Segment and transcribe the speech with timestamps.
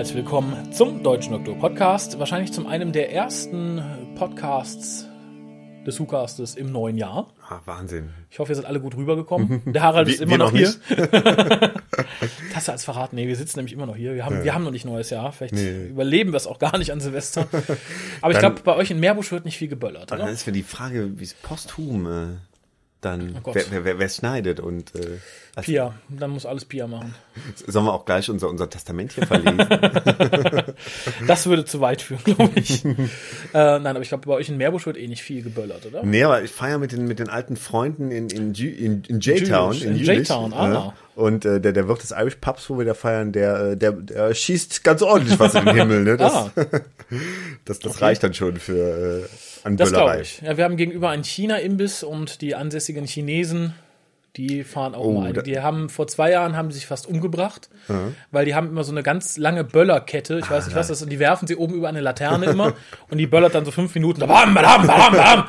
[0.00, 2.18] Herzlich willkommen zum Deutschen Doktor Podcast.
[2.18, 3.82] Wahrscheinlich zum einem der ersten
[4.14, 5.06] Podcasts
[5.86, 7.28] des WhoCastes im neuen Jahr.
[7.46, 8.08] Ah, Wahnsinn.
[8.30, 9.60] Ich hoffe, ihr seid alle gut rübergekommen.
[9.74, 10.72] Der Harald Wir- ist immer noch, noch hier.
[12.64, 13.14] Du als verraten?
[13.16, 14.14] Nee, wir sitzen nämlich immer noch hier.
[14.14, 15.32] Wir haben, wir haben noch nicht neues Jahr.
[15.32, 15.88] Vielleicht Nee.
[15.88, 17.46] überleben wir es auch gar nicht an Silvester.
[18.22, 20.30] Aber ich Dann- glaube, bei euch in Meerbusch wird nicht viel geböllert, Dann oder?
[20.30, 22.26] ist für die Frage, wie es posthum äh,
[23.00, 25.18] dann, Oh wer, wer, wer, wer schneidet und äh,
[25.56, 25.94] also, Pia.
[26.08, 27.14] Dann muss alles Pia machen.
[27.66, 29.58] sollen wir auch gleich unser, unser Testament hier verlesen?
[31.26, 32.84] Das würde zu weit führen, glaube ich.
[32.84, 32.98] äh,
[33.52, 36.02] nein, aber ich glaube, bei euch in Meerbusch wird eh nicht viel geböllert, oder?
[36.02, 39.80] nee, aber ich feiere mit den, mit den alten Freunden in, in, in, in J-Town.
[39.80, 40.94] In J-Town, ah.
[41.20, 43.92] Und äh, der, der Wirt des Irish Pubs, wo wir da feiern, der, äh, der,
[43.92, 46.02] der schießt ganz ordentlich was in den Himmel.
[46.04, 46.16] Ne?
[46.16, 46.50] Das, Ah.
[47.64, 50.40] das, das reicht dann schon für äh, an Das glaube ich.
[50.40, 53.74] Ja, wir haben gegenüber einen China-Imbiss und die ansässigen Chinesen,
[54.36, 55.32] die fahren auch Oh, mal.
[55.32, 57.68] Die haben vor zwei Jahren haben sie sich fast umgebracht,
[58.30, 60.38] weil die haben immer so eine ganz lange Böllerkette.
[60.38, 61.02] Ich weiß nicht, was das ist.
[61.02, 62.74] Und die werfen sie oben über eine Laterne immer
[63.10, 64.20] und die böllert dann so fünf Minuten.
[64.20, 65.44] Bam, bam, bam, bam.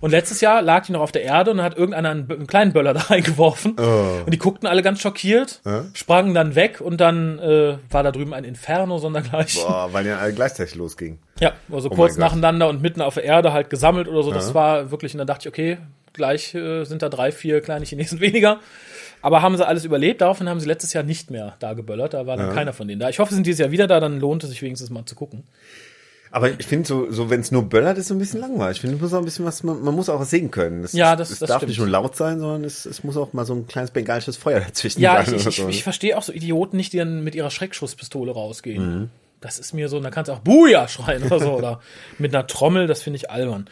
[0.00, 2.46] Und letztes Jahr lag die noch auf der Erde und dann hat irgendeiner einen, einen
[2.46, 3.72] kleinen Böller da reingeworfen.
[3.72, 5.60] Und die guckten alle ganz schockiert,
[5.92, 9.62] sprangen dann weg und dann äh, war da drüben ein Inferno sondergleichen.
[9.62, 11.18] Boah, weil ja alle gleichzeitig losging.
[11.40, 14.32] Ja, also Oh kurz nacheinander und mitten auf der Erde halt gesammelt oder so.
[14.32, 15.78] Das war wirklich, und dann dachte ich, okay,
[16.12, 18.60] gleich äh, sind da drei, vier kleine Chinesen weniger.
[19.22, 20.22] Aber haben sie alles überlebt.
[20.22, 22.14] Daraufhin haben sie letztes Jahr nicht mehr da geböllert.
[22.14, 23.10] Da war dann keiner von denen da.
[23.10, 24.00] Ich hoffe, sie sind dieses Jahr wieder da.
[24.00, 25.44] Dann lohnt es sich wenigstens mal zu gucken.
[26.32, 28.76] Aber ich finde so, so wenn es nur böllert, ist so ein bisschen langweilig.
[28.76, 30.82] Ich finde, es muss auch ein bisschen was, man, man muss auch was sehen können.
[30.82, 31.70] Das, Ja, das- es das darf stimmt.
[31.70, 34.60] nicht nur laut sein, sondern es, es muss auch mal so ein kleines bengalisches Feuer
[34.60, 35.34] dazwischen Ja, ich, sein.
[35.36, 35.68] ich, oder ich, so.
[35.68, 39.00] ich verstehe auch so Idioten nicht, die dann mit ihrer Schreckschusspistole rausgehen.
[39.00, 39.10] Mhm.
[39.40, 41.52] Das ist mir so, und dann kannst du auch Buja schreien oder so.
[41.54, 41.80] Oder
[42.18, 43.68] mit einer Trommel, das finde ich albern.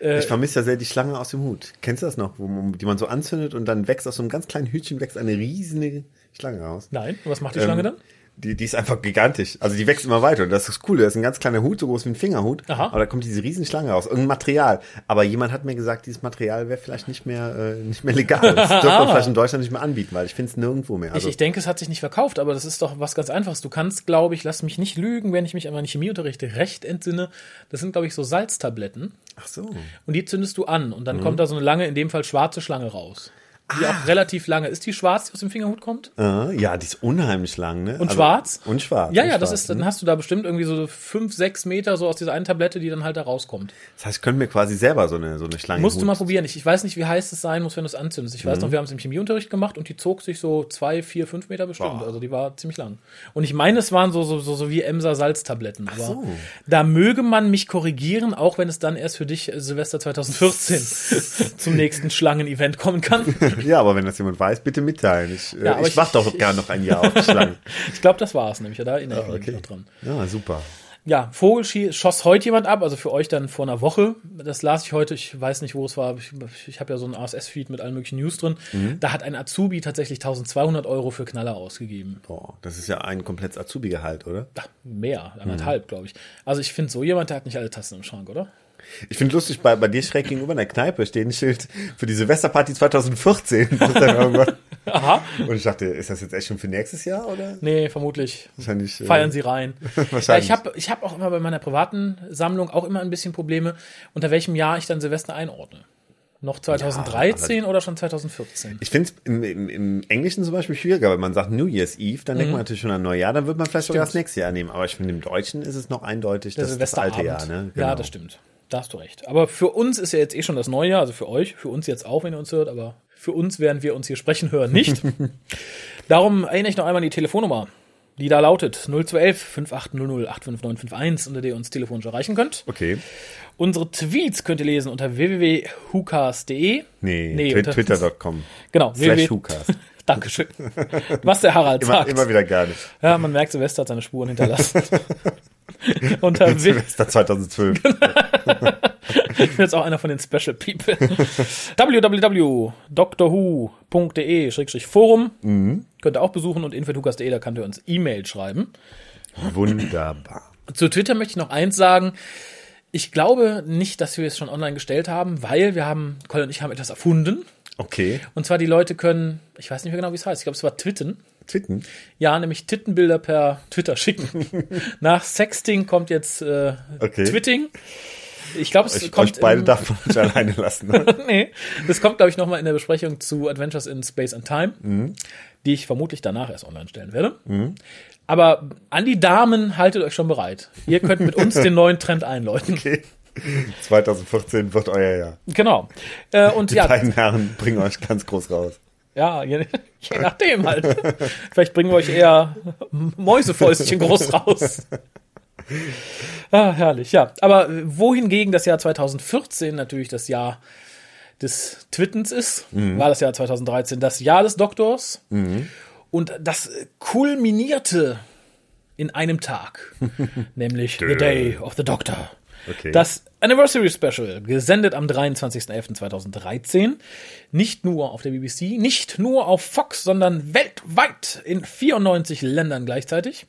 [0.00, 1.72] ich vermisse ja sehr die Schlange aus dem Hut.
[1.82, 2.38] Kennst du das noch?
[2.38, 5.00] Wo, man- die man so anzündet und dann wächst aus so einem ganz kleinen Hütchen
[5.00, 6.88] wächst eine riesige Schlange raus.
[6.92, 7.96] Nein, und was macht die Schlange Ähm, dann?
[8.42, 9.58] Die, die ist einfach gigantisch.
[9.60, 10.44] Also die wächst immer weiter.
[10.44, 10.98] Und das ist cool.
[10.98, 12.62] Das ist ein ganz kleiner Hut, so groß wie ein Fingerhut.
[12.70, 12.86] Aha.
[12.86, 14.06] Aber da kommt diese riesen Schlange raus.
[14.06, 14.80] Irgendein Material.
[15.06, 18.54] Aber jemand hat mir gesagt, dieses Material wäre vielleicht nicht mehr, äh, nicht mehr legal.
[18.54, 21.12] Das dürfte man vielleicht in Deutschland nicht mehr anbieten, weil ich finde es nirgendwo mehr.
[21.12, 23.28] Also, ich, ich denke, es hat sich nicht verkauft, aber das ist doch was ganz
[23.30, 23.60] Einfaches.
[23.60, 26.84] Du kannst, glaube ich, lass mich nicht lügen, wenn ich mich an meinen Chemieunterricht recht
[26.84, 27.28] entsinne.
[27.68, 29.12] Das sind, glaube ich, so Salztabletten.
[29.36, 29.70] ach so.
[30.06, 31.20] Und die zündest du an und dann Mhm.
[31.20, 33.30] kommt da so eine lange, in dem Fall schwarze Schlange raus.
[33.78, 33.90] Die Ah.
[33.90, 34.68] auch relativ lange.
[34.68, 36.10] Ist die schwarz, die aus dem Fingerhut kommt?
[36.18, 37.98] Äh, ja, die ist unheimlich lang, ne?
[37.98, 38.60] Und schwarz?
[38.64, 39.14] Und schwarz.
[39.14, 39.76] Ja, und ja, das ist, ne?
[39.76, 42.80] dann hast du da bestimmt irgendwie so fünf, sechs Meter so aus dieser einen Tablette,
[42.80, 43.72] die dann halt da rauskommt.
[43.96, 46.06] Das heißt, ich könnte mir quasi selber so eine, so eine Schlange Musst du Hut-
[46.06, 46.44] mal probieren.
[46.44, 48.34] Ich, ich weiß nicht, wie heiß es sein muss, wenn du es anzündest.
[48.34, 48.62] Ich weiß Mhm.
[48.64, 51.48] noch, wir haben es im Chemieunterricht gemacht und die zog sich so zwei, vier, fünf
[51.48, 51.98] Meter bestimmt.
[51.98, 52.06] Boah.
[52.06, 52.98] Also die war ziemlich lang.
[53.34, 55.88] Und ich meine, es waren so, so, so, so wie Emser Salztabletten.
[55.88, 56.24] Aber so.
[56.66, 60.80] da möge man mich korrigieren, auch wenn es dann erst für dich äh, Silvester 2014
[61.56, 63.24] zum nächsten Schlangen-Event kommen kann.
[63.66, 65.34] Ja, aber wenn das jemand weiß, bitte mitteilen.
[65.34, 67.56] Ich, äh, Ja, ich ich- warte doch gern noch ein Jahr auf die Schlangen.
[67.92, 68.78] Ich glaube, das war es nämlich.
[68.78, 69.52] Ja, da erinnere ich mich Ah, okay.
[69.52, 69.86] noch dran.
[70.02, 70.62] Ja, super.
[71.06, 74.16] Ja, Vogel schoss heute jemand ab, also für euch dann vor einer Woche.
[74.22, 76.18] Das las ich heute, ich weiß nicht, wo es war.
[76.18, 76.30] Ich,
[76.68, 78.56] ich habe ja so einen ASS-Feed mit allen möglichen News drin.
[78.72, 79.00] Mhm.
[79.00, 82.20] Da hat ein Azubi tatsächlich 1200 Euro für Knaller ausgegeben.
[82.28, 84.46] Boah, das ist ja ein komplettes Azubi-Gehalt, oder?
[84.58, 85.40] Ja, mehr, Mhm.
[85.40, 86.12] anderthalb, glaube ich.
[86.44, 88.48] Also ich finde so jemand, der hat nicht alle Tassen im Schrank, oder?
[89.08, 92.06] Ich finde lustig, bei, bei dir schräg gegenüber in der Kneipe steht ein Schild für
[92.06, 93.68] die Silvesterparty 2014.
[93.78, 94.56] Das ist dann irgendwann-
[94.86, 95.22] Aha.
[95.46, 97.56] Und ich dachte, ist das jetzt echt schon für nächstes Jahr, oder?
[97.60, 98.48] Nee, vermutlich.
[98.56, 99.00] Wahrscheinlich.
[99.00, 99.74] äh, Feiern sie rein.
[99.94, 100.26] Wahrscheinlich.
[100.28, 103.32] Ja, ich habe ich hab auch immer bei meiner privaten Sammlung auch immer ein bisschen
[103.32, 103.74] Probleme,
[104.14, 105.84] unter welchem Jahr ich dann Silvester einordne.
[106.42, 108.78] Noch 2013 oder schon 2014?
[108.80, 111.98] Ich finde es im, im, im Englischen zum Beispiel schwieriger, wenn man sagt New Year's
[111.98, 112.38] Eve, dann Mhm.
[112.38, 114.70] denkt man natürlich schon an Neujahr, dann wird man vielleicht sogar das nächste Jahr nehmen.
[114.70, 117.44] Aber ich finde, im Deutschen ist es noch eindeutig Der das, das alte Jahr.
[117.44, 117.70] Ne?
[117.74, 118.38] Ja, das stimmt.
[118.70, 119.28] Da hast du recht.
[119.28, 121.68] Aber für uns ist ja jetzt eh schon das neue Jahr, also für euch, für
[121.68, 124.50] uns jetzt auch, wenn ihr uns hört, aber für uns, während wir uns hier sprechen
[124.52, 125.02] hören, nicht.
[126.08, 127.68] Darum erinnere ich noch einmal an die Telefonnummer,
[128.18, 132.64] die da lautet 0211 5800 85951, unter der ihr uns telefonisch erreichen könnt.
[132.66, 132.98] Okay.
[133.56, 136.84] Unsere Tweets könnt ihr lesen unter www.hukas.de.
[137.00, 138.42] Nee, Nee, twi- Twitter.com.
[138.72, 139.28] Genau, Slash.
[140.06, 140.46] Dankeschön.
[141.22, 142.08] Was der Harald Immer, sagt.
[142.10, 142.72] immer wieder gerne.
[143.02, 144.82] Ja, man merkt, Silvester hat seine Spuren hinterlassen.
[146.20, 147.80] unter w Silvester 2012.
[149.38, 150.96] Ich bin jetzt auch einer von den Special People.
[153.90, 155.84] www.drwho.de-forum Mhm.
[156.02, 158.72] könnt ihr auch besuchen und info.hukas.de, da könnt ihr uns E-Mail schreiben.
[159.54, 160.42] Wunderbar.
[160.72, 162.12] Zu Twitter möchte ich noch eins sagen.
[162.92, 166.50] Ich glaube nicht, dass wir es schon online gestellt haben, weil wir haben, Colin und
[166.50, 167.44] ich haben etwas erfunden.
[167.78, 168.20] Okay.
[168.34, 170.56] Und zwar die Leute können, ich weiß nicht mehr genau, wie es heißt, ich glaube,
[170.56, 171.18] es war Twitten.
[171.50, 171.84] Twitten.
[172.18, 174.46] Ja, nämlich Tittenbilder per Twitter schicken.
[175.00, 177.24] Nach Sexting kommt jetzt äh, Okay.
[177.24, 177.68] Twitting.
[178.58, 179.32] Ich glaube, es Euch, kommt.
[179.36, 180.88] euch beide im- darf man nicht alleine lassen.
[180.88, 181.04] Ne?
[181.28, 181.50] nee,
[181.86, 185.12] das kommt, glaube ich, nochmal in der Besprechung zu Adventures in Space and Time,
[185.66, 187.36] die ich vermutlich danach erst online stellen werde.
[188.26, 190.70] Aber an die Damen, haltet euch schon bereit.
[190.86, 192.74] Ihr könnt mit uns den neuen Trend einläuten.
[192.74, 193.02] Okay.
[193.82, 195.36] 2014 wird euer Jahr.
[195.46, 195.88] Genau.
[196.32, 198.80] Äh, und Die ja, beiden Herren bringen euch ganz groß raus.
[199.14, 199.66] Ja, je,
[200.00, 200.86] je nachdem halt.
[201.52, 202.56] Vielleicht bringen wir euch eher
[202.90, 204.86] Mäusefäustchen groß raus.
[206.50, 207.32] Ah, herrlich, ja.
[207.42, 210.60] Aber wohingegen das Jahr 2014 natürlich das Jahr
[211.40, 215.24] des Twittens ist, war das Jahr 2013 das Jahr des Doktors.
[216.10, 218.18] Und das kulminierte
[218.96, 219.94] in einem Tag,
[220.56, 222.32] nämlich The Day of the Doctor.
[222.68, 222.90] Okay.
[222.92, 226.96] Das Anniversary Special, gesendet am 23.11.2013,
[227.52, 233.46] nicht nur auf der BBC, nicht nur auf Fox, sondern weltweit in 94 Ländern gleichzeitig.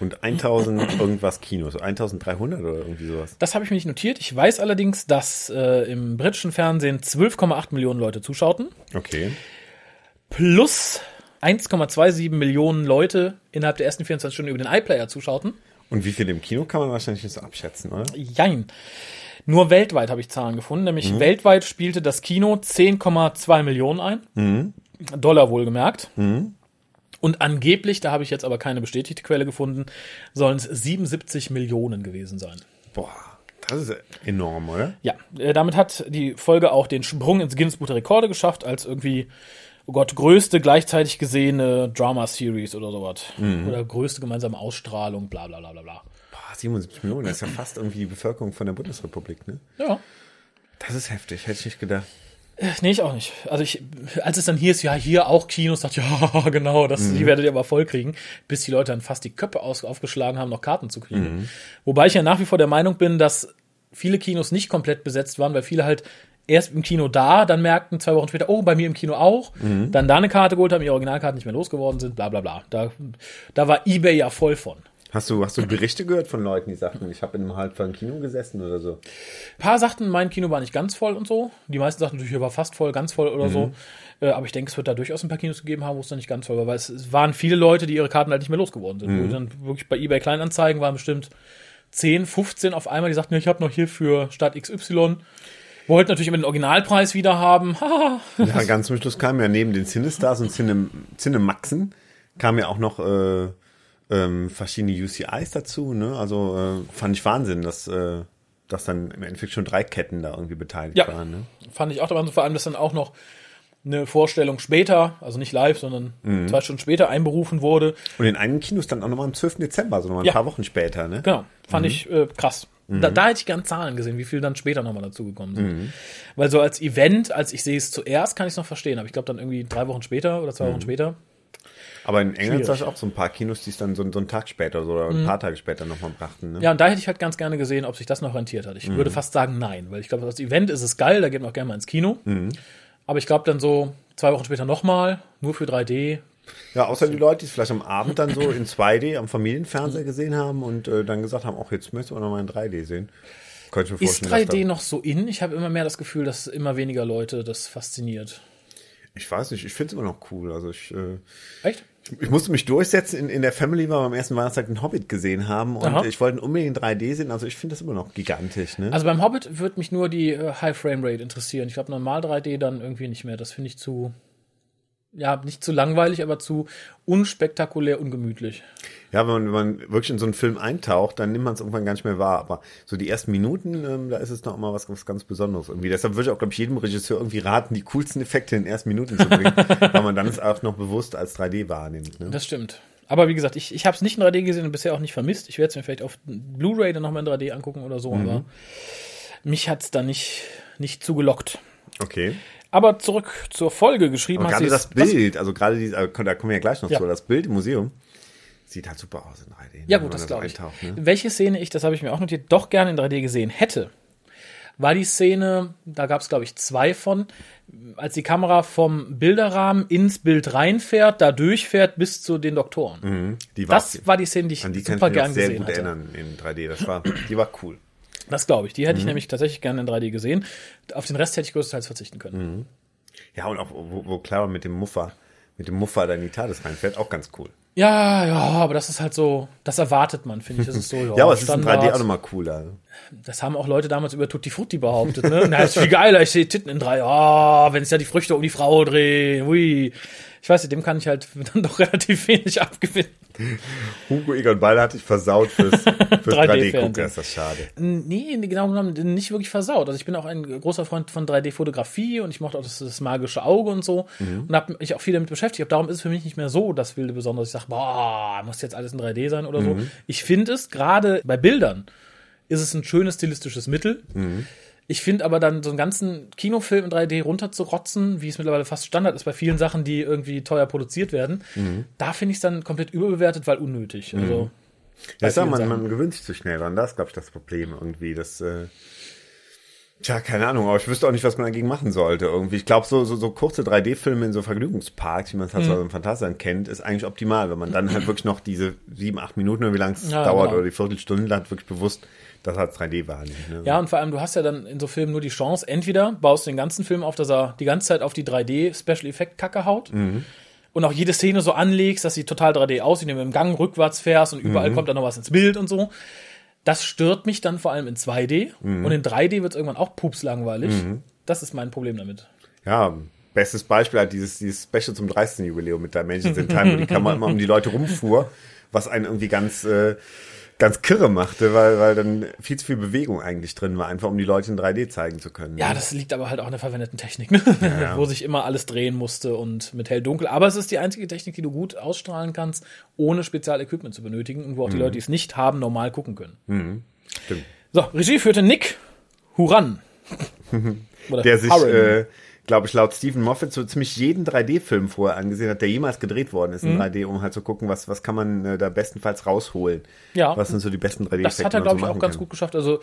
[0.00, 3.34] Und 1000 irgendwas Kinos, 1300 oder irgendwie sowas.
[3.40, 4.20] Das habe ich mir nicht notiert.
[4.20, 9.32] Ich weiß allerdings, dass äh, im britischen Fernsehen 12,8 Millionen Leute zuschauten, Okay.
[10.30, 11.00] plus
[11.42, 15.54] 1,27 Millionen Leute innerhalb der ersten 24 Stunden über den iPlayer zuschauten.
[15.90, 18.04] Und wie viel im Kino kann man wahrscheinlich nicht so abschätzen, oder?
[18.14, 18.66] Jein.
[19.46, 24.74] Nur weltweit habe ich Zahlen gefunden, nämlich weltweit spielte das Kino 10,2 Millionen ein.
[25.16, 26.10] Dollar wohlgemerkt.
[27.20, 29.86] Und angeblich, da habe ich jetzt aber keine bestätigte Quelle gefunden,
[30.34, 32.60] sollen es 77 Millionen gewesen sein.
[32.94, 33.10] Boah,
[33.66, 34.94] das ist enorm, oder?
[35.02, 38.64] Ja, äh, damit hat die Folge auch den Sprung ins Guinness Buch der Rekorde geschafft,
[38.64, 39.28] als irgendwie,
[39.88, 43.22] oh Gott, größte gleichzeitig gesehene Drama-Series oder sowas.
[43.66, 46.02] Oder größte gemeinsame Ausstrahlung, bla bla bla bla bla.
[46.30, 49.58] Boah, 77 Millionen, das ist ja fast irgendwie die Bevölkerung von der Bundesrepublik, ne?
[49.78, 49.98] Ja.
[50.78, 52.06] Das ist heftig, hätte ich nicht gedacht.
[52.56, 53.32] Äh, Nee, ich auch nicht.
[53.48, 53.82] Also ich,
[54.22, 57.24] als es dann hier ist, ja, hier auch Kinos, dachte ich, ja, genau, das, die
[57.24, 58.14] werdet ihr aber voll kriegen,
[58.46, 61.48] bis die Leute dann fast die Köpfe aus, aufgeschlagen haben, noch Karten zu kriegen.
[61.86, 63.54] Wobei ich ja nach wie vor der Meinung bin, dass
[63.90, 66.02] viele Kinos nicht komplett besetzt waren, weil viele halt
[66.48, 69.52] erst im Kino da, dann merkten zwei Wochen später, oh, bei mir im Kino auch,
[69.92, 72.62] dann da eine Karte geholt haben, ihre Originalkarten nicht mehr losgeworden sind, bla bla bla.
[72.70, 72.90] Da,
[73.54, 74.78] da war Ebay ja voll von.
[75.10, 77.94] Hast du, hast du Berichte gehört von Leuten, die sagten, ich habe in einem halbvollen
[77.94, 78.92] Kino gesessen oder so?
[78.92, 81.50] Ein paar sagten, mein Kino war nicht ganz voll und so.
[81.68, 83.72] Die meisten sagten natürlich, hier war fast voll, ganz voll oder so.
[84.20, 86.08] Äh, aber ich denke, es wird da durchaus ein paar Kinos gegeben haben, wo es
[86.08, 88.42] dann nicht ganz voll war, weil es, es waren viele Leute, die ihre Karten halt
[88.42, 89.10] nicht mehr losgeworden sind.
[89.18, 91.30] Wo die dann wirklich bei eBay Kleinanzeigen waren bestimmt
[91.92, 95.16] 10, 15 auf einmal, die sagten, ich habe noch hier für Stadt XY.
[95.88, 97.76] Wollten natürlich immer den Originalpreis wieder haben.
[98.38, 101.94] Ja, ganz zum Schluss kam ja neben den Cinestars und Cinem, Cinemaxen
[102.38, 103.48] kam ja auch noch äh,
[104.10, 105.92] ähm, verschiedene UCIs dazu.
[105.94, 106.16] Ne?
[106.16, 106.56] Also
[106.86, 108.22] äh, fand ich Wahnsinn, dass, äh,
[108.68, 111.08] dass dann im Endeffekt schon drei Ketten da irgendwie beteiligt Ja.
[111.08, 111.30] waren.
[111.30, 111.38] Ne?
[111.72, 113.12] Fand ich auch, da vor allem, dass dann auch noch
[113.84, 116.12] eine Vorstellung später, also nicht live, sondern
[116.48, 117.94] zwei Stunden später einberufen wurde.
[118.18, 119.56] Und in einigen Kinos dann auch nochmal am 12.
[119.56, 120.32] Dezember, also nochmal ein Ja.
[120.32, 121.08] paar Wochen später.
[121.08, 121.22] Ne?
[121.22, 122.66] Genau, fand ich äh, krass.
[122.90, 125.92] Da, da hätte ich gern Zahlen gesehen, wie viel dann später nochmal dazugekommen sind.
[126.36, 129.04] Weil so als Event, als ich sehe es zuerst, kann ich es noch verstehen, aber
[129.06, 131.14] ich glaube dann irgendwie drei Wochen später oder zwei Wochen später.
[132.04, 134.18] Aber in England sah ich auch so ein paar Kinos, die es dann so, so
[134.18, 136.52] einen Tag später so, oder ein paar Tage später nochmal brachten.
[136.52, 136.60] Ne?
[136.62, 138.76] Ja, und da hätte ich halt ganz gerne gesehen, ob sich das noch rentiert hat.
[138.78, 141.42] Ich würde fast sagen, nein, weil ich glaube, als Event ist es geil, da geht
[141.42, 142.16] man auch gerne mal ins Kino.
[143.06, 146.20] Aber ich glaube dann so zwei Wochen später nochmal, nur für 3D.
[146.74, 150.04] Ja, außer die Leute, die es vielleicht am Abend dann so in 2D am Familienfernseher
[150.04, 152.84] gesehen haben und äh, dann gesagt haben, auch jetzt müssen wir noch mal in 3D
[152.84, 153.08] sehen.
[153.70, 154.46] Könnte ich mir Ist vorstellen.
[154.46, 155.28] dass 3D da- noch so in?
[155.28, 158.40] Ich habe immer mehr das Gefühl, dass immer weniger Leute das fasziniert.
[159.14, 160.52] Ich weiß nicht, ich finde es immer noch cool.
[160.52, 161.18] Also ich, äh,
[161.64, 161.84] Echt?
[162.10, 164.80] ich, ich musste mich durchsetzen in, in der Family, weil wir am ersten Weihnachtstag den
[164.80, 166.04] Hobbit gesehen haben und Aha.
[166.04, 167.30] ich wollte unbedingt in 3D sehen.
[167.32, 168.78] Also ich finde das immer noch gigantisch.
[168.78, 168.92] Ne?
[168.92, 171.66] Also beim Hobbit würde mich nur die äh, High Frame Rate interessieren.
[171.68, 173.36] Ich glaube normal 3D dann irgendwie nicht mehr.
[173.36, 174.12] Das finde ich zu
[175.18, 176.66] ja, nicht zu langweilig, aber zu
[177.04, 178.62] unspektakulär ungemütlich.
[179.12, 181.60] ja, wenn man, wenn man wirklich in so einen Film eintaucht, dann nimmt man es
[181.60, 182.38] irgendwann gar nicht mehr wahr.
[182.38, 185.68] Aber so die ersten Minuten, ähm, da ist es noch immer was, was ganz Besonderes.
[185.68, 185.88] Irgendwie.
[185.88, 188.70] Deshalb würde ich auch, glaube ich, jedem Regisseur irgendwie raten, die coolsten Effekte in den
[188.70, 189.52] ersten Minuten zu bringen,
[189.92, 192.20] weil man dann es auch noch bewusst als 3D wahrnimmt.
[192.20, 192.30] Ne?
[192.30, 192.80] Das stimmt.
[193.08, 195.14] Aber wie gesagt, ich, ich habe es nicht in 3D gesehen und bisher auch nicht
[195.14, 195.48] vermisst.
[195.48, 198.44] Ich werde es mir vielleicht auf Blu-ray dann nochmal in 3D angucken oder so, aber
[199.44, 200.42] mich hat es da nicht,
[200.78, 201.58] nicht zugelockt.
[202.00, 202.36] Okay.
[202.70, 206.50] Aber zurück zur Folge geschrieben Aber hat gerade das Bild, also gerade die, da kommen
[206.50, 206.98] wir ja gleich noch Ja.
[206.98, 207.92] zu, das Bild im Museum
[208.66, 209.84] sieht halt super aus in 3D.
[209.86, 210.58] Ja, wenn gut, das glaube ich.
[210.58, 210.70] ne?
[210.96, 213.90] Welche Szene ich, das habe ich mir auch notiert, doch gerne in 3D gesehen hätte,
[214.76, 217.26] war die Szene, da gab es, glaube ich, zwei von,
[217.96, 223.38] als die Kamera vom Bilderrahmen ins Bild reinfährt, da durchfährt bis zu den Doktoren.
[223.56, 225.32] Die war, Das war die Szene, die ich an die kann super ich mich gern
[225.32, 225.80] sehr gesehen gut hatte.
[225.80, 226.68] erinnern in 3D.
[226.68, 227.78] Das war, die war cool.
[228.30, 228.72] Das glaube ich.
[228.72, 228.86] Die Mhm.
[228.86, 230.44] hätte ich nämlich tatsächlich gerne in 3D gesehen.
[230.94, 232.66] Auf den Rest hätte ich größtenteils verzichten können.
[233.34, 235.12] Ja, und auch, wo, wo Clara mit dem Muffa,
[235.56, 237.48] mit dem Muffa da in die TARDIS reinfährt, auch ganz cool.
[237.74, 240.66] Ja, ja, aber das ist halt so, das erwartet man, finde ich.
[240.66, 242.72] Das ist so, ja, Ja, aber es ist in 3D auch nochmal cooler.
[243.24, 245.46] Das haben auch Leute damals über Tutti Frutti behauptet, ne?
[245.48, 247.02] Na, ist viel geiler, ich sehe Titten in 3.
[247.04, 249.46] Oh, wenn es ja die Früchte um die Frau drehen.
[249.46, 249.92] Ui.
[250.42, 253.10] Ich weiß nicht, dem kann ich halt dann doch relativ wenig abgewinnen.
[254.10, 257.58] Hugo Egon Ball hat dich versaut fürs, fürs 3D-Gucken, 3D ist das schade.
[257.76, 259.88] Nee, genau genommen nicht wirklich versaut.
[259.88, 263.00] Also ich bin auch ein großer Freund von 3D-Fotografie und ich mochte auch das, das
[263.00, 264.08] magische Auge und so
[264.48, 265.62] und habe mich auch viel damit beschäftigt.
[265.62, 268.42] Aber darum ist es für mich nicht mehr so das wilde Besondere, ich sage, boah,
[268.44, 269.78] muss jetzt alles in 3D sein oder so.
[270.06, 271.86] Ich finde es gerade bei Bildern
[272.48, 274.02] ist es ein schönes stilistisches Mittel.
[274.90, 278.86] Ich finde aber dann so einen ganzen Kinofilm in 3D runterzurotzen, wie es mittlerweile fast
[278.86, 281.44] Standard ist bei vielen Sachen, die irgendwie teuer produziert werden,
[281.98, 284.16] da finde ich es dann komplett überbewertet, weil unnötig.
[284.16, 284.50] Also,
[285.20, 285.82] bei Ja, sag, vielen man, Sachen.
[285.82, 286.74] man gewöhnt sich zu schnell dran.
[286.74, 288.14] Das ist, glaube ich, das Problem irgendwie.
[288.14, 288.64] Das, äh,
[290.02, 292.26] tja, keine Ahnung, aber ich wüsste auch nicht, was man dagegen machen sollte.
[292.26, 292.56] Irgendwie.
[292.56, 295.68] Ich glaube, so, so, so kurze 3D-Filme in so Vergnügungsparks, wie man es halt Mhm.
[295.68, 299.18] so im Phantasialand kennt, ist eigentlich optimal, wenn man dann halt wirklich noch diese sieben,
[299.18, 300.58] acht Minuten oder wie lange es Ja, dauert genau.
[300.60, 302.06] oder die Viertelstunde hat, wirklich bewusst,
[302.44, 303.50] dass halt 3D wahrnimmt.
[303.50, 303.62] Ne?
[303.64, 306.12] Ja, und vor allem, du hast ja dann in so Filmen nur die Chance, entweder
[306.12, 309.90] baust du den ganzen Film auf, dass er die ganze Zeit auf die 3D-Special-Effekt-Kacke haut
[310.72, 313.58] und auch jede Szene so anlegst, dass sie total 3D aussieht, wenn du im Gang
[313.58, 315.90] rückwärts fährst und überall kommt dann noch was ins Bild und so.
[316.68, 319.96] Das stört mich dann vor allem in 2D und in 3D wird es irgendwann auch
[319.96, 320.70] pupslangweilig.
[321.24, 322.26] Das ist mein Problem damit.
[322.66, 322.94] Ja,
[323.32, 325.46] bestes Beispiel halt dieses, dieses Special zum 30.
[325.46, 328.30] Jubiläum mit Dimensions in Time, wo die Kamera immer um die Leute rumfuhr,
[328.70, 329.96] was einen irgendwie ganz, äh,
[330.58, 334.18] ganz kirre machte, weil, weil dann viel zu viel Bewegung eigentlich drin war, einfach um
[334.18, 335.56] die Leute in 3D zeigen zu können.
[335.56, 337.40] Ja, das liegt aber halt auch an der verwendeten Technik, ne?
[337.60, 337.96] ja.
[337.96, 340.26] wo sich immer alles drehen musste und mit hell-dunkel.
[340.26, 342.64] Aber es ist die einzige Technik, die du gut ausstrahlen kannst,
[342.96, 344.66] ohne Spezialequipment zu benötigen und wo Mhm.
[344.66, 346.82] auch die Leute, die es nicht haben, normal gucken können.
[347.24, 347.44] Stimmt.
[347.72, 348.76] So, Regie führte Nick
[349.36, 349.78] Huran.
[351.10, 352.06] Oder Der sich, äh,
[352.48, 356.32] glaube ich, laut Stephen Moffat so ziemlich jeden 3D-Film vorher angesehen hat, der jemals gedreht
[356.32, 356.80] worden ist in Mhm.
[356.80, 359.82] 3D, um halt zu gucken, was, was kann man äh, da bestenfalls rausholen.
[360.14, 360.36] Ja.
[360.36, 361.22] Was sind so die besten 3D-Effekte?
[361.22, 362.18] das hat er, glaube so ich, auch ganz kann.
[362.18, 362.56] gut geschafft.
[362.56, 362.80] Also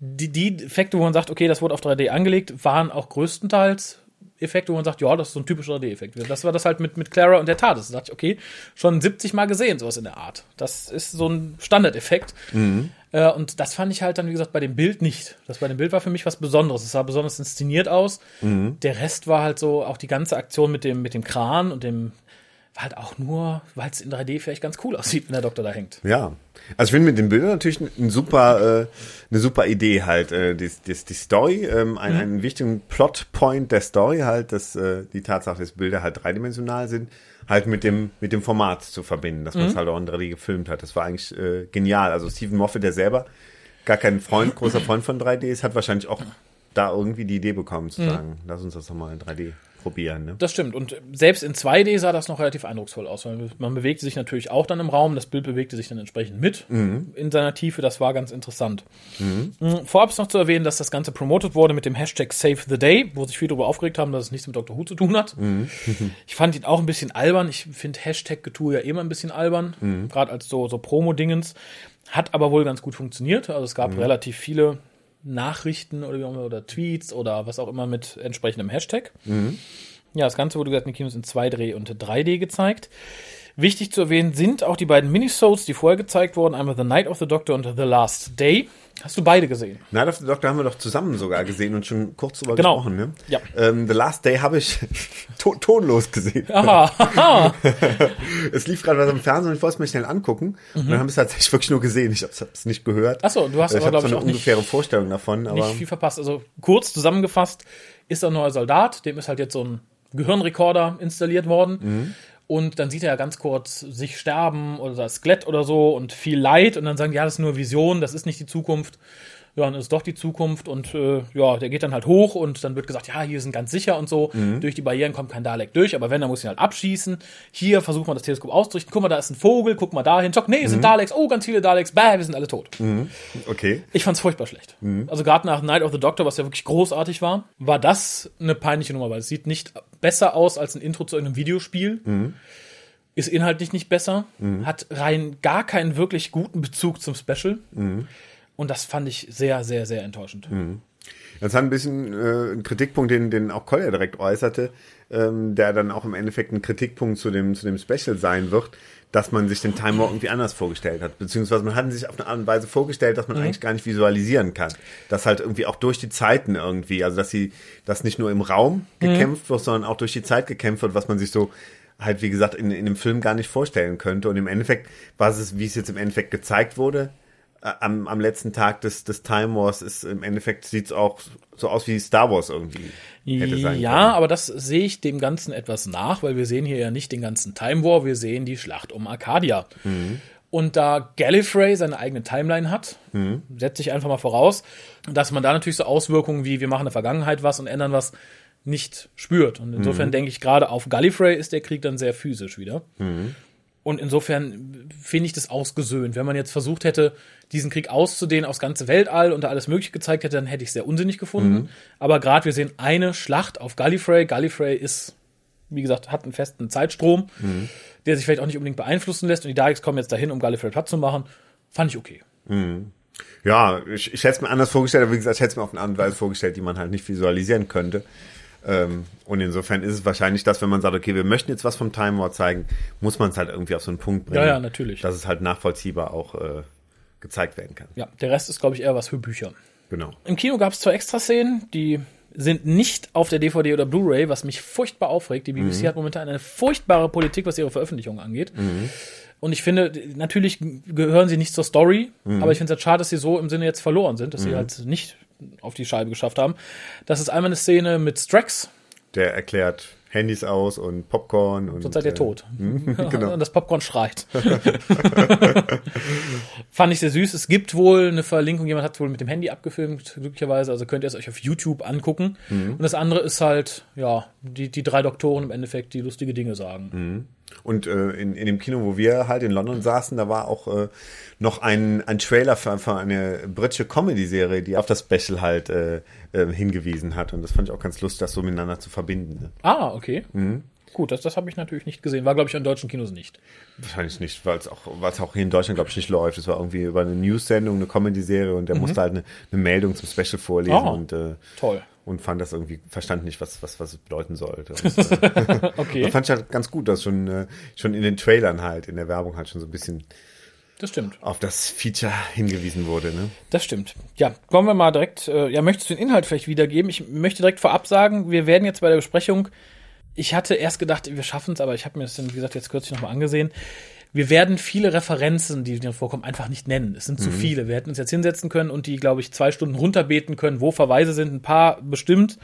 [0.00, 3.98] die, die Effekte, wo man sagt, okay, das wurde auf 3D angelegt, waren auch größtenteils
[4.40, 6.14] Effekte, wo man sagt, ja, das ist so ein typischer 3D-Effekt.
[6.30, 7.88] Das war das halt mit, mit Clara und der TARDIS.
[7.88, 8.38] Da dachte ich, okay,
[8.76, 10.44] schon 70 Mal gesehen, sowas in der Art.
[10.56, 12.34] Das ist so ein Standardeffekt.
[12.52, 12.90] Mhm.
[13.12, 15.36] Äh, und das fand ich halt dann, wie gesagt, bei dem Bild nicht.
[15.46, 16.82] Das bei dem Bild war für mich was Besonderes.
[16.84, 18.20] Es sah besonders inszeniert aus.
[18.42, 18.78] Mhm.
[18.82, 21.84] Der Rest war halt so, auch die ganze Aktion mit dem, mit dem Kran und
[21.84, 22.12] dem,
[22.74, 25.62] war halt auch nur, weil es in 3D vielleicht ganz cool aussieht, wenn der Doktor
[25.64, 26.00] da hängt.
[26.04, 26.32] Ja,
[26.76, 28.86] also ich finde mit den Bildern natürlich ein, super, äh,
[29.30, 30.30] eine super Idee halt.
[30.30, 32.20] Äh, die, die, die Story, ähm, ein, Mhm.
[32.20, 37.10] einen wichtigen Plotpoint der Story halt, dass äh, die Tatsache, dass Bilder halt dreidimensional sind,
[37.48, 39.70] halt mit dem mit dem Format zu verbinden, dass man Mhm.
[39.70, 40.82] es halt auch in 3D gefilmt hat.
[40.82, 42.12] Das war eigentlich äh, genial.
[42.12, 43.26] Also Stephen Moffat, der selber
[43.84, 46.22] gar kein Freund, großer Freund von 3D ist, hat wahrscheinlich auch
[46.74, 49.52] da irgendwie die Idee bekommen zu sagen, lass uns das doch mal in 3D
[49.82, 50.24] probieren.
[50.24, 50.36] Ne?
[50.38, 50.74] Das stimmt.
[50.74, 53.24] Und selbst in 2D sah das noch relativ eindrucksvoll aus.
[53.24, 55.14] Weil man bewegte sich natürlich auch dann im Raum.
[55.14, 57.82] Das Bild bewegte sich dann entsprechend mit in seiner Tiefe.
[57.82, 58.84] Das war ganz interessant.
[59.18, 59.52] Mhm.
[59.84, 62.78] Vorab ist noch zu erwähnen, dass das Ganze promotet wurde mit dem Hashtag Save the
[62.78, 64.76] Day, wo sich viele darüber aufgeregt haben, dass es nichts mit Dr.
[64.76, 65.36] Who zu tun hat.
[66.26, 67.48] ich fand ihn auch ein bisschen albern.
[67.48, 69.74] Ich finde Hashtag-Getue ja immer ein bisschen albern.
[70.08, 71.54] Gerade als so, so Promo-Dingens.
[72.10, 73.50] Hat aber wohl ganz gut funktioniert.
[73.50, 74.78] Also es gab relativ viele
[75.22, 79.12] Nachrichten oder, wie auch immer, oder Tweets oder was auch immer mit entsprechendem Hashtag.
[80.14, 82.88] Ja, das Ganze wurde gesagt in Kinos in 2D und 3D gezeigt.
[83.56, 86.54] Wichtig zu erwähnen sind auch die beiden Minisodes, die vorher gezeigt wurden.
[86.54, 88.68] Einmal The Night of the Doctor und The Last Day.
[89.02, 89.78] Hast du beide gesehen?
[89.92, 92.76] Night of the Doctor haben wir doch zusammen sogar gesehen und schon kurz drüber Genau.
[92.76, 92.96] gesprochen.
[92.96, 93.12] Ne?
[93.28, 93.38] Ja.
[93.56, 94.78] Ähm, The Last Day habe ich
[95.38, 96.46] to tonlos gesehen.
[96.52, 97.54] Aha.
[98.52, 100.56] Es lief gerade was im Fernsehen und ich wollte es mir schnell angucken.
[100.74, 102.12] Und dann habe ich es tatsächlich wirklich nur gesehen.
[102.12, 103.20] Ich habe es nicht gehört.
[103.22, 105.08] Ach so, du hast ich aber, habe glaub so ich, eine auch nicht- ungefähre Vorstellung
[105.10, 105.46] davon.
[105.46, 106.18] Aber nicht viel verpasst.
[106.18, 107.64] Also kurz zusammengefasst
[108.08, 109.80] ist ein neuer Soldat, dem ist halt jetzt so ein
[110.14, 112.14] Gehirnrekorder installiert worden.
[112.48, 116.14] Und dann sieht er ja ganz kurz sich sterben oder das Skelett oder so und
[116.14, 118.46] viel Leid und dann sagen, die, ja, das ist nur Vision, das ist nicht die
[118.46, 118.98] Zukunft.
[119.58, 122.62] Ja, dann ist doch die Zukunft und äh, ja, der geht dann halt hoch und
[122.62, 124.30] dann wird gesagt, ja, hier sind ganz sicher und so.
[124.60, 127.18] Durch die Barrieren kommt kein Dalek durch, aber wenn, dann muss ihn halt abschießen.
[127.50, 128.92] Hier versucht man das Teleskop auszurichten.
[128.92, 130.32] Guck mal, da ist ein Vogel, guck mal dahin.
[130.32, 131.12] Schock, nee, es sind Daleks.
[131.12, 131.90] Oh, ganz viele Daleks.
[131.92, 132.68] Bäh, wir sind alle tot.
[133.48, 133.82] okay.
[133.92, 134.76] Ich fand's furchtbar schlecht.
[135.08, 138.54] Also gerade nach Night of the Doctor, was ja wirklich großartig war, war das eine
[138.54, 142.00] peinliche Nummer, weil es sieht nicht besser aus als ein Intro zu irgendeinem Videospiel.
[143.14, 144.26] Ist inhaltlich nicht besser,
[144.64, 147.58] hat rein gar keinen wirklich guten Bezug zum Special.
[148.58, 150.48] Und das fand ich sehr, sehr, sehr enttäuschend.
[151.40, 154.70] Das hat ein bisschen äh, einen Kritikpunkt, den, den auch Collier direkt äußerte,
[155.12, 158.70] ähm, der dann auch im Endeffekt ein Kritikpunkt zu dem, zu dem Special sein wird,
[159.12, 161.20] dass man sich den Time Warp irgendwie anders vorgestellt hat.
[161.20, 163.72] Beziehungsweise man hat ihn sich auf eine Art und Weise vorgestellt, dass man eigentlich gar
[163.72, 164.72] nicht visualisieren kann.
[165.08, 167.52] Dass halt irgendwie auch durch die Zeiten irgendwie, also dass sie,
[167.84, 171.06] dass nicht nur im Raum gekämpft wird, sondern auch durch die Zeit gekämpft wird, was
[171.06, 171.52] man sich so
[172.00, 174.28] halt, wie gesagt, in, in dem Film gar nicht vorstellen könnte.
[174.28, 177.10] Und im Endeffekt, was es, wie es jetzt im Endeffekt gezeigt wurde,
[177.60, 181.20] am, am letzten Tag des, des Time Wars ist im Endeffekt sieht's auch
[181.56, 182.90] so aus wie Star Wars irgendwie.
[183.26, 184.04] Hätte sein ja, können.
[184.14, 187.20] aber das sehe ich dem Ganzen etwas nach, weil wir sehen hier ja nicht den
[187.20, 189.66] ganzen Time War, wir sehen die Schlacht um Arcadia.
[189.84, 190.20] Mhm.
[190.50, 193.42] Und da Gallifrey seine eigene Timeline hat, Mhm.
[193.58, 194.62] setze ich einfach mal voraus,
[195.12, 197.92] dass man da natürlich so Auswirkungen wie wir machen in der Vergangenheit was und ändern
[197.92, 198.12] was
[198.64, 199.60] nicht spürt.
[199.60, 200.12] Und insofern Mhm.
[200.12, 202.82] denke ich gerade auf Gallifrey ist der Krieg dann sehr physisch wieder.
[202.98, 203.34] Mhm.
[203.88, 206.14] Und insofern finde ich das ausgesöhnt.
[206.14, 207.14] Wenn man jetzt versucht hätte,
[207.52, 210.68] diesen Krieg auszudehnen aufs ganze Weltall und da alles Mögliche gezeigt hätte, dann hätte ich
[210.68, 211.54] es sehr unsinnig gefunden.
[211.54, 211.68] Mhm.
[211.98, 214.26] Aber gerade wir sehen eine Schlacht auf Gallifrey.
[214.26, 215.14] Gallifrey ist,
[215.70, 217.70] wie gesagt, hat einen festen Zeitstrom, Mhm.
[218.04, 219.46] der sich vielleicht auch nicht unbedingt beeinflussen lässt.
[219.46, 221.24] Und die Daleks kommen jetzt dahin, um Gallifrey platt zu machen.
[221.70, 222.20] Fand ich okay.
[223.42, 225.62] Ja, ich, ich hätte es mir anders vorgestellt, aber wie gesagt, ich hätte es mir
[225.62, 228.04] auf eine Art und Weise vorgestellt, die man halt nicht visualisieren könnte.
[228.68, 231.76] Ähm, und insofern ist es wahrscheinlich, dass wenn man sagt, okay, wir möchten jetzt was
[231.76, 232.66] vom Time War zeigen,
[233.00, 234.42] muss man es halt irgendwie auf so einen Punkt bringen.
[234.42, 235.00] Ja, ja, natürlich.
[235.00, 236.62] Dass es halt nachvollziehbar auch äh,
[237.20, 237.88] gezeigt werden kann.
[237.96, 239.52] Ja, der Rest ist, glaube ich, eher was für Bücher.
[239.88, 240.10] Genau.
[240.26, 242.00] Im Kino gab es zwei Extraszenen, die
[242.34, 245.46] sind nicht auf der DVD oder Blu-ray, was mich furchtbar aufregt.
[245.46, 248.52] Die BBC hat momentan eine furchtbare Politik, was ihre Veröffentlichung angeht.
[249.40, 252.98] Und ich finde, natürlich gehören sie nicht zur Story, aber ich finde es halt schade,
[252.98, 255.16] dass sie so im Sinne jetzt verloren sind, dass sie halt nicht
[255.60, 256.54] auf die Scheibe geschafft haben.
[257.06, 258.70] Das ist einmal eine Szene mit Strax,
[259.14, 261.82] Der erklärt Handys aus und Popcorn und.
[261.82, 262.44] sonst seid ihr äh, tot.
[262.58, 263.32] genau.
[263.32, 264.26] Und das Popcorn schreit.
[266.70, 267.34] Fand ich sehr süß.
[267.34, 271.04] Es gibt wohl eine Verlinkung, jemand hat wohl mit dem Handy abgefilmt, glücklicherweise, also könnt
[271.04, 272.36] ihr es euch auf YouTube angucken.
[272.48, 272.72] Mhm.
[272.72, 276.54] Und das andere ist halt, ja, die, die drei Doktoren im Endeffekt, die lustige Dinge
[276.54, 276.90] sagen.
[276.92, 277.26] Mhm.
[277.62, 280.66] Und äh, in, in dem Kino, wo wir halt in London saßen, da war auch
[280.68, 280.88] äh,
[281.38, 286.02] noch ein, ein Trailer für, für eine britische Comedy-Serie, die auf das Special halt äh,
[286.32, 287.32] äh, hingewiesen hat.
[287.32, 289.42] Und das fand ich auch ganz lustig, das so miteinander zu verbinden.
[289.42, 289.50] Ne?
[289.62, 290.24] Ah, okay.
[290.32, 290.64] Mhm.
[290.98, 292.24] Gut, das, das habe ich natürlich nicht gesehen.
[292.24, 293.38] War, glaube ich, an deutschen Kinos nicht.
[293.76, 294.84] Wahrscheinlich nicht, weil es auch,
[295.20, 296.38] auch hier in Deutschland, glaube ich, nicht läuft.
[296.38, 299.94] Es war irgendwie über eine News-Sendung, eine Comedy-Serie und der musste halt eine, eine Meldung
[299.94, 300.90] zum Special vorlesen Ah.
[300.90, 301.80] und, äh, Toll.
[302.04, 304.72] und fand das irgendwie, verstand nicht, was, was, was es bedeuten sollte.
[304.72, 307.46] Und, äh, Okay, Das fand ich halt ganz gut, dass schon, äh,
[307.76, 310.02] schon in den Trailern halt, in der Werbung halt schon so ein bisschen
[310.80, 311.16] das stimmt.
[311.22, 313.12] auf das Feature hingewiesen wurde.
[313.12, 313.30] Ne?
[313.50, 313.94] Das stimmt.
[314.16, 315.28] Ja, kommen wir mal direkt.
[315.28, 316.88] Äh, ja, möchtest du den Inhalt vielleicht wiedergeben?
[316.90, 319.48] Ich möchte direkt vorab sagen, wir werden jetzt bei der Besprechung.
[320.18, 322.56] Ich hatte erst gedacht, wir schaffen es, aber ich habe mir das dann, wie gesagt,
[322.56, 323.50] jetzt kürzlich nochmal angesehen.
[324.12, 326.94] Wir werden viele Referenzen, die drin vorkommen, einfach nicht nennen.
[326.96, 327.68] Es sind zu viele.
[327.68, 330.72] Wir hätten uns jetzt hinsetzen können und die, glaube ich, zwei Stunden runterbeten können, wo
[330.72, 331.32] Verweise sind.
[331.32, 332.38] Ein paar bestimmt.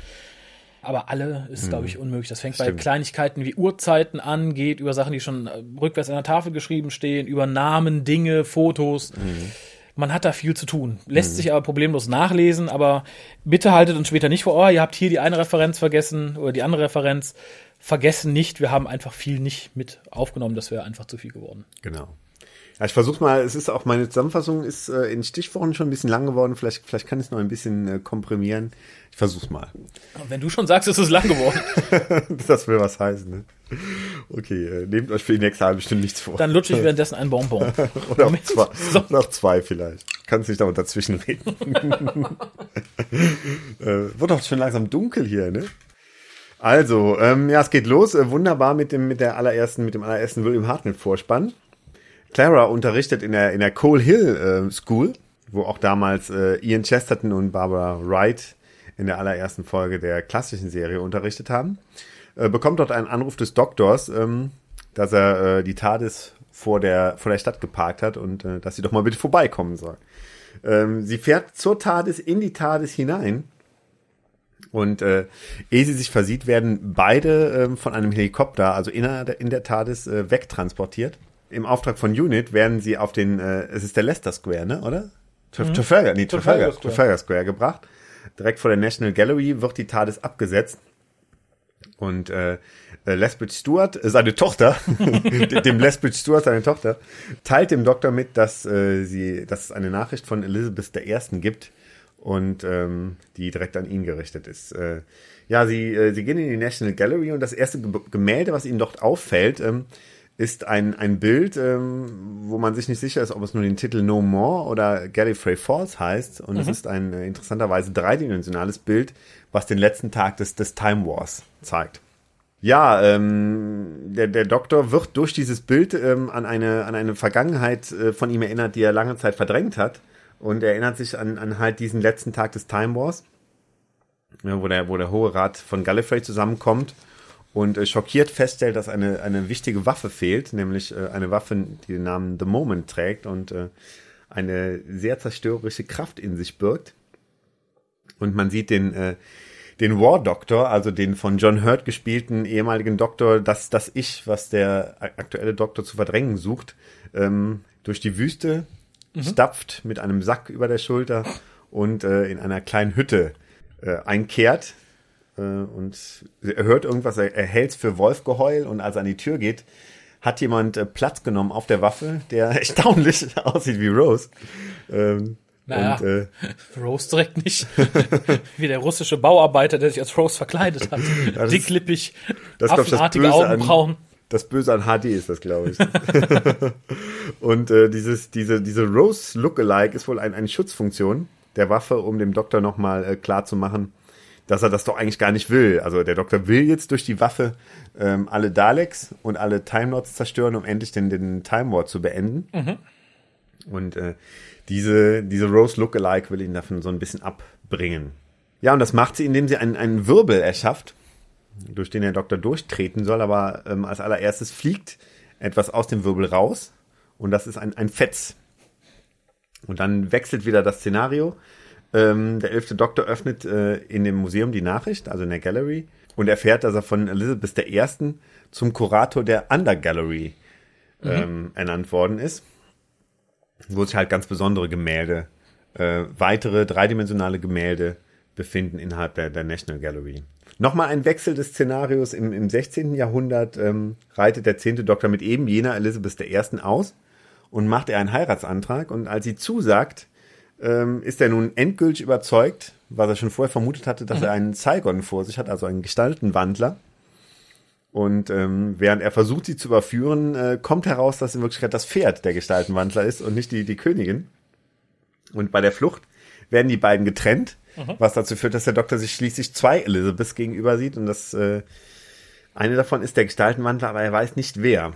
[0.83, 2.29] Aber alle ist, glaube ich, unmöglich.
[2.29, 2.81] Das fängt bei Stimmt.
[2.81, 6.91] Kleinigkeiten wie Uhrzeiten an, geht über Sachen, die schon äh, rückwärts an der Tafel geschrieben
[6.91, 9.13] stehen, über Namen, Dinge, Fotos.
[9.97, 10.99] Man hat da viel zu tun.
[11.07, 13.05] Lässt sich aber problemlos nachlesen, aber
[13.45, 16.53] bitte haltet uns später nicht vor, oh, ihr habt hier die eine Referenz vergessen oder
[16.53, 17.35] die andere Referenz.
[17.79, 21.65] Vergessen nicht, wir haben einfach viel nicht mit aufgenommen, das wäre einfach zu viel geworden.
[21.83, 22.09] Genau.
[22.79, 25.91] Ja, ich versuche mal, es ist auch meine Zusammenfassung ist äh, in Stichworten schon ein
[25.91, 26.57] bisschen lang geworden.
[26.57, 28.73] Vielleicht, vielleicht kann ich es noch ein bisschen äh, komprimieren.
[29.13, 29.69] Ich versuch's mal.
[30.29, 31.61] Wenn du schon sagst, es ist lang geworden,
[32.49, 33.31] das will was heißen.
[33.31, 33.45] Ne?
[34.29, 36.37] Okay, äh, nehmt euch für die nächste halbe Stunde nichts vor.
[36.37, 37.73] dann lutsche ich währenddessen ein Bonbon.
[38.11, 39.05] Oder auch zwei, So.
[39.09, 40.05] oder auch zwei vielleicht.
[40.27, 41.55] Kannst nicht dauernd dazwischen reden.
[43.81, 45.65] äh, wird doch schon langsam dunkel hier, ne?
[46.59, 48.15] Also, ähm, ja, es geht los.
[48.15, 51.53] Äh, wunderbar mit dem, mit der allerersten, mit dem allerersten William Hartnett Vorspann.
[52.35, 55.15] Clara unterrichtet in der, in der Cole Hill äh, School,
[55.51, 58.57] wo auch damals äh, Ian Chesterton und Barbara Wright
[58.99, 61.79] in der allerersten Folge der klassischen Serie unterrichtet haben.
[62.37, 64.51] Äh, bekommt dort einen Anruf des Doktors, ähm,
[64.95, 68.77] dass er äh, die TARDIS vor der, vor der Stadt geparkt hat und äh, dass
[68.77, 69.97] sie doch mal bitte vorbeikommen soll.
[70.65, 73.45] Ähm, sie fährt zur TARDIS in die TARDIS hinein
[74.73, 75.27] und äh,
[75.71, 79.63] ehe sie sich versieht, werden beide ähm, von einem Helikopter, also in der, in der
[79.63, 81.17] TARDIS, äh, wegtransportiert.
[81.55, 84.81] Im Auftrag von Unit werden sie auf den, äh, es ist der Leicester Square, ne,
[84.83, 85.11] oder?
[85.53, 86.95] Traf Trafalgar, nee, Trafalgar, Trafalgar Square.
[86.95, 87.89] Trafalgar Square gebracht.
[88.39, 90.79] Direkt vor der National Gallery wird die TARDIS abgesetzt.
[91.99, 92.59] Und äh,
[93.07, 96.99] äh, Lethbridge Stewart, äh, seine Tochter, dem Lethbridge Stewart, seine Tochter,
[97.45, 101.41] teilt dem Doktor mit, dass äh, sie, dass es eine Nachricht von Elizabeth I.
[101.41, 101.71] gibt
[102.19, 104.73] und ähm, die direkt an ihn gerichtet ist.
[104.73, 105.03] Äh,
[105.49, 108.65] ja, sie, äh, sie gehen in die National Gallery und das erste Ge Gemälde, was
[108.65, 109.85] ihnen dort auffällt, ähm,
[110.37, 112.07] ist ein, ein Bild, ähm,
[112.47, 115.57] wo man sich nicht sicher ist, ob es nur den Titel No More oder Gallifrey
[115.57, 116.41] Falls heißt.
[116.41, 119.15] Und es ist ein äh, interessanterweise dreidimensionales Bild,
[119.53, 122.01] was den letzten Tag des, des Time Wars zeigt.
[122.61, 127.93] Ja, ähm, der, der Doktor wird durch dieses Bild ähm, an, eine, an eine Vergangenheit
[127.93, 130.01] äh, von ihm erinnert, die er lange Zeit verdrängt hat.
[130.41, 133.23] Und er erinnert sich an, an halt diesen letzten Tag des Time Wars,
[134.43, 136.95] ja, wo, der, wo der Hohe Rat von Gallifrey zusammenkommt
[137.55, 141.93] und äh, schockiert feststellt, dass eine, eine wichtige Waffe fehlt, nämlich äh, eine Waffe, die
[141.93, 143.69] den Namen The Moment trägt und äh,
[144.29, 146.95] eine sehr zerstörerische Kraft in sich birgt.
[148.19, 149.15] Und man sieht den, äh,
[149.81, 154.49] den War Doctor, also den von John Hurt gespielten ehemaligen Doktor, das, das Ich, was
[154.49, 156.75] der aktuelle Doktor zu verdrängen sucht,
[157.15, 158.67] ähm, durch die Wüste
[159.15, 159.23] mhm.
[159.23, 161.25] stapft mit einem Sack über der Schulter
[161.71, 163.33] und äh, in einer kleinen Hütte
[163.81, 164.75] äh, einkehrt.
[165.37, 165.97] Äh, und
[166.43, 169.65] er hört irgendwas, er, er hält für Wolfgeheul und als er an die Tür geht,
[170.21, 174.29] hat jemand äh, Platz genommen auf der Waffe, der erstaunlich aussieht wie Rose.
[174.91, 176.27] Ähm, naja, und, äh,
[176.81, 177.67] Rose direkt nicht.
[178.59, 181.01] Wie der russische Bauarbeiter, der sich als Rose verkleidet hat.
[181.35, 182.13] Ja, Dicklippig,
[182.59, 183.93] das, affenartige Augenbrauen.
[183.93, 183.97] An,
[184.29, 185.79] das Böse an HD ist das, glaube ich.
[187.41, 192.19] und äh, dieses, diese, diese Rose Lookalike ist wohl ein, eine Schutzfunktion der Waffe, um
[192.19, 193.93] dem Doktor nochmal äh, klar zu machen,
[194.47, 195.81] dass er das doch eigentlich gar nicht will.
[195.81, 197.53] Also der Doktor will jetzt durch die Waffe
[197.99, 202.03] ähm, alle Daleks und alle Time Lords zerstören, um endlich den, den Time War zu
[202.03, 202.49] beenden.
[202.53, 202.79] Mhm.
[203.73, 204.15] Und äh,
[204.69, 208.13] diese, diese Rose Lookalike will ihn davon so ein bisschen abbringen.
[208.61, 210.95] Ja, und das macht sie, indem sie einen, einen Wirbel erschafft,
[211.69, 214.99] durch den der Doktor durchtreten soll, aber ähm, als allererstes fliegt
[215.39, 216.73] etwas aus dem Wirbel raus
[217.19, 218.37] und das ist ein, ein Fetz.
[219.67, 221.37] Und dann wechselt wieder das Szenario.
[221.95, 225.87] Ähm, der elfte Doktor öffnet äh, in dem Museum die Nachricht, also in der Gallery,
[226.17, 228.15] und erfährt, dass er von Elizabeth I.
[228.51, 230.35] zum Kurator der Under Gallery
[231.03, 231.11] mhm.
[231.11, 231.51] ähm, mhm.
[231.55, 232.43] ernannt worden ist
[233.69, 235.29] wo sich halt ganz besondere Gemälde,
[235.75, 237.97] äh, weitere dreidimensionale Gemälde
[238.35, 240.25] befinden innerhalb der, der National Gallery.
[240.59, 242.13] Nochmal ein Wechsel des Szenarios.
[242.13, 242.95] Im, im 16.
[242.95, 246.61] Jahrhundert ähm, reitet der zehnte Doktor mit eben jener Elizabeth I.
[246.61, 246.95] aus
[247.51, 248.91] und macht er einen Heiratsantrag.
[248.91, 250.09] Und als sie zusagt,
[250.65, 254.25] ähm, ist er nun endgültig überzeugt, was er schon vorher vermutet hatte, dass mhm.
[254.25, 256.79] er einen Saigon vor sich hat, also einen Gestaltenwandler.
[257.93, 261.85] Und ähm, während er versucht, sie zu überführen, äh, kommt heraus, dass in Wirklichkeit das
[261.85, 264.29] Pferd der Gestaltenwandler ist und nicht die, die Königin.
[265.33, 266.03] Und bei der Flucht
[266.51, 267.95] werden die beiden getrennt, mhm.
[267.99, 270.97] was dazu führt, dass der Doktor sich schließlich zwei Elizabeths gegenüber sieht.
[270.97, 271.63] Und das äh,
[272.55, 274.93] eine davon ist der Gestaltenwandler, aber er weiß nicht wer.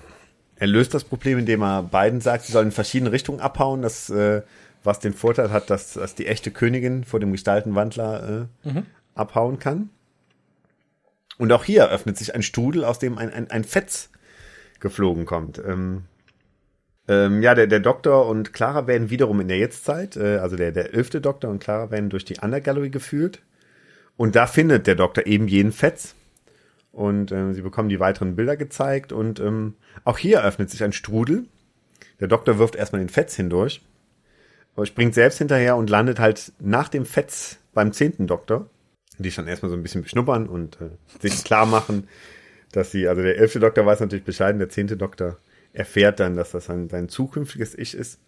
[0.56, 4.10] Er löst das Problem, indem er beiden sagt, sie sollen in verschiedene Richtungen abhauen, das,
[4.10, 4.42] äh,
[4.84, 8.86] was den Vorteil hat, dass, dass die echte Königin vor dem Gestaltenwandler äh, mhm.
[9.14, 9.90] abhauen kann.
[11.38, 14.10] Und auch hier öffnet sich ein Strudel, aus dem ein, ein, ein Fetz
[14.80, 15.58] geflogen kommt.
[15.58, 16.04] Ähm,
[17.06, 20.72] ähm, ja, der, der Doktor und Clara werden wiederum in der Jetztzeit, äh, also der,
[20.72, 23.40] der elfte Doktor und Clara werden durch die Undergallery geführt.
[24.16, 26.14] Und da findet der Doktor eben jenen Fetz.
[26.92, 29.12] Und äh, sie bekommen die weiteren Bilder gezeigt.
[29.12, 31.46] Und ähm, auch hier öffnet sich ein Strudel.
[32.20, 33.80] Der Doktor wirft erstmal den Fetz hindurch,
[34.86, 38.68] springt selbst hinterher und landet halt nach dem Fetz beim zehnten Doktor
[39.18, 42.08] die schon erstmal so ein bisschen beschnuppern und äh, sich klar machen,
[42.72, 45.38] dass sie, also der elfte Doktor weiß natürlich Bescheid, der zehnte Doktor
[45.72, 48.20] erfährt dann, dass das sein, sein zukünftiges Ich ist.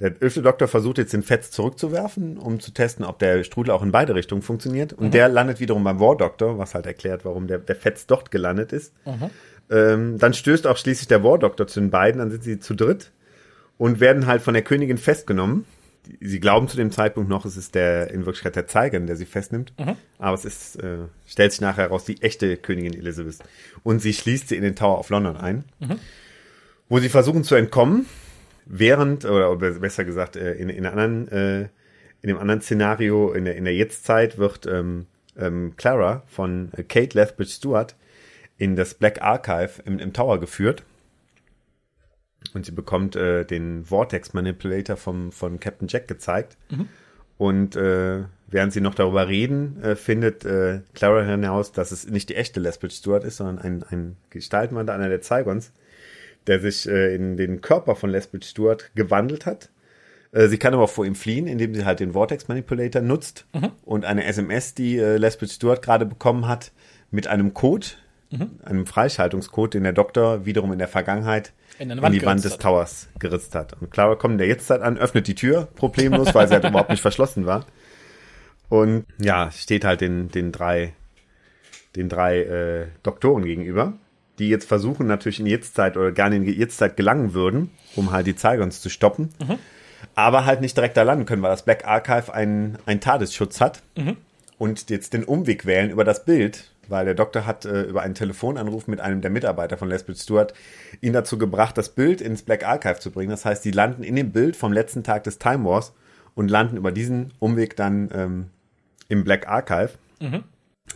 [0.00, 3.82] Der elfte Doktor versucht jetzt den Fetz zurückzuwerfen, um zu testen, ob der Strudel auch
[3.82, 4.92] in beide Richtungen funktioniert.
[4.92, 5.10] Und mhm.
[5.12, 8.72] der landet wiederum beim War Doktor, was halt erklärt, warum der, der Fetz dort gelandet
[8.72, 8.92] ist.
[9.06, 9.30] Mhm.
[9.70, 12.74] Ähm, dann stößt auch schließlich der War Doktor zu den beiden, dann sind sie zu
[12.74, 13.12] dritt
[13.78, 15.64] und werden halt von der Königin festgenommen
[16.20, 19.26] sie glauben zu dem Zeitpunkt noch, es ist der in Wirklichkeit der Zeiger, der sie
[19.26, 19.72] festnimmt.
[19.78, 19.96] Mhm.
[20.18, 23.38] Aber es ist, äh, stellt sich nachher heraus, die echte Königin Elizabeth.
[23.82, 25.98] Und sie schließt sie in den Tower of London ein, mhm.
[26.88, 28.06] wo sie versuchen zu entkommen,
[28.66, 31.60] während, oder, besser gesagt, äh, in, in, anderen, äh,
[32.22, 35.06] in dem anderen Szenario, in der, in der Jetztzeit wird ähm,
[35.38, 37.96] ähm, Clara von Kate Lethbridge Stewart
[38.56, 40.84] in das Black Archive im, im Tower geführt
[42.54, 46.56] und sie bekommt äh, den Vortex Manipulator vom, von Captain Jack gezeigt.
[46.70, 46.88] Mhm.
[47.36, 52.28] Und äh, während sie noch darüber reden, äh, findet äh, Clara hinaus, dass es nicht
[52.28, 55.72] die echte Lethbridge Stewart ist, sondern ein, ein Gestaltmann, einer der Zeigons,
[56.46, 59.70] der sich äh, in den Körper von Lethbridge Stewart gewandelt hat.
[60.30, 63.46] Äh, sie kann aber auch vor ihm fliehen, indem sie halt den Vortex Manipulator nutzt
[63.52, 63.72] mhm.
[63.84, 66.70] und eine SMS, die äh, Lethbridge Stewart gerade bekommen hat,
[67.10, 67.86] mit einem Code,
[68.30, 68.50] mhm.
[68.64, 72.62] einem Freischaltungscode, den der Doktor wiederum in der Vergangenheit in, in die Wand des hat.
[72.62, 73.74] Towers geritzt hat.
[73.80, 76.90] Und Clara kommt in der Jetztzeit an, öffnet die Tür, problemlos, weil sie halt überhaupt
[76.90, 77.66] nicht verschlossen war.
[78.68, 80.94] Und ja, steht halt den, den drei,
[81.96, 83.94] den drei äh, Doktoren gegenüber,
[84.38, 88.36] die jetzt versuchen, natürlich in Jetztzeit oder gerne in Jetztzeit gelangen würden, um halt die
[88.36, 89.30] Zeigons zu stoppen.
[89.40, 89.58] Mhm.
[90.14, 93.82] Aber halt nicht direkt da landen können, weil das Black Archive einen, einen Tadesschutz hat.
[93.96, 94.16] Mhm.
[94.58, 98.14] Und jetzt den Umweg wählen über das Bild, weil der Doktor hat äh, über einen
[98.14, 100.54] Telefonanruf mit einem der Mitarbeiter von Lesbitt Stewart
[101.00, 103.30] ihn dazu gebracht, das Bild ins Black Archive zu bringen.
[103.30, 105.92] Das heißt, sie landen in dem Bild vom letzten Tag des Time Wars
[106.34, 108.46] und landen über diesen Umweg dann ähm,
[109.08, 109.90] im Black Archive.
[110.20, 110.44] Mhm.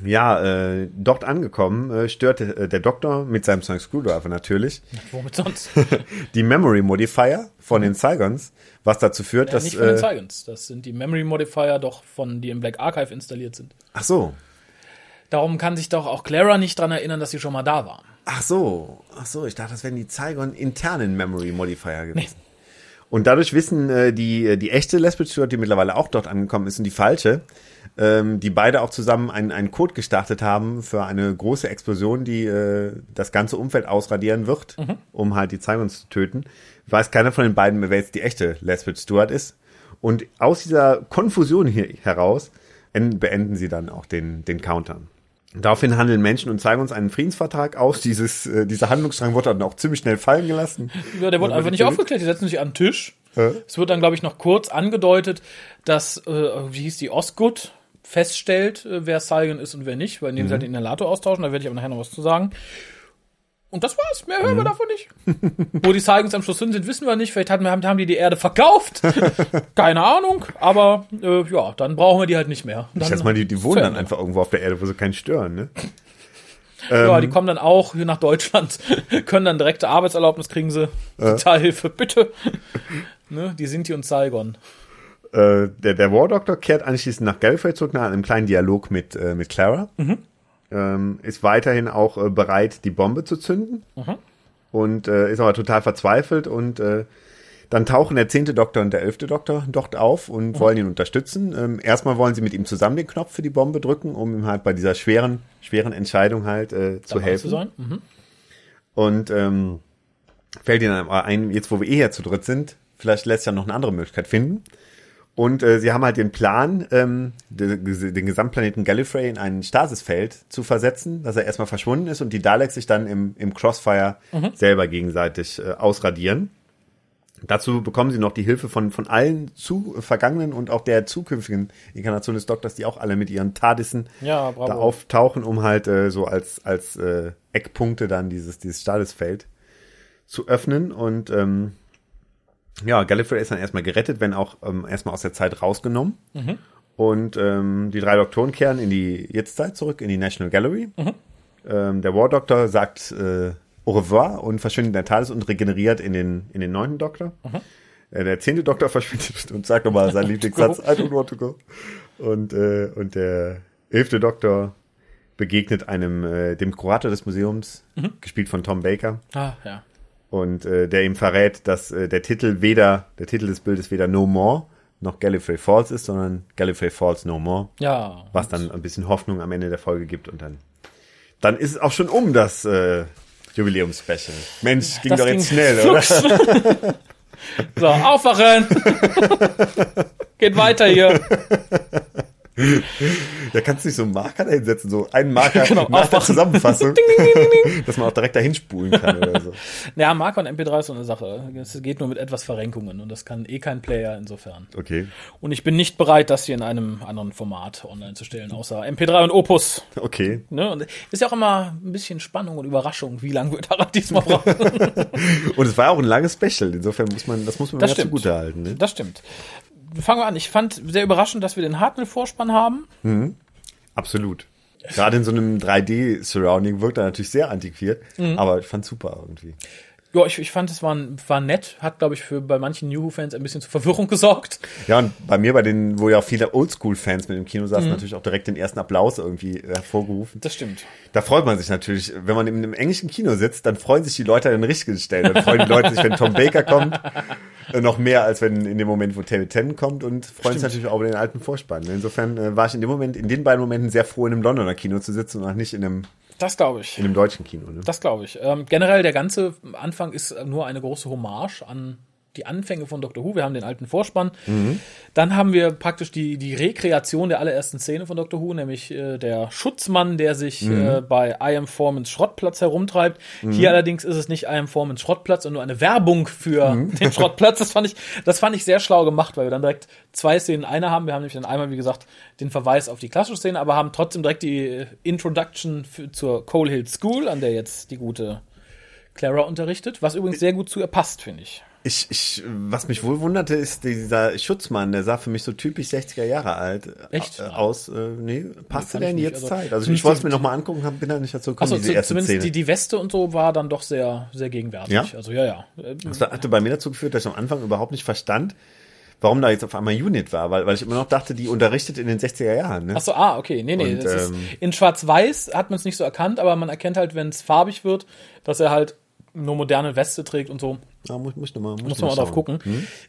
[0.05, 5.35] Ja, äh, dort angekommen, äh, störte äh, der Doktor mit seinem Sonic Screwdriver natürlich Womit
[5.35, 5.70] sonst?
[6.35, 8.53] die Memory Modifier von den Cygons,
[8.85, 9.64] was dazu führt, Ja, dass.
[9.64, 10.44] nicht von den Äh, Cygons.
[10.44, 13.74] Das sind die Memory Modifier doch von, die im Black Archive installiert sind.
[13.94, 14.35] ach so,
[15.31, 18.03] Darum kann sich doch auch Clara nicht dran erinnern, dass sie schon mal da war.
[18.25, 19.47] ach so, ach so.
[19.47, 22.37] Ich dachte, das wären die Zygon internen Memory Modifier gewesen.
[23.11, 26.79] Und dadurch wissen äh, die die echte Lesbeth Stewart, die mittlerweile auch dort angekommen ist,
[26.79, 27.41] und die falsche,
[27.97, 32.45] ähm, die beide auch zusammen einen, einen Code gestartet haben für eine große Explosion, die
[32.45, 34.77] äh, das ganze Umfeld ausradieren wird,
[35.12, 36.45] um halt die Cygons zu töten.
[36.87, 39.57] Weiß keiner von den beiden mehr, wer jetzt die echte Lesbeth Stewart ist.
[40.03, 42.51] Und aus dieser Konfusion hier heraus
[42.93, 45.09] en- beenden sie dann auch den, den Countdown.
[45.55, 48.01] Daraufhin handeln Menschen und zeigen uns einen Friedensvertrag aus.
[48.03, 50.91] Dieses, äh, dieser Handlungsstrang wurde dann auch ziemlich schnell fallen gelassen.
[51.21, 52.21] Ja, der wurde einfach nicht aufgeklärt.
[52.21, 53.15] Die setzen sich an den Tisch.
[53.35, 53.53] Ja.
[53.67, 55.41] Es wird dann, glaube ich, noch kurz angedeutet,
[55.85, 56.31] dass, äh,
[56.71, 60.49] wie hieß die, Osgood feststellt, äh, wer Cygon ist und wer nicht, weil indem Mhm.
[60.49, 61.43] sie halt den Inhalator austauschen.
[61.45, 62.51] Da werde ich aber nachher noch was zu sagen.
[63.70, 64.26] Und das war's.
[64.26, 64.44] Mehr Mhm.
[64.44, 65.09] hören wir davon nicht.
[65.87, 67.33] Wo die Cygons am Schluss hin sind, wissen wir nicht.
[67.33, 69.02] Vielleicht haben, haben die die Erde verkauft.
[69.74, 70.44] Keine Ahnung.
[70.59, 72.88] Aber äh, ja, dann brauchen wir die halt nicht mehr.
[72.94, 74.94] Ich Dann, schätze mal, die, die wohnen dann einfach irgendwo auf der Erde, wo sie
[74.94, 75.68] keinen stören, ne?
[76.90, 77.22] Ja, Ähm.
[77.22, 78.78] die kommen dann auch hier nach Deutschland,
[79.26, 80.88] können dann direkte Arbeitserlaubnis kriegen sie.
[81.18, 82.33] Sozialhilfe, bitte.
[83.28, 84.57] ne, die Sinti und Saigon.
[85.33, 89.16] Äh, der, der War Doctor kehrt anschließend nach Gallifrey zurück nach einem kleinen Dialog mit,
[89.16, 89.88] äh, mit Clara.
[90.70, 93.83] Ähm, ist weiterhin auch äh, bereit, die Bombe zu zünden.
[94.70, 97.07] Und äh, ist aber total verzweifelt und äh,
[97.70, 101.54] dann tauchen der zehnte Doktor und der elfte Doktor dort auf und wollen ihn unterstützen.
[101.57, 104.46] Ähm, erstmal wollen sie mit ihm zusammen den Knopf für die Bombe drücken, um ihm
[104.46, 107.42] halt bei dieser schweren, schweren Entscheidung halt äh, zu dabei helfen.
[107.42, 107.68] Zu sein.
[107.76, 108.02] Mhm.
[108.94, 109.81] Und ähm,
[110.64, 113.52] fällt ihnen ein, jetzt wo wir eh hier zu dritt sind, vielleicht lässt sich ja
[113.52, 114.64] noch eine andere Möglichkeit finden.
[115.38, 120.37] Und äh, sie haben halt den Plan, ähm, den, den Gesamtplaneten Gallifrey in ein Stasisfeld
[120.48, 124.16] zu versetzen, dass er erstmal verschwunden ist und die Daleks sich dann im, im Crossfire
[124.55, 126.51] selber gegenseitig äh, ausradieren.
[127.46, 131.68] Dazu bekommen sie noch die Hilfe von, von allen zu vergangenen und auch der zukünftigen
[131.94, 136.11] Inkarnation des Doktors, die auch alle mit ihren TARDISen Ja, da auftauchen, um halt äh,
[136.11, 139.46] so als, als äh, Eckpunkte dann dieses, dieses Stasisfeld
[140.27, 140.90] zu öffnen.
[140.90, 141.74] Und ähm,
[142.87, 146.14] ja, Gallifrey ist dann erstmal gerettet, wenn auch ähm, erstmal aus der Zeit rausgenommen.
[146.97, 150.88] Und ähm, die drei Doktoren kehren in die Jetztzeit zurück, in die National Gallery.
[151.69, 153.53] Ähm, der War Doctor sagt äh,
[153.85, 157.33] Au revoir und verschwindet in der TARDIS und regeneriert in den, in den neunten Doktor.
[158.11, 161.57] Äh, der zehnte Doktor verschwindet und sagt nochmal seinen Lieblingssatz, I don't want to go.
[162.19, 163.59] Und, äh, und der
[163.91, 164.75] elfte Doktor
[165.37, 167.85] begegnet einem, äh, dem Kurator des Museums,
[168.21, 169.83] gespielt von Tom Baker Ah, ja.
[170.31, 174.07] Und äh, der ihm verrät, dass äh, der Titel weder, der Titel des Bildes weder
[174.09, 174.67] No More
[175.01, 178.25] noch Gallifrey Falls ist, sondern Gallifrey Falls No More, Ja.
[178.33, 180.59] was dann ein bisschen Hoffnung am Ende der Folge gibt und dann,
[181.41, 183.05] dann ist es auch schon um das äh,
[183.55, 184.37] Jubiläumspecial.
[184.62, 186.25] Mensch, ging Das doch jetzt ging schnell, flugs.
[186.25, 186.95] oder?
[187.79, 188.67] So, aufwachen!
[190.38, 191.21] Geht weiter hier.
[193.53, 196.21] Da kannst du nicht so einen Marker da hinsetzen, so einen Marker Genau, nach der.
[196.21, 196.94] Zusammenfassung,
[197.87, 199.53] dass man auch direkt dahin spulen kann oder so.
[199.97, 201.51] Ja, Marker und MP3 ist so eine Sache.
[201.55, 204.66] Es geht nur mit etwas Verrenkungen und das kann eh kein Player insofern.
[204.77, 205.07] Okay,
[205.40, 208.83] Und ich bin nicht bereit, das hier in einem anderen Format online zu stellen, außer
[208.83, 209.83] MP3 und Opus.
[209.97, 210.44] okay.
[210.51, 210.71] Ne?
[210.71, 214.23] Und ist ja auch immer ein bisschen Spannung und Überraschung, wie lange wird Harald diesmal
[214.23, 214.55] brauchen.
[215.57, 218.09] Und es war auch ein langes Special, insofern muss man, das muss man Das stimmt.
[218.11, 218.62] zugute halten.
[218.62, 218.75] Ne?
[218.75, 219.23] Das stimmt.
[220.01, 220.37] Fangen wir an.
[220.37, 222.87] Ich fand sehr überraschend, dass wir den Hartnell-Vorspann haben.
[223.94, 224.46] Absolut.
[224.94, 228.38] Gerade in so einem 3D-Surrounding wirkt er natürlich sehr antiquiert, Mhm.
[228.38, 229.55] aber ich fand super irgendwie.
[230.14, 231.77] Ja, ich, ich fand, es war, war nett.
[231.81, 234.59] Hat, glaube ich, für bei manchen New Who-Fans ein bisschen zur Verwirrung gesorgt.
[234.87, 237.68] Ja, und bei mir, bei den, wo ja auch viele Oldschool-Fans mit im Kino Mhm.
[237.68, 240.40] saßen, natürlich auch direkt den ersten Applaus irgendwie hervorgerufen.
[240.40, 240.85] Das stimmt.
[241.12, 244.16] Da freut man sich natürlich, wenn man in einem englischen Kino sitzt, dann freuen sich
[244.16, 245.35] die Leute an den richtigen Stellen.
[245.35, 246.99] Dann freuen die Leute sich, wenn Tom Baker kommt,
[247.75, 250.62] äh, noch mehr als wenn in dem Moment, wo David Tennant kommt und freuen sich
[250.62, 251.83] natürlich auch über den alten Vorspann.
[251.83, 254.40] Insofern äh, war ich in dem Moment, in den beiden Momenten sehr froh, in einem
[254.42, 256.03] Londoner Kino zu sitzen und auch nicht in einem,
[256.38, 256.98] Das glaube ich.
[256.98, 257.70] in einem deutschen Kino.
[257.70, 257.81] Ne?
[257.85, 258.38] Das glaube ich.
[258.40, 261.98] Ähm, generell, der ganze Anfang ist nur eine große Hommage an
[262.37, 263.35] die Anfänge von Doctor Who.
[263.35, 264.31] Wir haben den alten Vorspann.
[265.14, 269.19] Dann haben wir praktisch die, die Rekreation der allerersten Szene von Doctor Who, nämlich äh,
[269.19, 273.21] der Schutzmann, der sich äh, bei I Am Formans Schrottplatz herumtreibt.
[273.41, 277.12] Hier allerdings ist es nicht I Am Formans Schrottplatz, sondern nur eine Werbung für den
[277.12, 277.59] Schrottplatz.
[277.59, 280.62] Das fand ich, das fand ich sehr schlau gemacht, weil wir dann direkt zwei Szenen
[280.62, 281.07] in einer haben.
[281.07, 282.07] Wir haben nämlich dann einmal, wie gesagt,
[282.41, 286.47] den Verweis auf die klassische Szene, aber haben trotzdem direkt die äh, Introduction für, zur
[286.47, 288.43] Coal Hill School, an der jetzt die gute
[289.14, 291.64] Clara unterrichtet, was übrigens sehr gut zu ihr passt, finde ich.
[291.85, 295.87] Ich, ich, was mich wohl wunderte, ist dieser Schutzmann, der sah für mich so typisch
[295.88, 297.38] 60er Jahre alt Echt?
[297.38, 297.88] äh, aus.
[297.88, 299.35] Äh, nee, passte Nee, der in jetzt.
[299.37, 299.73] Also, Zeit?
[299.73, 302.03] Also ich wollte es mir nochmal angucken, hab, bin da nicht dazu gekommen, diese zu,
[302.09, 302.43] zumindest Szene.
[302.43, 304.93] die, die Weste und so war dann doch sehr, sehr gegenwärtig.
[304.93, 305.07] Ja?
[305.14, 305.64] Also ja, ja.
[305.77, 308.57] Äh, Das hatte bei mir dazu geführt, dass ich am Anfang überhaupt nicht verstand,
[309.21, 311.97] warum da jetzt auf einmal Unit war, weil, weil ich immer noch dachte, die unterrichtet
[311.99, 312.87] in den 60er Jahren.
[312.87, 312.97] Ne?
[312.97, 313.62] Achso, ah, okay.
[313.62, 313.95] Nee, nee.
[313.95, 316.97] Und, das ist, ähm, in Schwarz-Weiß hat man es nicht so erkannt, aber man erkennt
[316.97, 318.05] halt, wenn es farbig wird,
[318.45, 318.97] dass er halt
[319.44, 320.79] nur moderne Weste trägt und so.
[321.09, 322.59] Ja, muss, muss, mal, muss, Muss man mal drauf gucken.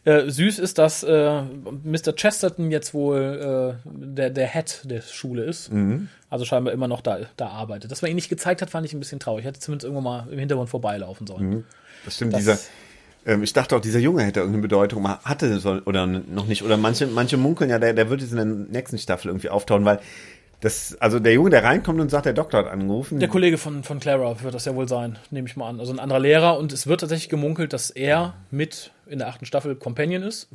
[0.05, 1.41] Äh, süß ist, dass äh,
[1.83, 2.13] Mr.
[2.15, 5.71] Chesterton jetzt wohl äh, der, der Head der Schule ist.
[6.29, 7.91] Also scheinbar immer noch da, da arbeitet.
[7.91, 9.45] Dass man ihn nicht gezeigt hat, fand ich ein bisschen traurig.
[9.45, 11.65] Hätte zumindest irgendwo mal im Hintergrund vorbeilaufen sollen.
[12.05, 12.57] Das stimmt, Das- dieser,
[13.25, 16.63] ähm, ich dachte auch, dieser Junge hätte irgendeine Bedeutung, hatte soll, oder noch nicht.
[16.63, 19.83] Oder manche, manche munkeln ja, der, der wird jetzt in der nächsten Staffel irgendwie auftauchen,
[19.85, 19.99] weil
[20.61, 23.19] das, also der Junge, der reinkommt und sagt, der Doktor hat angerufen.
[23.19, 25.79] Der Kollege von, von Clara wird das ja wohl sein, nehme ich mal an.
[25.79, 26.57] Also ein anderer Lehrer.
[26.57, 30.49] Und es wird tatsächlich gemunkelt, dass er mit in der achten Staffel Companion ist.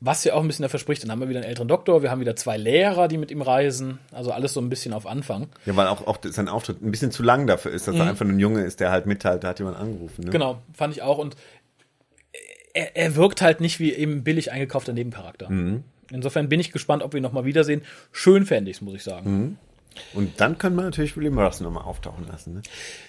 [0.00, 1.02] Was ja auch ein bisschen dafür spricht.
[1.02, 3.42] Dann haben wir wieder einen älteren Doktor, wir haben wieder zwei Lehrer, die mit ihm
[3.42, 3.98] reisen.
[4.12, 5.48] Also alles so ein bisschen auf Anfang.
[5.64, 8.24] Ja, weil auch, auch sein Auftritt ein bisschen zu lang dafür ist, dass er einfach
[8.24, 10.22] nur ein Junge ist, der halt mitteilt, da hat jemand angerufen.
[10.22, 10.28] Ne?
[10.28, 10.32] Mhm.
[10.32, 11.18] Genau, fand ich auch.
[11.18, 11.34] Und
[12.74, 15.48] er, er wirkt halt nicht wie eben billig eingekaufter Nebencharakter.
[16.12, 17.82] Insofern bin ich gespannt, ob wir ihn nochmal wiedersehen.
[18.12, 19.58] Schön fände ich es, muss ich sagen.
[20.14, 22.54] Und dann können wir natürlich William Russell nochmal auftauchen lassen.
[22.54, 22.62] Ne?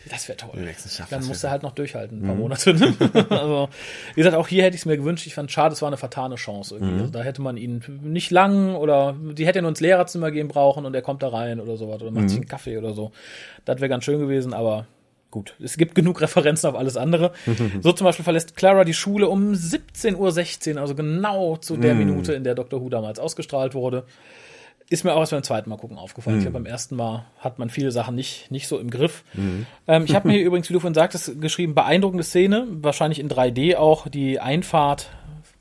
[0.09, 0.49] Das wäre toll.
[0.55, 2.73] Dann das muss wär- er halt noch durchhalten, ein paar Monate.
[2.73, 2.95] ne?
[3.29, 3.69] also,
[4.15, 5.27] wie gesagt, auch hier hätte ich es mir gewünscht.
[5.27, 7.01] Ich fand schade, es war eine vertane Chance irgendwie.
[7.01, 10.85] Also, da hätte man ihn nicht lang oder die hätte nur ins Lehrerzimmer gehen brauchen
[10.85, 13.11] und er kommt da rein oder sowas oder macht sich einen Kaffee oder so.
[13.63, 14.87] Das wäre ganz schön gewesen, aber
[15.31, 15.55] gut.
[15.59, 17.31] Es gibt genug Referenzen auf alles andere.
[17.81, 22.33] so zum Beispiel verlässt Clara die Schule um 17.16 Uhr, also genau zu der Minute,
[22.33, 24.05] in der Doctor Who damals ausgestrahlt wurde.
[24.89, 26.39] Ist mir auch erst beim zweiten Mal gucken aufgefallen.
[26.39, 29.23] Ich glaube, beim ersten Mal hat man viele Sachen nicht, nicht so im Griff.
[29.87, 33.29] Ähm, ich habe mir hier übrigens, wie du vorhin sagtest, geschrieben, beeindruckende Szene, wahrscheinlich in
[33.29, 35.09] 3D auch, die Einfahrt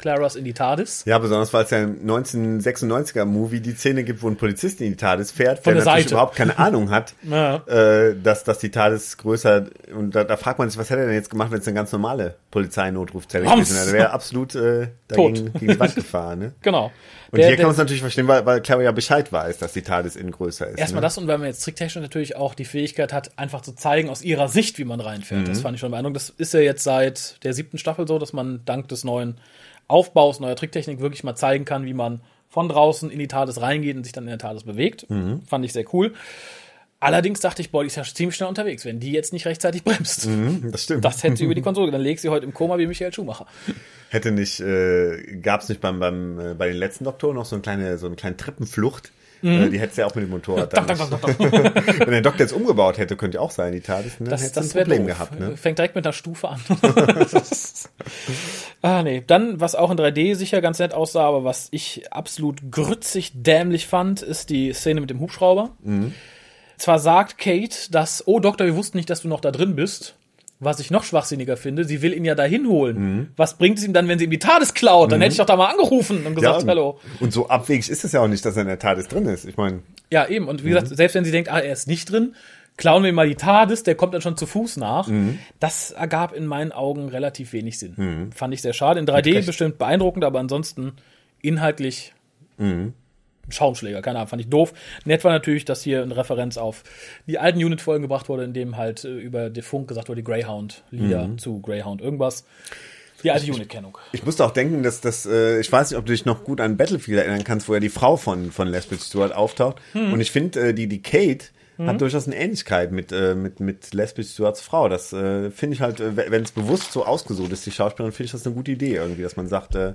[0.01, 1.05] Claras in die TARDIS.
[1.07, 4.91] Ja, besonders weil es ja im 1996er Movie die Szene gibt, wo ein Polizist in
[4.91, 6.15] die TARDIS fährt, Von der der natürlich Seite.
[6.15, 7.57] überhaupt keine Ahnung hat, Ja.
[7.67, 11.07] äh, dass, dass die TARDIS größer und da, da fragt man sich, was hätte er
[11.07, 13.85] denn jetzt gemacht, wenn es eine ganz normale Polizeinotrufzelle gewesen wäre?
[13.87, 16.39] Der wäre absolut äh, dagegen, gegen die Wand gefahren.
[16.39, 16.53] Ne?
[16.63, 16.91] Genau.
[17.33, 19.73] Und Der- hier kann man es natürlich verstehen, weil, weil Clara ja Bescheid weiß, dass
[19.73, 20.79] die TARDIS innen größer ist.
[20.79, 21.07] Erstmal ne?
[21.07, 24.23] das und weil man jetzt tricktechnisch natürlich auch die Fähigkeit hat, einfach zu zeigen aus
[24.23, 25.43] ihrer Sicht, wie man reinfährt.
[25.43, 25.47] Mhm.
[25.47, 26.17] Das fand ich schon beeindruckend.
[26.17, 29.37] Das ist ja jetzt seit der siebten Staffel so, dass man dank des neuen
[29.91, 33.97] Aufbaus, neuer Tricktechnik wirklich mal zeigen kann, wie man von draußen in die TARDIS reingeht
[33.97, 35.09] und sich dann in der TARDIS bewegt.
[35.09, 35.43] Mhm.
[35.47, 36.15] Fand ich sehr cool.
[37.03, 39.85] Allerdings dachte ich, boah, die ist ja ziemlich schnell unterwegs, wenn die jetzt nicht rechtzeitig
[39.85, 40.27] bremst.
[40.27, 41.03] Mhm, Das stimmt.
[41.05, 41.91] Das hätte sie über die Konsole.
[41.91, 43.47] Dann legt sie heute im Koma wie Michael Schumacher.
[44.11, 47.57] Hätte nicht, äh, gab es nicht beim, beim, äh, bei den letzten Doktoren noch so
[47.57, 49.13] eine kleine, so eine kleine Treppenflucht?
[49.43, 50.73] Äh, die hätte sie ja auch mit dem Motorrad.
[50.73, 50.89] Nicht.
[50.89, 51.35] dang, dang, dang.
[51.39, 54.29] Wenn der Doktor jetzt umgebaut hätte, könnte ja auch sein, die TARDIS, ne?
[54.29, 55.17] dann Das, das wäre ein Problem doof.
[55.17, 55.41] gehabt.
[55.41, 55.57] Ne?
[55.57, 56.61] Fängt direkt mit einer Stufe an.
[58.83, 59.23] ah, nee.
[59.27, 63.87] Dann, was auch in 3D sicher ganz nett aussah, aber was ich absolut grützig dämlich
[63.87, 65.71] fand, ist die Szene mit dem Hubschrauber.
[66.77, 70.17] Zwar sagt Kate, dass, oh Doktor, wir wussten nicht, dass du noch da drin bist.
[70.63, 73.33] Was ich noch schwachsinniger finde, sie will ihn ja dahin holen.
[73.37, 75.11] Was bringt es ihm dann, wenn sie ihm die TARDIS klaut?
[75.11, 77.01] Dann hätte ich doch da mal angerufen und gesagt, und, hallo.
[77.19, 79.47] und so abwegig ist es ja auch nicht, dass er in der TARDIS drin ist.
[79.47, 80.49] Ich meine, Ja, eben.
[80.49, 82.35] Und wie gesagt, selbst wenn sie denkt, ah, er ist nicht drin,
[82.77, 85.09] klauen wir ihm mal die TARDIS, der kommt dann schon zu Fuß nach.
[85.61, 88.31] Das ergab in meinen Augen relativ wenig Sinn.
[88.35, 89.01] Fand ich sehr schade.
[89.01, 89.47] In 3D Recht.
[89.47, 90.93] bestimmt beeindruckend, aber ansonsten
[91.41, 92.13] inhaltlich
[93.53, 94.73] Schaumschläger, keine Ahnung, fand ich doof.
[95.05, 96.83] Nett war natürlich, dass hier eine Referenz auf
[97.27, 100.25] die alten Unit-Folgen gebracht wurde, in dem halt äh, über den Funk gesagt wurde, die
[100.25, 102.45] Greyhound-Lieder zu Greyhound irgendwas.
[103.23, 103.99] Die alte Unit-Kennung.
[104.13, 106.61] ich musste auch denken, dass das, äh, ich weiß nicht, ob du dich noch gut
[106.61, 109.77] an Battlefield erinnern kannst, wo ja die Frau von, von Leslie Stewart auftaucht.
[109.93, 110.15] Hm.
[110.15, 111.47] Und ich finde, äh, die, die Kate
[111.87, 114.89] hat durchaus eine Ähnlichkeit mit, äh, mit, mit Leslie Stewarts Frau.
[114.89, 118.27] Das äh, finde ich halt, äh, wenn es bewusst so ausgesucht ist, die Schauspielerin, finde
[118.27, 119.95] ich das eine gute Idee irgendwie, dass man sagt, äh,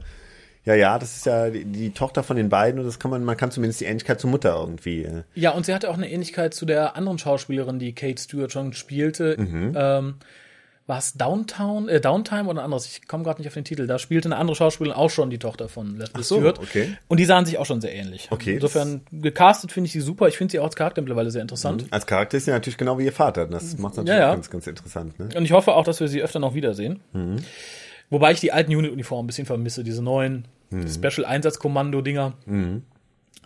[0.66, 3.24] ja, ja, das ist ja die, die Tochter von den beiden und das kann man,
[3.24, 5.04] man kann zumindest die Ähnlichkeit zur Mutter irgendwie.
[5.04, 5.24] Äh.
[5.36, 8.74] Ja, und sie hatte auch eine Ähnlichkeit zu der anderen Schauspielerin, die Kate Stewart schon
[8.74, 9.36] spielte.
[9.40, 10.16] Ähm,
[10.88, 12.86] war es Downtown, äh, Downtime oder anderes?
[12.86, 13.88] Ich komme gerade nicht auf den Titel.
[13.88, 16.60] Da spielte eine andere Schauspielerin auch schon die Tochter von Leslie so, Stewart.
[16.60, 16.96] okay.
[17.08, 18.28] Und die sahen sich auch schon sehr ähnlich.
[18.30, 20.28] Okay, Insofern gecastet finde ich sie super.
[20.28, 21.88] Ich finde sie auch als Charakter mittlerweile sehr interessant.
[21.90, 23.48] Als Charakter ist sie natürlich genau wie ihr Vater.
[23.48, 24.34] Das macht natürlich Ja, ja.
[24.36, 25.18] ganz, ganz interessant.
[25.18, 25.30] Ne?
[25.36, 27.00] Und ich hoffe auch, dass wir sie öfter noch wiedersehen.
[28.12, 29.84] Wobei ich die alten Unit-Uniformen ein bisschen vermisse.
[29.84, 30.48] Diese neuen
[30.88, 32.34] Special-Einsatzkommando-Dinger.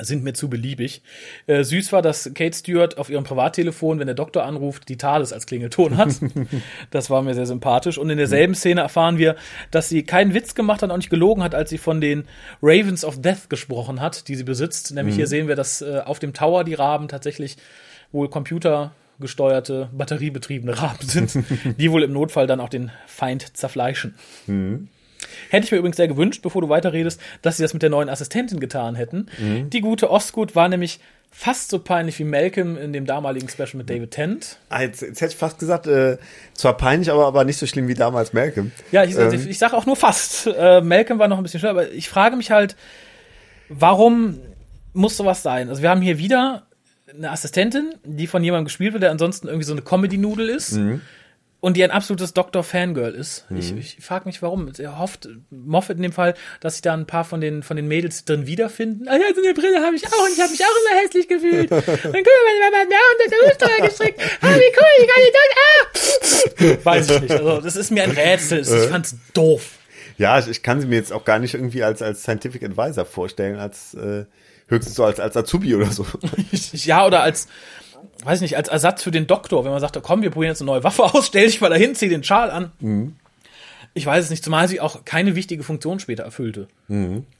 [0.01, 1.01] Sind mir zu beliebig.
[1.45, 5.33] Äh, süß war, dass Kate Stewart auf ihrem Privattelefon, wenn der Doktor anruft, die TARDIS
[5.33, 6.15] als Klingelton hat.
[6.91, 7.97] das war mir sehr sympathisch.
[7.97, 9.35] Und in derselben Szene erfahren wir,
[9.71, 12.23] dass sie keinen Witz gemacht hat und auch nicht gelogen hat, als sie von den
[12.61, 14.93] Ravens of Death gesprochen hat, die sie besitzt.
[14.93, 17.57] Nämlich hier sehen wir, dass äh, auf dem Tower die Raben tatsächlich
[18.13, 21.43] wohl computergesteuerte, batteriebetriebene Raben sind,
[21.77, 24.15] die wohl im Notfall dann auch den Feind zerfleischen.
[25.49, 28.07] Hätte ich mir übrigens sehr gewünscht, bevor du weiterredest, dass sie das mit der neuen
[28.09, 29.27] Assistentin getan hätten.
[29.71, 30.99] Die gute Osgood war nämlich
[31.31, 34.57] fast so peinlich wie Malcolm in dem damaligen Special mit David Tennant.
[34.69, 36.17] Ah, Jetzt, jetzt hätte ich fast gesagt, äh,
[36.53, 38.71] zwar peinlich, aber, aber nicht so schlimm wie damals Malcolm.
[38.91, 39.31] Ja, ich, Ähm.
[39.33, 40.47] ich, ich sage auch nur fast.
[40.47, 42.75] Äh, Malcolm war noch ein bisschen schneller, aber ich frage mich halt,
[43.69, 44.39] warum
[44.93, 45.69] muss sowas sein?
[45.69, 46.63] Also wir haben hier wieder
[47.13, 50.73] eine Assistentin, die von jemandem gespielt wird, der ansonsten irgendwie so eine Comedy-Nudel ist.
[50.73, 51.01] Mhm.
[51.61, 53.45] Und die ein absolutes Doktor-Fangirl ist.
[53.49, 54.71] Ich, ich frage mich, warum.
[54.77, 57.89] Er hofft, Moffat in dem Fall, dass sich da ein paar von den, von den
[57.89, 59.09] Mädels drin wiederfinden.
[59.09, 61.27] Ah ja, so eine Brille habe ich auch und ich habe mich auch immer hässlich
[61.27, 61.69] gefühlt.
[61.71, 64.21] Und guck mal, meine Mama hat mir auch das Osterei gestrickt.
[64.41, 66.85] Ah, wie cool, ich kann nicht ah!
[66.85, 67.31] Weiß ich nicht.
[67.31, 68.61] Also, das ist mir ein Rätsel.
[68.61, 69.79] Ich fand's doof.
[70.17, 73.05] Ja, ich, ich kann sie mir jetzt auch gar nicht irgendwie als, als Scientific Advisor
[73.05, 74.25] vorstellen, als äh,
[74.67, 76.05] höchstens so als, als Azubi oder so.
[76.73, 77.47] Ja, oder als,
[78.23, 80.61] weiß ich nicht, als Ersatz für den Doktor, wenn man sagt, komm, wir probieren jetzt
[80.61, 82.71] eine neue Waffe aus, stell dich mal dahin, zieh den Schal an.
[83.93, 86.67] Ich weiß es nicht, zumal sie auch keine wichtige Funktion später erfüllte.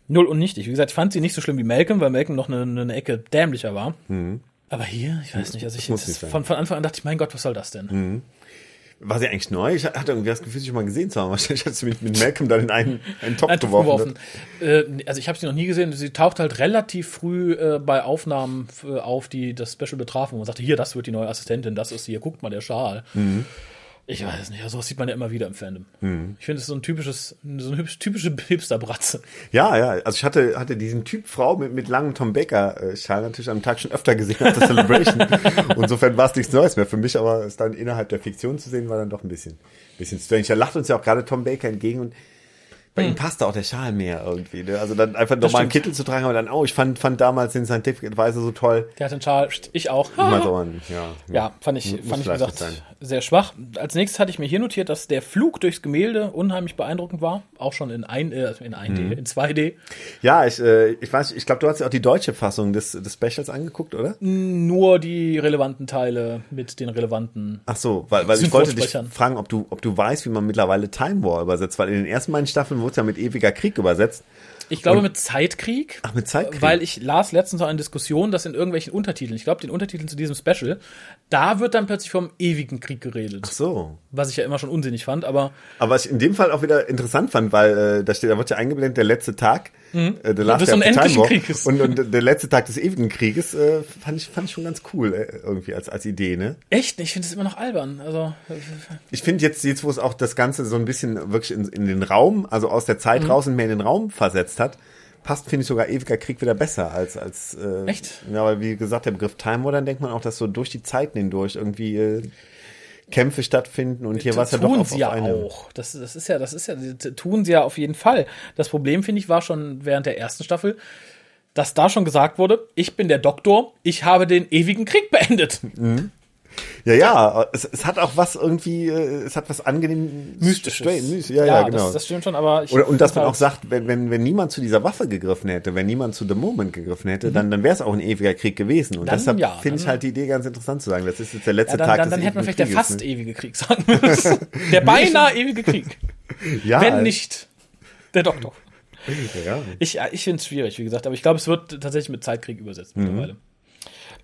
[0.08, 0.66] Null und nichtig.
[0.66, 2.94] Wie gesagt, ich fand sie nicht so schlimm wie Malcolm, weil Malcolm noch eine, eine
[2.94, 3.94] Ecke dämlicher war.
[4.70, 6.30] Aber hier, ich weiß nicht, also ich das, sein.
[6.30, 8.22] von, von Anfang an dachte ich, mein Gott, was soll das denn?
[9.02, 9.74] War sie eigentlich neu?
[9.76, 11.30] Ich hatte irgendwie das Gefühl, sie schon mal gesehen zu haben.
[11.32, 14.16] Wahrscheinlich hat sie mit, mit Malcolm dann in einen, einen Topf Einfach geworfen.
[14.60, 15.00] geworfen.
[15.00, 15.94] Äh, also ich habe sie noch nie gesehen.
[15.94, 20.46] Sie taucht halt relativ früh äh, bei Aufnahmen äh, auf, die das Special betrafen, man
[20.46, 23.04] sagte, hier, das wird die neue Assistentin, das ist hier, guckt mal der Schal.
[23.14, 23.46] Mhm.
[24.12, 25.86] Ich weiß es nicht, also sowas sieht man ja immer wieder im Fandom.
[26.40, 29.22] Ich finde, es ist so ein typisches, so eine typische Hipster-Bratze.
[29.52, 29.90] Ja, ja.
[30.04, 33.80] Also ich hatte, hatte diesen Typ Frau mit, mit langem Tom Baker-Schal natürlich am Tag
[33.80, 35.20] schon öfter gesehen als der Celebration.
[35.78, 38.72] Insofern war es nichts Neues mehr für mich, aber es dann innerhalb der Fiktion zu
[38.72, 39.60] sehen, war dann doch ein bisschen,
[40.00, 40.46] bisschen strange.
[40.48, 42.16] Da lacht uns ja auch gerade Tom Baker entgegen und
[42.96, 44.64] bei ihm passte auch der Schal mehr irgendwie.
[44.64, 44.78] Ne?
[44.80, 45.70] Also dann einfach nochmal einen.
[45.70, 48.90] Kittel zu tragen, aber dann, oh, ich fand, fand damals den Scientific Advisor so toll.
[49.00, 50.12] Der hat den Schal, ich auch.
[50.18, 52.74] Immer so ein, ja, Ja, fand ich, Muss fand ich gesagt, sein.
[53.00, 53.54] sehr schwach.
[53.78, 57.44] Als nächstes hatte ich mir hier notiert, dass der Flug durchs Gemälde unheimlich beeindruckend war.
[57.58, 59.12] Auch schon in, ein, äh, in 1D, Mhm.
[59.14, 59.74] in 2D.
[60.22, 62.92] Ja, ich, äh, ich weiß, ich glaube, du hast ja auch die deutsche Fassung des,
[62.94, 64.16] des Specials angeguckt, oder?
[64.20, 67.62] Nur die relevanten Teile mit den relevanten.
[67.66, 70.46] Ach so, weil, weil ich wollte dich fragen, ob du, ob du weißt, wie man
[70.46, 73.52] mittlerweile Time War übersetzt, weil in den ersten beiden Staffeln wurde es ja mit ewiger
[73.52, 74.24] Krieg übersetzt.
[74.72, 76.00] Ich glaube Und- mit Zeitkrieg.
[76.04, 76.62] Ach, mit Zeitkrieg.
[76.62, 80.08] Weil ich las letztens noch eine Diskussion, dass in irgendwelchen Untertiteln, ich glaube den Untertiteln
[80.08, 80.80] zu diesem Special,
[81.32, 83.42] da wird dann plötzlich vom ewigen Krieg geredet.
[83.48, 83.98] Ach so.
[84.12, 86.62] Was ich ja immer schon unsinnig fand, aber Aber was ich in dem Fall auch
[86.62, 90.34] wieder interessant fand, weil äh, da steht, da wird ja eingeblendet der letzte Tag, äh,
[90.36, 91.28] der Last Day of the Time War.
[91.28, 91.66] Krieges.
[91.66, 94.82] Und, und der letzte Tag des ewigen Krieges äh, fand ich fand ich schon ganz
[94.94, 96.56] cool äh, irgendwie als als Idee, ne?
[96.70, 98.02] echt, ich finde es immer noch albern.
[98.04, 98.34] Also
[99.12, 101.86] Ich finde jetzt, jetzt, wo es auch das Ganze so ein bisschen wirklich in, in
[101.88, 103.32] den Raum, also aus der Zeit Mhm.
[103.32, 104.78] raus und mehr in den Raum versetzt hat,
[105.24, 108.22] passt, finde ich, sogar ewiger Krieg wieder besser als, als äh, Echt?
[108.32, 110.70] Ja, weil wie gesagt, der Begriff Time War, dann denkt man auch, dass so durch
[110.70, 112.22] die Zeiten hindurch irgendwie äh,
[113.12, 115.72] Kämpfe stattfinden und hier war es ja doch tun auf, sie ja auch.
[115.74, 118.26] Das, das ist ja, das ist ja, das tun sie ja auf jeden Fall.
[118.56, 120.78] Das Problem, finde ich, war schon während der ersten Staffel,
[121.54, 125.62] dass da schon gesagt wurde, ich bin der Doktor, ich habe den ewigen Krieg beendet.
[126.86, 130.86] Ja, ja, es, es hat auch was irgendwie, äh, es hat was angenehm Mystisches.
[130.86, 131.78] mystisch, ja, ja, genau.
[131.78, 134.10] das, das stimmt schon, aber ich Oder, und dass man halt- auch sagt, wenn, wenn,
[134.12, 137.52] wenn niemand zu dieser Waffe gegriffen hätte, wenn niemand zu The Moment gegriffen hätte, dann,
[137.52, 138.96] dann wäre es auch ein ewiger Krieg gewesen.
[138.98, 139.08] Und Mhm.
[139.08, 141.06] Dann deshalb ja, finde ich dann- halt die Idee ganz interessant zu sagen.
[141.06, 142.66] Das ist jetzt der letzte ja, dann, Tag dann, des dann hätte man vielleicht der
[142.68, 143.06] Krieges, fast ne?
[143.06, 144.38] ewige Krieg sagen müssen.
[144.72, 145.98] der beinahe ewige Krieg.
[146.64, 147.48] ja, Wenn nicht
[148.14, 148.54] der Doktor.
[149.46, 149.60] Ja.
[149.80, 152.24] Ich, ja, ich finde es schwierig, wie gesagt, aber ich glaube, es wird tatsächlich mit
[152.24, 153.04] Zeitkrieg übersetzt Mhm.
[153.06, 153.36] mittlerweile.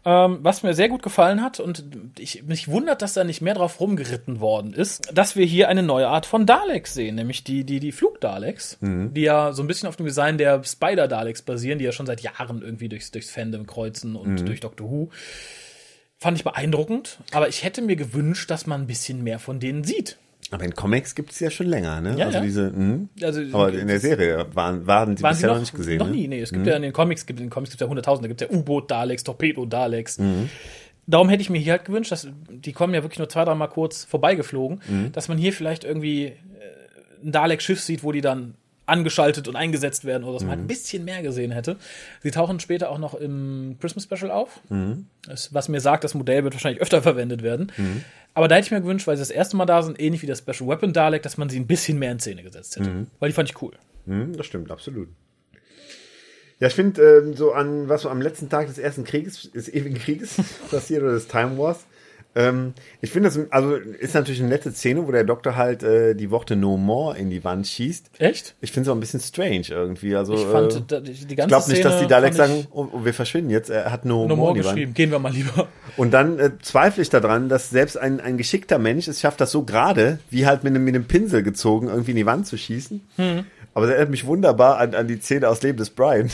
[0.07, 1.83] Ähm, was mir sehr gut gefallen hat und
[2.19, 5.81] ich, mich wundert, dass da nicht mehr drauf rumgeritten worden ist, dass wir hier eine
[5.81, 9.13] neue Art von Daleks sehen, nämlich die, die, die Flug-Daleks, Mhm.
[9.15, 12.21] die ja so ein bisschen auf dem Design der Spider-Daleks basieren, die ja schon seit
[12.21, 14.45] Jahren irgendwie durchs, durchs Fandom kreuzen und Mhm.
[14.45, 15.09] durch Doctor Who.
[16.17, 19.83] Fand ich beeindruckend, aber ich hätte mir gewünscht, dass man ein bisschen mehr von denen
[19.83, 20.17] sieht.
[20.51, 22.15] Aber in Comics gibt es ja schon länger, ne?
[22.17, 22.43] Ja, also ja.
[22.43, 23.07] diese, mh.
[23.23, 25.97] Also, aber in der Serie waren, waren sie Waren bisher sie noch nicht gesehen.
[25.97, 26.11] Noch ne?
[26.13, 26.39] nie, nee.
[26.41, 28.41] Es gibt ja in den Comics, gibt, in den Comics gibt es ja hunderttausende, gibt
[28.41, 30.19] es ja U-Boot-Daleks, Torpedo-Daleks.
[30.19, 30.49] Mhm.
[31.07, 33.69] Darum hätte ich mir hier halt gewünscht, dass die kommen ja wirklich nur zwei, dreimal
[33.69, 35.11] kurz vorbeigeflogen, Mhm.
[35.11, 36.33] dass man hier vielleicht irgendwie äh,
[37.23, 38.53] ein Dalek-Schiff sieht, wo die dann
[38.87, 40.65] angeschaltet und eingesetzt werden oder dass man halt Mhm.
[40.65, 41.77] ein bisschen mehr gesehen hätte.
[42.21, 45.07] Sie tauchen später auch noch im Christmas Special auf, Mhm.
[45.27, 47.71] das, was mir sagt, das Modell wird wahrscheinlich öfter verwendet werden.
[48.35, 50.27] Aber da hätte ich mir gewünscht, weil sie das erste Mal da sind, ähnlich wie
[50.27, 52.89] das Special Weapon Dalek, dass man sie ein bisschen mehr in Szene gesetzt hätte.
[52.89, 53.07] Mhm.
[53.19, 53.71] Weil die fand ich cool.
[54.05, 55.07] Hm, das stimmt, absolut.
[56.59, 59.73] Ja, ich finde, ähm, so an, was so am letzten Tag des ersten Krieges, des
[59.73, 60.37] ewigen Krieges
[60.71, 61.85] passiert oder des Time Wars,
[62.35, 66.13] ähm, ich finde das, also ist natürlich eine nette Szene, wo der Doktor halt äh,
[66.15, 68.11] die Worte No More in die Wand schießt.
[68.19, 68.55] Echt?
[68.61, 70.15] Ich finde es auch ein bisschen strange irgendwie.
[70.15, 72.87] Also, Ich fand äh, die, die ich ganze glaube nicht, dass die Daleks sagen, oh,
[72.91, 74.75] oh, wir verschwinden jetzt, er hat No, No More More die Wand.
[74.75, 74.93] geschrieben.
[74.93, 75.67] Gehen wir mal lieber.
[75.97, 79.51] Und dann äh, zweifle ich daran, dass selbst ein, ein geschickter Mensch es schafft, das
[79.51, 82.57] so gerade, wie halt mit einem, mit einem Pinsel gezogen, irgendwie in die Wand zu
[82.57, 83.01] schießen.
[83.73, 86.29] Aber es erinnert mich wunderbar an, an die Szene aus Leben des Brian.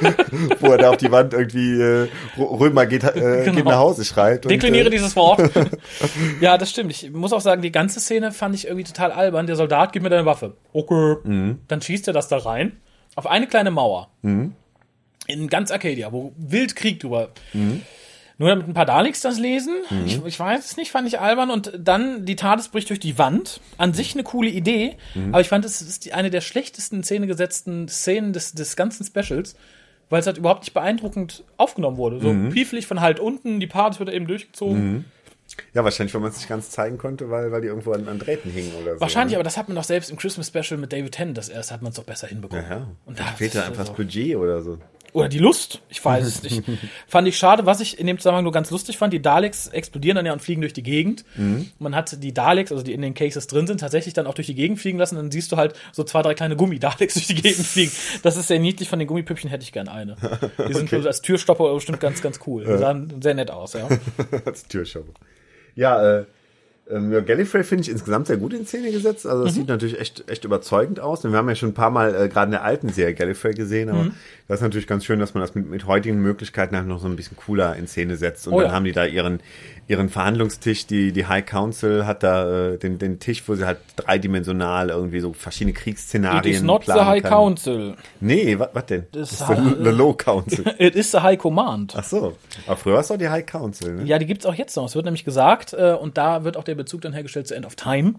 [0.60, 3.56] wo er da auf die Wand irgendwie äh, Römer geht, äh, genau.
[3.56, 4.44] geht nach Hause schreit.
[4.44, 5.50] Und, Dekliniere äh, dieses Wort.
[6.40, 6.90] ja, das stimmt.
[6.90, 9.46] Ich muss auch sagen, die ganze Szene fand ich irgendwie total albern.
[9.46, 10.54] Der Soldat gibt mir deine Waffe.
[10.72, 11.16] Okay.
[11.24, 11.60] Mhm.
[11.68, 12.72] Dann schießt er das da rein.
[13.14, 14.10] Auf eine kleine Mauer.
[14.22, 14.52] Mhm.
[15.26, 17.30] In ganz Arcadia, wo wild Krieg drüber.
[17.52, 17.82] Mhm.
[18.38, 19.74] Nur damit ein paar Daleks das lesen.
[19.88, 20.06] Mhm.
[20.06, 21.50] Ich, ich, weiß es nicht, fand ich albern.
[21.50, 23.60] Und dann die TARDIS bricht durch die Wand.
[23.78, 24.96] An sich eine coole Idee.
[25.14, 25.32] Mhm.
[25.32, 29.06] Aber ich fand, es ist die, eine der schlechtesten Szene gesetzten Szenen des, des ganzen
[29.06, 29.56] Specials.
[30.08, 32.20] Weil es halt überhaupt nicht beeindruckend aufgenommen wurde.
[32.20, 32.50] So mhm.
[32.50, 34.92] pieflich von halt unten, die TARDIS wird eben durchgezogen.
[34.92, 35.04] Mhm.
[35.74, 38.18] Ja, wahrscheinlich, weil man es nicht ganz zeigen konnte, weil, weil die irgendwo an, an
[38.18, 39.00] Drähten hingen oder so.
[39.00, 39.38] Wahrscheinlich, ne?
[39.38, 41.82] aber das hat man doch selbst im Christmas Special mit David Tennant, das erste hat
[41.82, 42.64] man es doch besser hinbekommen.
[42.68, 42.88] Ja, ja.
[43.04, 44.78] Und da fehlt da einfach das Budget oder so.
[45.16, 46.62] Oder die Lust, ich weiß es nicht.
[47.08, 50.16] fand ich schade, was ich in dem Zusammenhang nur ganz lustig fand, die Daleks explodieren
[50.16, 51.24] dann ja und fliegen durch die Gegend.
[51.36, 51.70] Mhm.
[51.78, 54.46] Man hat die Daleks, also die in den Cases drin sind, tatsächlich dann auch durch
[54.46, 55.16] die Gegend fliegen lassen.
[55.16, 57.92] Dann siehst du halt so zwei, drei kleine Gummi-Daleks durch die Gegend fliegen.
[58.22, 60.16] Das ist sehr niedlich, von den Gummipüppchen hätte ich gern eine.
[60.68, 61.06] Die sind okay.
[61.06, 62.64] als Türstopper bestimmt ganz, ganz cool.
[62.64, 63.88] Die sahen sehr nett aus, ja.
[64.44, 65.14] als Türstopper.
[65.76, 66.24] Ja, äh,
[66.88, 69.26] ähm, ja, Gallifrey finde ich insgesamt sehr gut in Szene gesetzt.
[69.26, 69.60] Also das mhm.
[69.60, 71.24] sieht natürlich echt, echt überzeugend aus.
[71.24, 73.54] Und wir haben ja schon ein paar Mal äh, gerade in der alten Serie Gallifrey
[73.54, 74.14] gesehen, aber mhm.
[74.46, 77.08] das ist natürlich ganz schön, dass man das mit, mit heutigen Möglichkeiten halt noch so
[77.08, 78.46] ein bisschen cooler in Szene setzt.
[78.46, 78.74] Und oh, dann ja.
[78.74, 79.40] haben die da ihren,
[79.88, 83.78] ihren Verhandlungstisch, die, die High Council hat da äh, den, den Tisch, wo sie halt
[83.94, 87.32] dreidimensional irgendwie so verschiedene Kriegsszenarien It is not the High kann.
[87.32, 87.94] Council.
[88.20, 89.06] Nee, was denn?
[89.12, 90.64] Das ist the, the Low Council.
[90.78, 91.94] It is the High Command.
[91.96, 92.36] Ach so.
[92.66, 94.04] Aber früher war es doch die High Council, ne?
[94.04, 94.86] Ja, die gibt's auch jetzt noch.
[94.86, 97.64] Es wird nämlich gesagt, äh, und da wird auch der Bezug dann hergestellt zu End
[97.64, 98.14] of Time,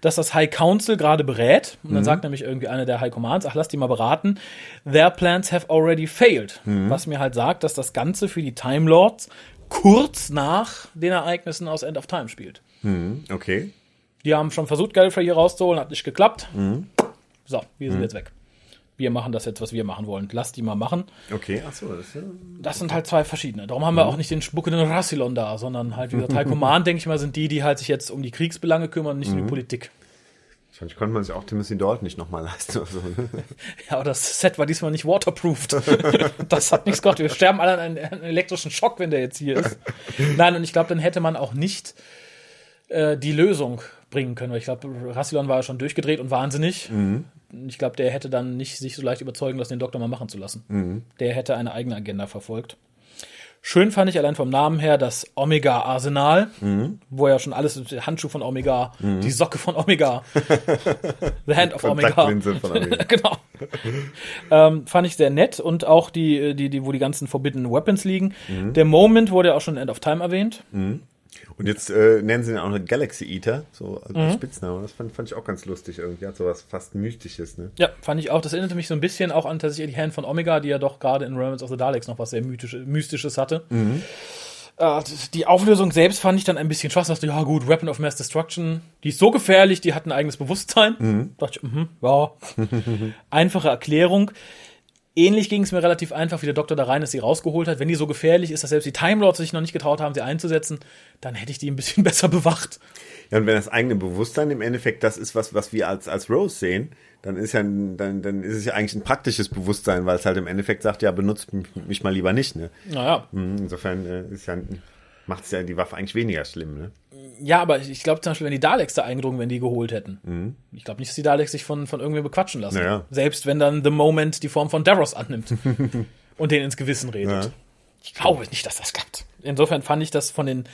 [0.00, 1.76] dass das High Council gerade berät.
[1.82, 2.04] Und dann mhm.
[2.04, 4.38] sagt nämlich irgendwie einer der High Commands, ach, lass die mal beraten.
[4.90, 6.60] Their plans have already failed.
[6.64, 6.88] Mhm.
[6.88, 9.28] Was mir halt sagt, dass das Ganze für die Time Lords
[9.80, 12.62] kurz nach den Ereignissen aus End of Time spielt.
[12.82, 13.72] Mhm, okay.
[14.24, 16.48] Die haben schon versucht, Gallifrey hier rauszuholen, hat nicht geklappt.
[16.54, 16.86] Mhm.
[17.44, 18.04] So, wir sind mhm.
[18.04, 18.30] jetzt weg.
[18.96, 20.28] Wir machen das jetzt, was wir machen wollen.
[20.30, 21.04] Lass die mal machen.
[21.32, 21.88] Okay, achso.
[21.88, 22.20] Das, ja
[22.60, 23.66] das sind halt zwei verschiedene.
[23.66, 24.10] Darum haben wir mhm.
[24.10, 27.18] auch nicht den spuckenden Rassilon da, sondern halt, wie gesagt, High Command, denke ich mal,
[27.18, 29.48] sind die, die halt sich jetzt um die Kriegsbelange kümmern, nicht um die mhm.
[29.48, 29.90] Politik.
[30.72, 32.78] Wahrscheinlich konnte man sich auch Timothy Dalton nicht nochmal leisten.
[32.78, 33.28] Oder so, ne?
[33.90, 35.76] Ja, aber das Set war diesmal nicht waterproofed.
[36.48, 37.18] das hat nichts gemacht.
[37.18, 39.78] Wir sterben alle an einem, elektrischen Schock, wenn der jetzt hier ist.
[40.38, 41.94] Nein, und ich glaube, dann hätte man auch nicht
[42.88, 44.50] äh, die Lösung bringen können.
[44.50, 46.88] Weil ich glaube, Rassilon war ja schon durchgedreht und wahnsinnig.
[46.88, 47.26] Mhm.
[47.68, 50.30] Ich glaube, der hätte dann nicht sich so leicht überzeugen lassen, den Doktor mal machen
[50.30, 50.64] zu lassen.
[50.68, 51.02] Mhm.
[51.20, 52.78] Der hätte eine eigene Agenda verfolgt.
[53.64, 56.98] Schön fand ich allein vom Namen her das Omega Arsenal, mhm.
[57.10, 59.20] wo ja schon alles, der Handschuh von Omega, mhm.
[59.20, 60.24] die Socke von Omega,
[61.46, 62.10] The Hand of Omega.
[62.10, 63.04] Von Omega.
[63.04, 63.36] genau.
[64.50, 68.02] ähm, fand ich sehr nett und auch die, die, die, wo die ganzen Forbidden Weapons
[68.02, 68.34] liegen.
[68.48, 68.72] Mhm.
[68.72, 70.64] Der Moment wurde ja auch schon in End of Time erwähnt.
[70.72, 71.02] Mhm.
[71.56, 74.32] Und jetzt äh, nennen sie ihn auch noch Galaxy Eater, so als mhm.
[74.32, 74.82] Spitzname.
[74.82, 76.26] Das fand, fand ich auch ganz lustig irgendwie.
[76.26, 77.70] Hat sowas fast Mystisches, ne?
[77.78, 78.40] Ja, fand ich auch.
[78.40, 80.78] Das erinnerte mich so ein bisschen auch an tatsächlich die Hand von Omega, die ja
[80.78, 83.64] doch gerade in Remnants of the Daleks noch was sehr Mythisches, Mystisches hatte.
[83.70, 84.02] Mhm.
[84.76, 85.02] Äh,
[85.34, 87.06] die Auflösung selbst fand ich dann ein bisschen schwach.
[87.06, 90.36] Dachte, ja gut, Weapon of Mass Destruction, die ist so gefährlich, die hat ein eigenes
[90.36, 90.96] Bewusstsein.
[90.98, 91.34] Mhm.
[91.38, 92.32] Dachte ich, mh, ja.
[93.30, 94.32] Einfache Erklärung.
[95.14, 97.78] Ähnlich ging es mir relativ einfach, wie der Doktor da rein ist, sie rausgeholt hat.
[97.78, 100.14] Wenn die so gefährlich ist, dass selbst die Time Lords sich noch nicht getraut haben,
[100.14, 100.78] sie einzusetzen,
[101.20, 102.80] dann hätte ich die ein bisschen besser bewacht.
[103.30, 106.30] Ja, und wenn das eigene Bewusstsein im Endeffekt das ist, was, was wir als, als
[106.30, 106.90] Rose sehen,
[107.20, 110.36] dann ist ja, dann, dann ist es ja eigentlich ein praktisches Bewusstsein, weil es halt
[110.38, 112.70] im Endeffekt sagt, ja, benutzt mich, mal lieber nicht, ne?
[112.90, 113.28] Naja.
[113.32, 114.56] Hm, insofern äh, ist ja,
[115.26, 116.90] macht es ja die Waffe eigentlich weniger schlimm, ne?
[117.40, 120.20] Ja, aber ich glaube zum Beispiel, wenn die Daleks da eingedrungen, wenn die geholt hätten.
[120.22, 120.56] Mhm.
[120.72, 122.78] Ich glaube nicht, dass die Daleks sich von, von irgendwem bequatschen lassen.
[122.78, 123.04] Naja.
[123.10, 125.54] Selbst wenn dann The Moment die Form von Davros annimmt
[126.38, 127.44] und denen ins Gewissen redet.
[127.44, 127.50] Ja.
[128.02, 129.24] Ich glaube nicht, dass das klappt.
[129.42, 130.64] Insofern fand ich das von den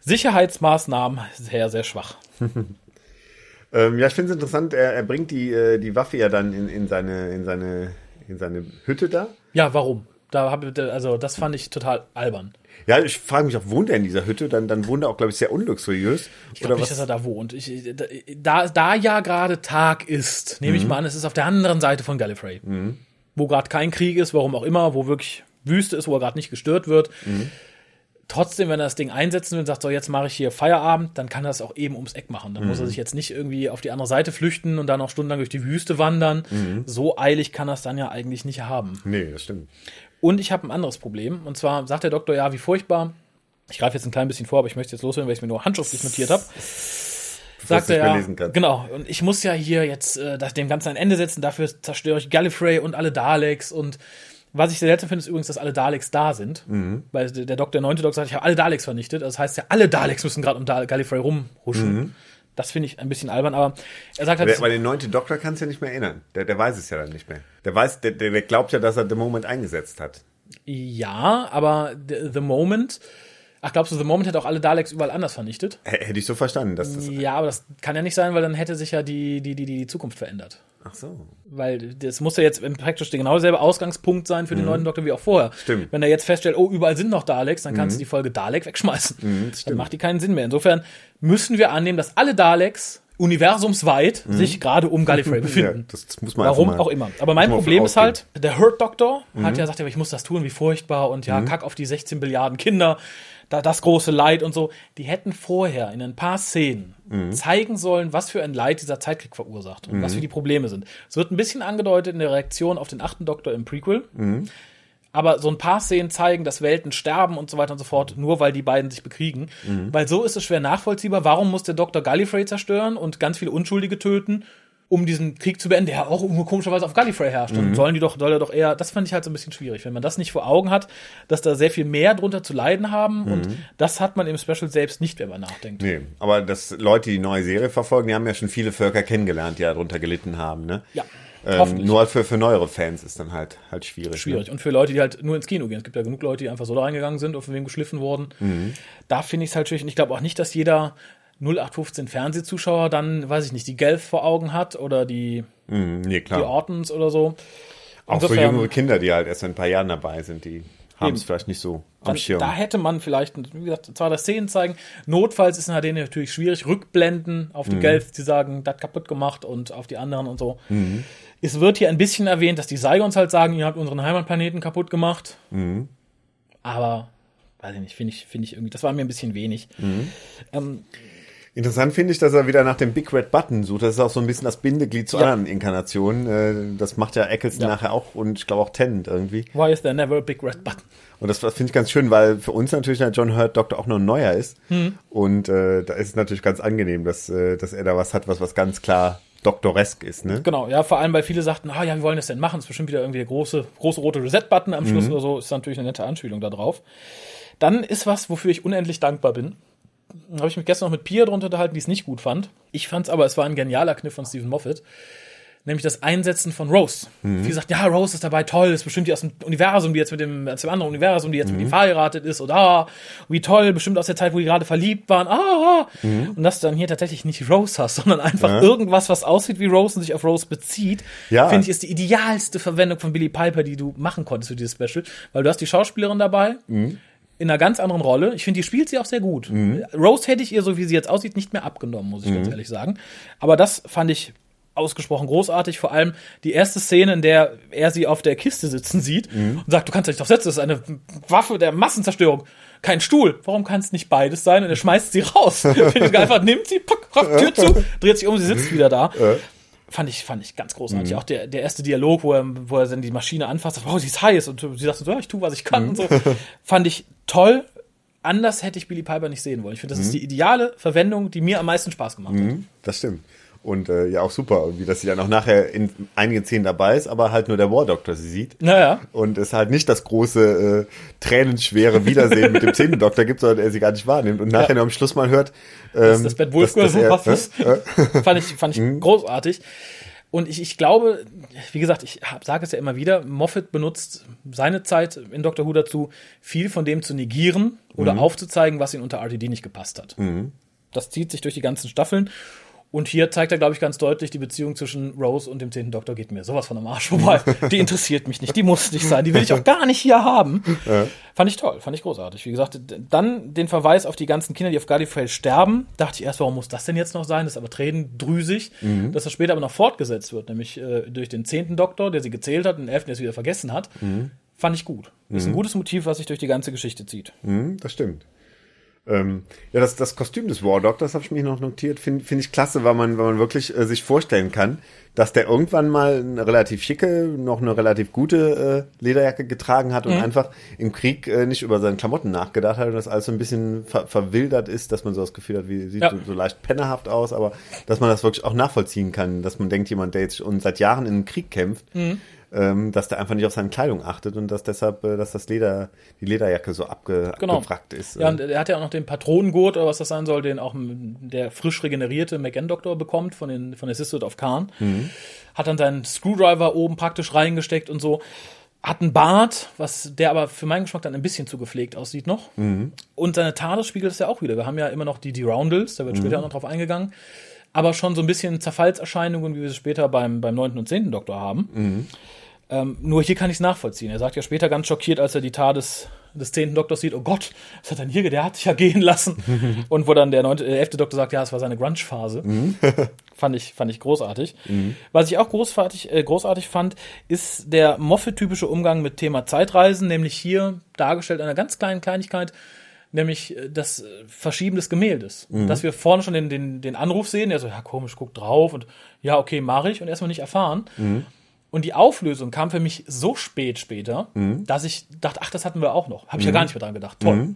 [0.00, 2.16] Sicherheitsmaßnahmen sehr, sehr schwach.
[3.72, 6.52] ähm, ja, ich finde es interessant, er, er bringt die, äh, die Waffe ja dann
[6.52, 7.94] in, in, seine, in, seine,
[8.26, 9.28] in seine Hütte da.
[9.52, 10.06] Ja, warum?
[10.30, 12.52] Da hab, also das fand ich total albern.
[12.86, 14.48] Ja, ich frage mich auch, wohnt er in dieser Hütte?
[14.48, 16.30] Dann, dann wohnt er auch, glaube ich, sehr unluxuriös.
[16.54, 17.52] Ich glaube nicht, dass er da wohnt.
[17.52, 17.94] Ich,
[18.36, 20.82] da, da ja gerade Tag ist, nehme mhm.
[20.82, 22.60] ich mal an, es ist auf der anderen Seite von Gallifrey.
[22.62, 22.98] Mhm.
[23.34, 26.38] Wo gerade kein Krieg ist, warum auch immer, wo wirklich Wüste ist, wo er gerade
[26.38, 27.10] nicht gestört wird.
[27.26, 27.50] Mhm.
[28.28, 31.16] Trotzdem, wenn er das Ding einsetzen will und sagt, so jetzt mache ich hier Feierabend,
[31.16, 32.52] dann kann er es auch eben ums Eck machen.
[32.52, 32.88] Dann muss er mhm.
[32.88, 35.64] sich jetzt nicht irgendwie auf die andere Seite flüchten und dann noch stundenlang durch die
[35.64, 36.42] Wüste wandern.
[36.50, 36.82] Mhm.
[36.84, 39.00] So eilig kann er es dann ja eigentlich nicht haben.
[39.06, 39.70] Nee, das stimmt.
[40.20, 41.46] Und ich habe ein anderes Problem.
[41.46, 43.12] Und zwar sagt der Doktor, ja, wie furchtbar.
[43.70, 45.48] Ich greife jetzt ein klein bisschen vor, aber ich möchte jetzt loswerden, weil ich mir
[45.48, 46.42] nur handschriftlich notiert habe.
[47.66, 48.88] Sagt er ja, genau.
[48.94, 51.42] Und ich muss ja hier jetzt äh, dem Ganzen ein Ende setzen.
[51.42, 53.72] Dafür zerstöre ich Gallifrey und alle Daleks.
[53.72, 53.98] Und
[54.52, 56.64] was ich sehr seltsam finde, ist übrigens, dass alle Daleks da sind.
[56.66, 57.02] Mhm.
[57.12, 59.22] Weil der Doktor, der neunte Doktor sagt, ich habe alle Daleks vernichtet.
[59.22, 61.94] Das heißt ja, alle Daleks müssen gerade um Gallifrey rumhuschen.
[61.94, 62.14] Mhm.
[62.58, 63.74] Das finde ich ein bisschen albern, aber
[64.16, 64.50] er sagt halt.
[64.50, 66.22] Der, aber den neunten Doktor kannst du ja nicht mehr erinnern.
[66.34, 67.38] Der, der weiß es ja dann nicht mehr.
[67.64, 70.22] Der weiß, der, der glaubt ja, dass er The Moment eingesetzt hat.
[70.64, 72.98] Ja, aber The, the Moment.
[73.60, 75.78] Ach, glaubst du, The Moment hätte auch alle Daleks überall anders vernichtet?
[75.84, 77.08] H hätte ich so verstanden, dass das.
[77.08, 79.64] Ja, aber das kann ja nicht sein, weil dann hätte sich ja die, die, die,
[79.64, 80.58] die Zukunft verändert.
[80.90, 81.26] Ach so.
[81.44, 85.12] Weil das muss ja jetzt praktisch genau derselbe Ausgangspunkt sein für den neuen Doktor wie
[85.12, 85.50] auch vorher.
[85.52, 85.92] Stimmt.
[85.92, 88.66] Wenn er jetzt feststellt, oh, überall sind noch Daleks, dann kannst du die Folge Dalek
[88.66, 89.52] wegschmeißen.
[89.66, 90.44] dann macht die keinen Sinn mehr.
[90.44, 90.84] Insofern
[91.20, 95.80] müssen wir annehmen, dass alle Daleks universumsweit sich gerade um Gallifrey befinden.
[95.80, 97.10] Ja, das, das muss man Warum auch immer.
[97.18, 100.22] Aber mein Problem ist halt, der Hurt Doctor hat ja gesagt, ja, ich muss das
[100.22, 102.96] tun, wie furchtbar und ja, kack auf die 16 Milliarden Kinder,
[103.48, 104.70] da das große Leid und so.
[104.98, 106.94] Die hätten vorher in ein paar Szenen
[107.30, 110.84] zeigen sollen, was für ein Leid dieser Zeitkrieg verursacht und was für die Probleme sind.
[111.08, 114.04] Es wird ein bisschen angedeutet in der Reaktion auf den achten Doktor im Prequel.
[115.10, 118.14] Aber so ein paar Szenen zeigen, dass Welten sterben und so weiter und so fort,
[118.18, 119.48] nur weil die beiden sich bekriegen.
[119.90, 121.24] Weil so ist es schwer nachvollziehbar.
[121.24, 124.44] Warum muss der Doktor Gallifrey zerstören und ganz viele Unschuldige töten,
[124.88, 127.56] um diesen Krieg zu beenden, der auch komischerweise auf Gallifrey herrscht?
[127.56, 129.52] Und sollen die doch, soll er doch eher, das fand ich halt so ein bisschen
[129.52, 130.88] schwierig, wenn man das nicht vor Augen hat,
[131.28, 133.24] dass da sehr viel mehr drunter zu leiden haben.
[133.30, 135.82] Und das hat man im Special selbst nicht, wenn man nachdenkt.
[135.82, 139.58] Nee, aber dass Leute die neue Serie verfolgen, die haben ja schon viele Völker kennengelernt,
[139.58, 140.82] die darunter gelitten haben, ne?
[140.94, 141.04] Ja.
[141.46, 144.20] Ähm, nur halt für, für neuere Fans ist dann halt, halt schwierig.
[144.20, 144.50] schwierig.
[144.50, 145.78] Und für Leute, die halt nur ins Kino gehen.
[145.78, 148.00] Es gibt ja genug Leute, die einfach so da reingegangen sind und von wem geschliffen
[148.00, 148.28] wurden.
[149.06, 149.82] Da finde ich es halt schwierig.
[149.82, 150.94] Und ich glaube auch nicht, dass jeder
[151.40, 155.44] 0815 Fernsehzuschauer dann, weiß ich nicht, die Gelf vor Augen hat oder die?
[155.68, 156.32] Mhm, nee, die.
[156.32, 157.34] Ortons oder so.
[158.06, 160.62] Auch Insofern- jüngere Kinder, die halt erst seit ein paar Jahren dabei sind, die
[160.96, 162.40] haben es vielleicht nicht so am Dann, Schirm.
[162.40, 164.74] da hätte man vielleicht, wie gesagt, zwar das Szenen zeigen,
[165.06, 167.80] notfalls ist in HD natürlich schwierig, Rückblenden auf die Mhm.
[167.80, 170.58] Gelf, die sagen, das kaputt gemacht und auf die anderen und so.
[171.40, 174.58] Es wird hier ein bisschen erwähnt, dass die Saiyans halt sagen, ihr habt unseren Heimatplaneten
[174.60, 175.36] kaputt gemacht.
[175.50, 175.88] Mhm.
[176.64, 177.10] Aber,
[177.60, 179.68] weiß ich nicht, finde ich, finde ich irgendwie, das war mir ein bisschen wenig.
[179.78, 180.08] Mhm.
[180.52, 180.84] Ähm,
[181.58, 183.82] Interessant finde ich, dass er wieder nach dem Big Red Button sucht.
[183.82, 185.24] Das ist auch so ein bisschen das Bindeglied zu Ja.
[185.32, 186.74] anderen Inkarnationen.
[186.74, 187.68] Äh, Das macht ja Eccleston Ja.
[187.74, 189.44] nachher auch und ich glaube auch Tennant irgendwie.
[189.54, 190.82] why is there never a big red button?
[191.18, 193.76] Und das, das finde ich ganz schön, weil für uns natürlich der John Hurt Doktor
[193.80, 194.56] auch noch ein neuer ist.
[194.68, 194.96] Hm.
[195.10, 198.28] Und äh, da ist es natürlich ganz angenehm, dass, äh, dass er da was hat,
[198.28, 200.24] was, was ganz klar doktoresk ist.
[200.26, 200.40] Ne?
[200.44, 202.58] Genau, ja, vor allem, weil viele sagten, ah ja, wie wollen das denn machen?
[202.58, 204.88] Das ist bestimmt wieder irgendwie der große, große rote Reset-Button am Mhm.
[204.90, 206.82] Schluss oder so, ist natürlich eine nette Anspielung da drauf.
[207.58, 209.56] Dann ist was, wofür ich unendlich dankbar bin.
[210.38, 212.50] Habe ich mich gestern noch mit Pia drunter unterhalten, die es nicht gut fand.
[212.72, 214.82] Ich fand es aber, es war ein genialer Kniff von Stephen Moffat.
[215.64, 217.08] Nämlich das Einsetzen von Rose.
[217.22, 217.42] Mhm.
[217.42, 220.10] Viele sagt, ja, Rose ist dabei toll, ist bestimmt die aus dem Universum, die jetzt
[220.12, 221.56] mit dem, aus dem anderen Universum, die jetzt Mhm.
[221.56, 222.86] mit ihm verheiratet ist, oder ah,
[223.28, 225.36] wie toll, bestimmt aus der Zeit, wo die gerade verliebt waren, ah,
[225.82, 225.88] ah.
[226.02, 226.30] Mhm.
[226.36, 229.66] Und dass du dann hier tatsächlich nicht Rose hast, sondern einfach irgendwas, was aussieht wie
[229.66, 231.48] Rose und sich auf Rose bezieht, Ja.
[231.50, 234.72] finde ich, ist die idealste Verwendung von Billy Piper, die du machen konntest für dieses
[234.72, 235.04] Special,
[235.34, 236.98] weil du hast die Schauspielerin dabei, Mhm.
[237.38, 238.34] In einer ganz anderen Rolle.
[238.34, 239.50] Ich finde, die spielt sie auch sehr gut.
[239.94, 242.36] Rose hätte ich ihr, so wie sie jetzt aussieht, nicht mehr abgenommen, muss ich Mhm.
[242.36, 242.98] ganz ehrlich sagen.
[243.40, 244.32] Aber das fand ich
[244.74, 245.78] ausgesprochen großartig.
[245.80, 246.14] Vor allem
[246.44, 249.62] die erste Szene, in der er sie auf der Kiste sitzen sieht Mhm.
[249.66, 250.80] und sagt, du kannst dich doch setzen, das ist eine
[251.28, 252.44] Waffe der Massenzerstörung.
[252.80, 253.40] Kein Stuhl.
[253.44, 254.62] Warum kann es nicht beides sein?
[254.62, 255.64] Und er schmeißt sie raus.
[256.14, 259.10] Einfach, nimmt sie, pack, Tür zu, dreht sich um, sie sitzt wieder da.
[259.90, 261.14] Fand ich, fand ich ganz großartig.
[261.14, 264.06] Auch der, der erste Dialog, wo er, wo er dann die Maschine anfasst, wow, sie
[264.06, 264.48] ist heiß.
[264.48, 265.90] Und sie sagt so, ja, ich tue, was ich kann.
[265.90, 266.06] Und so.
[266.62, 267.64] Fand ich toll.
[268.22, 269.74] Anders hätte ich Billy Piper nicht sehen wollen.
[269.74, 272.40] Ich finde, das ist die ideale Verwendung, die mir am meisten Spaß gemacht hat.
[272.42, 273.24] Mhm, das stimmt.
[273.68, 276.96] Und äh, ja, auch super, irgendwie, dass sie dann auch nachher in einigen Szenen dabei
[276.96, 278.60] ist, aber halt nur der War Doctor sie sieht.
[278.62, 279.00] Naja.
[279.12, 283.64] Und es halt nicht das große, äh, tränenschwere Wiedersehen mit dem zehnten Doktor gibt, sondern
[283.64, 284.40] er sie gar nicht wahrnimmt.
[284.40, 284.74] Und nachher Ja.
[284.74, 285.52] nur am Schluss mal hört,
[285.94, 287.60] ähm, dass das Bett Wolf dass so er- was ist.
[287.60, 289.60] äh, äh, fand ich, fand ich großartig.
[290.30, 291.24] Und ich, ich glaube,
[291.72, 295.72] wie gesagt, ich sage es ja immer wieder, Moffat benutzt seine Zeit in Doctor Who
[295.72, 296.10] dazu,
[296.42, 300.16] viel von dem zu negieren oder aufzuzeigen, was ihm unter RTD nicht gepasst hat.
[300.92, 302.28] Das zieht sich durch die ganzen Staffeln.
[302.90, 305.92] Und hier zeigt er, glaube ich, ganz deutlich, die Beziehung zwischen Rose und dem zehnten
[305.92, 307.40] Doktor geht mir sowas von am Arsch vorbei.
[307.70, 310.24] Die interessiert mich nicht, die muss nicht sein, die will ich auch gar nicht hier
[310.24, 310.62] haben.
[311.34, 312.46] Fand ich toll, fand ich großartig.
[312.46, 312.80] Wie gesagt,
[313.10, 316.54] dann den Verweis auf die ganzen Kinder, die auf Gallifrey sterben, dachte ich erst, warum
[316.54, 317.44] muss das denn jetzt noch sein?
[317.44, 318.72] Das ist aber tränendrüsig,
[319.12, 322.30] dass das später aber noch fortgesetzt wird, nämlich äh, durch den zehnten Doktor, der sie
[322.30, 323.90] gezählt hat, und den elften, der es wieder vergessen hat.
[324.56, 325.12] Fand ich gut.
[325.28, 327.32] Ist ein gutes Motiv, was sich durch die ganze Geschichte zieht.
[327.42, 328.24] Mhm, das stimmt.
[329.08, 329.42] Ähm,
[329.72, 332.52] ja, das, das Kostüm des War Doctors habe ich mich noch notiert, finde find ich
[332.52, 334.78] klasse, weil man, weil man wirklich äh, sich vorstellen kann,
[335.14, 340.06] dass der irgendwann mal eine relativ schicke, noch eine relativ gute äh, Lederjacke getragen hat
[340.06, 343.32] und einfach im Krieg äh, nicht über seine Klamotten nachgedacht hat und das alles so
[343.32, 346.10] ein bisschen ver verwildert ist, dass man so das Gefühl hat, wie sieht Ja.
[346.10, 347.52] so, so leicht pennerhaft aus, aber
[347.86, 350.78] dass man das wirklich auch nachvollziehen kann, dass man denkt, jemand, der jetzt schon seit
[350.78, 351.86] Jahren in den Krieg kämpft,
[352.52, 355.48] ähm, dass der einfach nicht auf seine Kleidung achtet und dass deshalb, äh, dass das
[355.48, 355.90] Leder,
[356.20, 357.54] die Lederjacke so abge, Genau.
[357.56, 358.16] abgefrackt ist.
[358.16, 360.58] Ja, und er hat ja auch noch den Patronengurt oder was das sein soll, den
[360.58, 364.72] auch der frisch regenerierte McGann-Doktor bekommt von, den, von der Sisterhood of Khan.
[365.54, 368.22] Hat dann seinen Screwdriver oben praktisch reingesteckt und so.
[368.82, 372.26] Hat einen Bart, was der aber für meinen Geschmack dann ein bisschen zu gepflegt aussieht
[372.28, 372.48] noch.
[372.56, 374.56] Und seine Tade spiegelt es ja auch wieder.
[374.56, 377.12] Wir haben ja immer noch die, die Roundels, da wird später auch noch drauf eingegangen.
[377.78, 380.78] Aber schon so ein bisschen Zerfallserscheinungen, wie wir es später beim, beim 9.
[380.78, 381.12] und 10.
[381.12, 382.08] Doktor haben.
[382.70, 384.10] Ähm, nur hier kann ich es nachvollziehen.
[384.10, 386.74] Er sagt ja später ganz schockiert, als er die Tat des, des 10.
[386.74, 389.86] Doktors sieht, oh Gott, was hat er denn hier, der hat sich ja gehen lassen.
[389.90, 390.90] Und wo dann der 9., äh, 11.
[390.96, 392.42] Doktor sagt, ja, es war seine Grunge-Phase.
[393.36, 394.56] fand, ich, fand ich großartig.
[395.12, 396.96] Was ich auch großartig, äh, großartig fand,
[397.28, 402.52] ist der Moffat-typische Umgang mit Thema Zeitreisen, nämlich hier dargestellt einer ganz kleinen Kleinigkeit,
[403.12, 405.46] nämlich äh, das äh, Verschieben des Gemäldes.
[405.50, 408.72] Dass wir vorne schon den, den, den Anruf sehen, der so, ja komisch, guck drauf
[408.72, 408.86] und
[409.22, 410.84] ja, okay, mache ich und erstmal nicht erfahren.
[411.70, 414.28] Und die Auflösung kam für mich so spät später,
[414.66, 416.26] dass ich dachte, ach, das hatten wir auch noch.
[416.28, 417.18] Habe ich ja gar nicht mehr dran gedacht.
[417.20, 417.54] Toll.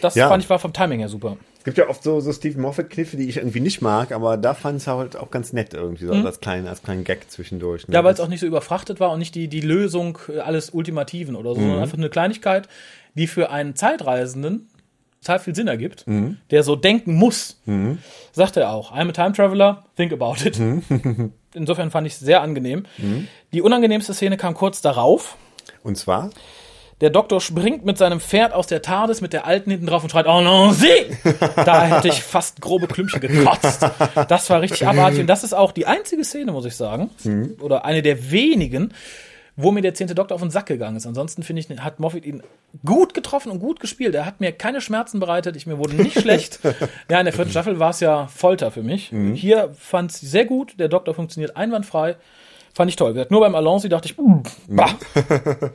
[0.00, 0.28] Das Ja.
[0.28, 1.36] fand ich war vom Timing her super.
[1.58, 4.54] Es gibt ja oft so, so Stephen Moffat-Kniffe, die ich irgendwie nicht mag, aber da
[4.54, 7.82] fand ich es halt auch ganz nett irgendwie, so als, kleinen, als kleinen Gag zwischendurch.
[7.82, 7.92] Ne?
[7.92, 7.94] Mhm.
[7.94, 10.70] Ja, weil es auch nicht so überfrachtet war und nicht die, die Lösung äh, alles
[10.70, 12.68] Ultimativen oder so, sondern einfach eine Kleinigkeit,
[13.14, 14.68] die für einen Zeitreisenden
[15.26, 16.04] total viel Sinn ergibt,
[16.50, 17.60] der so denken muss.
[18.32, 18.92] Sagt er auch.
[18.92, 20.58] I'm a time traveler, think about it.
[21.54, 22.84] Insofern fand ich es sehr angenehm.
[23.52, 25.36] Die unangenehmste Szene kam kurz darauf.
[25.82, 26.30] Und zwar?
[27.02, 30.08] Der Doktor springt mit seinem Pferd aus der TARDIS mit der Alten hinten drauf und
[30.08, 30.86] schreit, oh non, sie!
[31.56, 33.84] Da hätte ich fast grobe Klümpchen gekotzt.
[34.28, 35.20] Das war richtig abartig.
[35.20, 37.10] Und das ist auch die einzige Szene, muss ich sagen,
[37.60, 38.94] oder eine der wenigen,
[39.56, 41.06] wo mir der zehnte Doktor auf den Sack gegangen ist.
[41.06, 42.42] Ansonsten finde ich, hat Moffat ihn
[42.84, 44.14] gut getroffen und gut gespielt.
[44.14, 45.56] Er hat mir keine Schmerzen bereitet.
[45.56, 46.60] Ich mir wurde nicht schlecht.
[47.10, 49.12] Ja, in der vierten Staffel war es ja Folter für mich.
[49.34, 50.78] Hier fand es sehr gut.
[50.78, 52.16] Der Doktor funktioniert einwandfrei.
[52.74, 53.14] Fand ich toll.
[53.14, 54.90] Gesagt, Nur beim Alonsi dachte ich, mm, bah.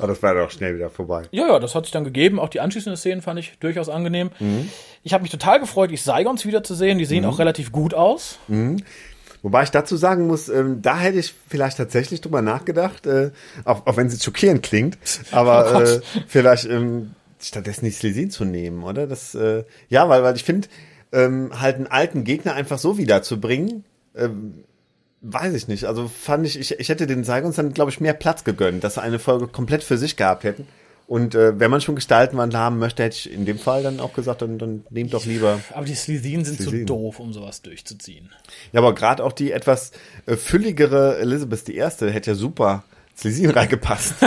[0.00, 1.22] Ah, das war doch schnell wieder vorbei.
[1.30, 2.40] Ja, ja, das hat sich dann gegeben.
[2.40, 4.30] Auch die anschließenden Szenen fand ich durchaus angenehm.
[5.04, 6.98] Ich habe mich total gefreut, die Saigons wiederzusehen.
[6.98, 8.38] Die sehen auch relativ gut aus.
[9.44, 13.30] Wobei ich dazu sagen muss, ähm, da hätte ich vielleicht tatsächlich drüber nachgedacht, äh,
[13.66, 14.96] auch, auch wenn es schockierend klingt,
[15.32, 19.06] aber Oh äh, vielleicht ähm, stattdessen nicht Slesin zu nehmen, oder?
[19.06, 20.68] Das, äh, ja, weil, weil ich finde,
[21.12, 23.84] ähm, halt einen alten Gegner einfach so wiederzubringen,
[24.16, 24.64] ähm,
[25.20, 25.84] weiß ich nicht.
[25.84, 28.94] Also fand ich, ich, ich hätte den Saigons dann, glaube ich, mehr Platz gegönnt, dass
[28.94, 30.66] sie eine Folge komplett für sich gehabt hätten.
[31.06, 34.14] Und äh, wenn man schon Gestaltenwandel haben möchte, hätte ich in dem Fall dann auch
[34.14, 35.60] gesagt, dann, dann nehmt doch lieber.
[35.74, 36.86] Aber die Slitheen sind Slitheen.
[36.86, 38.30] zu doof, um sowas durchzuziehen.
[38.72, 39.92] Ja, aber gerade auch die etwas
[40.26, 41.80] äh, fülligere Elizabeth I.
[41.80, 42.84] hätte ja super
[43.16, 44.14] Slesin reingepasst.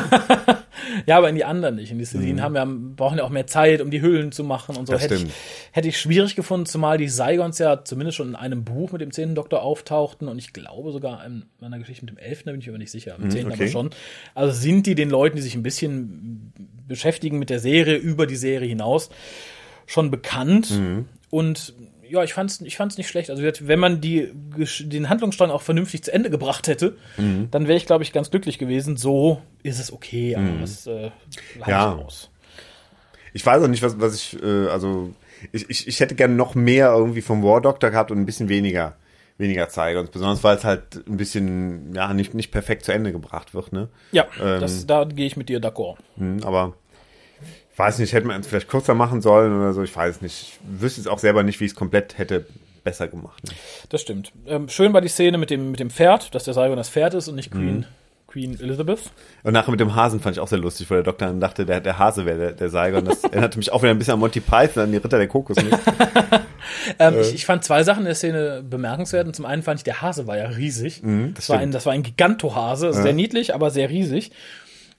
[1.06, 1.92] Ja, aber in die anderen nicht.
[1.92, 2.66] In die Slitheen haben wir,
[2.96, 4.94] brauchen ja auch mehr Zeit, um die Hüllen zu machen und so.
[4.94, 5.34] Das hätte ich, stimmt.
[5.72, 9.12] hätte ich schwierig gefunden, zumal die Saigons ja zumindest schon in einem Buch mit dem
[9.12, 12.62] zehnten Doktor auftauchten und ich glaube sogar in einer Geschichte mit dem elften, da bin
[12.62, 13.64] ich mir aber nicht sicher, im zehnten okay.
[13.64, 13.90] aber schon.
[14.34, 16.54] Also sind die den Leuten, die sich ein bisschen
[16.88, 19.10] beschäftigen mit der Serie, über die Serie hinaus,
[19.86, 20.72] schon bekannt.
[21.30, 21.74] Und
[22.10, 23.30] ja, ich fand's, ich fand's nicht schlecht.
[23.30, 24.30] Also wenn man die,
[24.80, 28.58] den Handlungsstrang auch vernünftig zu Ende gebracht hätte, dann wäre ich, glaube ich, ganz glücklich
[28.58, 28.98] gewesen.
[28.98, 31.12] So ist es okay, aber das äh,
[31.68, 31.98] Ja.
[31.98, 32.30] ich aus.
[33.34, 35.14] Ich weiß auch nicht, was, was ich, äh, also
[35.52, 38.50] ich, ich, ich hätte gerne noch mehr irgendwie vom War Doctor gehabt und ein bisschen
[38.50, 38.96] weniger,
[39.38, 40.00] weniger Zeiger.
[40.00, 43.74] Und besonders weil es halt ein bisschen, ja, nicht, nicht perfekt zu Ende gebracht wird,
[43.74, 43.90] ne?
[44.12, 44.60] Ja, Ähm.
[44.62, 45.98] das, da gehe ich mit dir d'accord.
[46.18, 46.74] Hm, aber
[47.78, 50.34] weiß nicht, hätte man es vielleicht kürzer machen sollen oder so, ich weiß es nicht.
[50.42, 52.46] Ich wüsste es auch selber nicht, wie ich es komplett hätte
[52.84, 53.44] besser gemacht.
[53.44, 53.52] Ne?
[53.90, 54.32] Das stimmt.
[54.48, 57.14] Ähm, schön war die Szene mit dem, mit dem Pferd, dass der Saigon das Pferd
[57.14, 57.86] ist und nicht Queen,
[58.28, 59.12] Queen Elizabeth.
[59.44, 61.66] Und nachher mit dem Hasen fand ich auch sehr lustig, wo der Doktor dann dachte,
[61.66, 63.06] der, der Hase wäre der, der Saigon.
[63.06, 65.58] Das erinnerte mich auch wieder ein bisschen an Monty Python, an die Ritter der Kokos.
[65.58, 65.70] Ne?
[67.00, 67.22] Ähm, Äh.
[67.22, 69.28] ich, ich fand zwei Sachen in der Szene bemerkenswert.
[69.28, 71.02] Und zum einen fand ich, der Hase war ja riesig.
[71.04, 74.32] Mhm, das das, war ein, das war ein Gigantohase, also sehr niedlich, aber sehr riesig.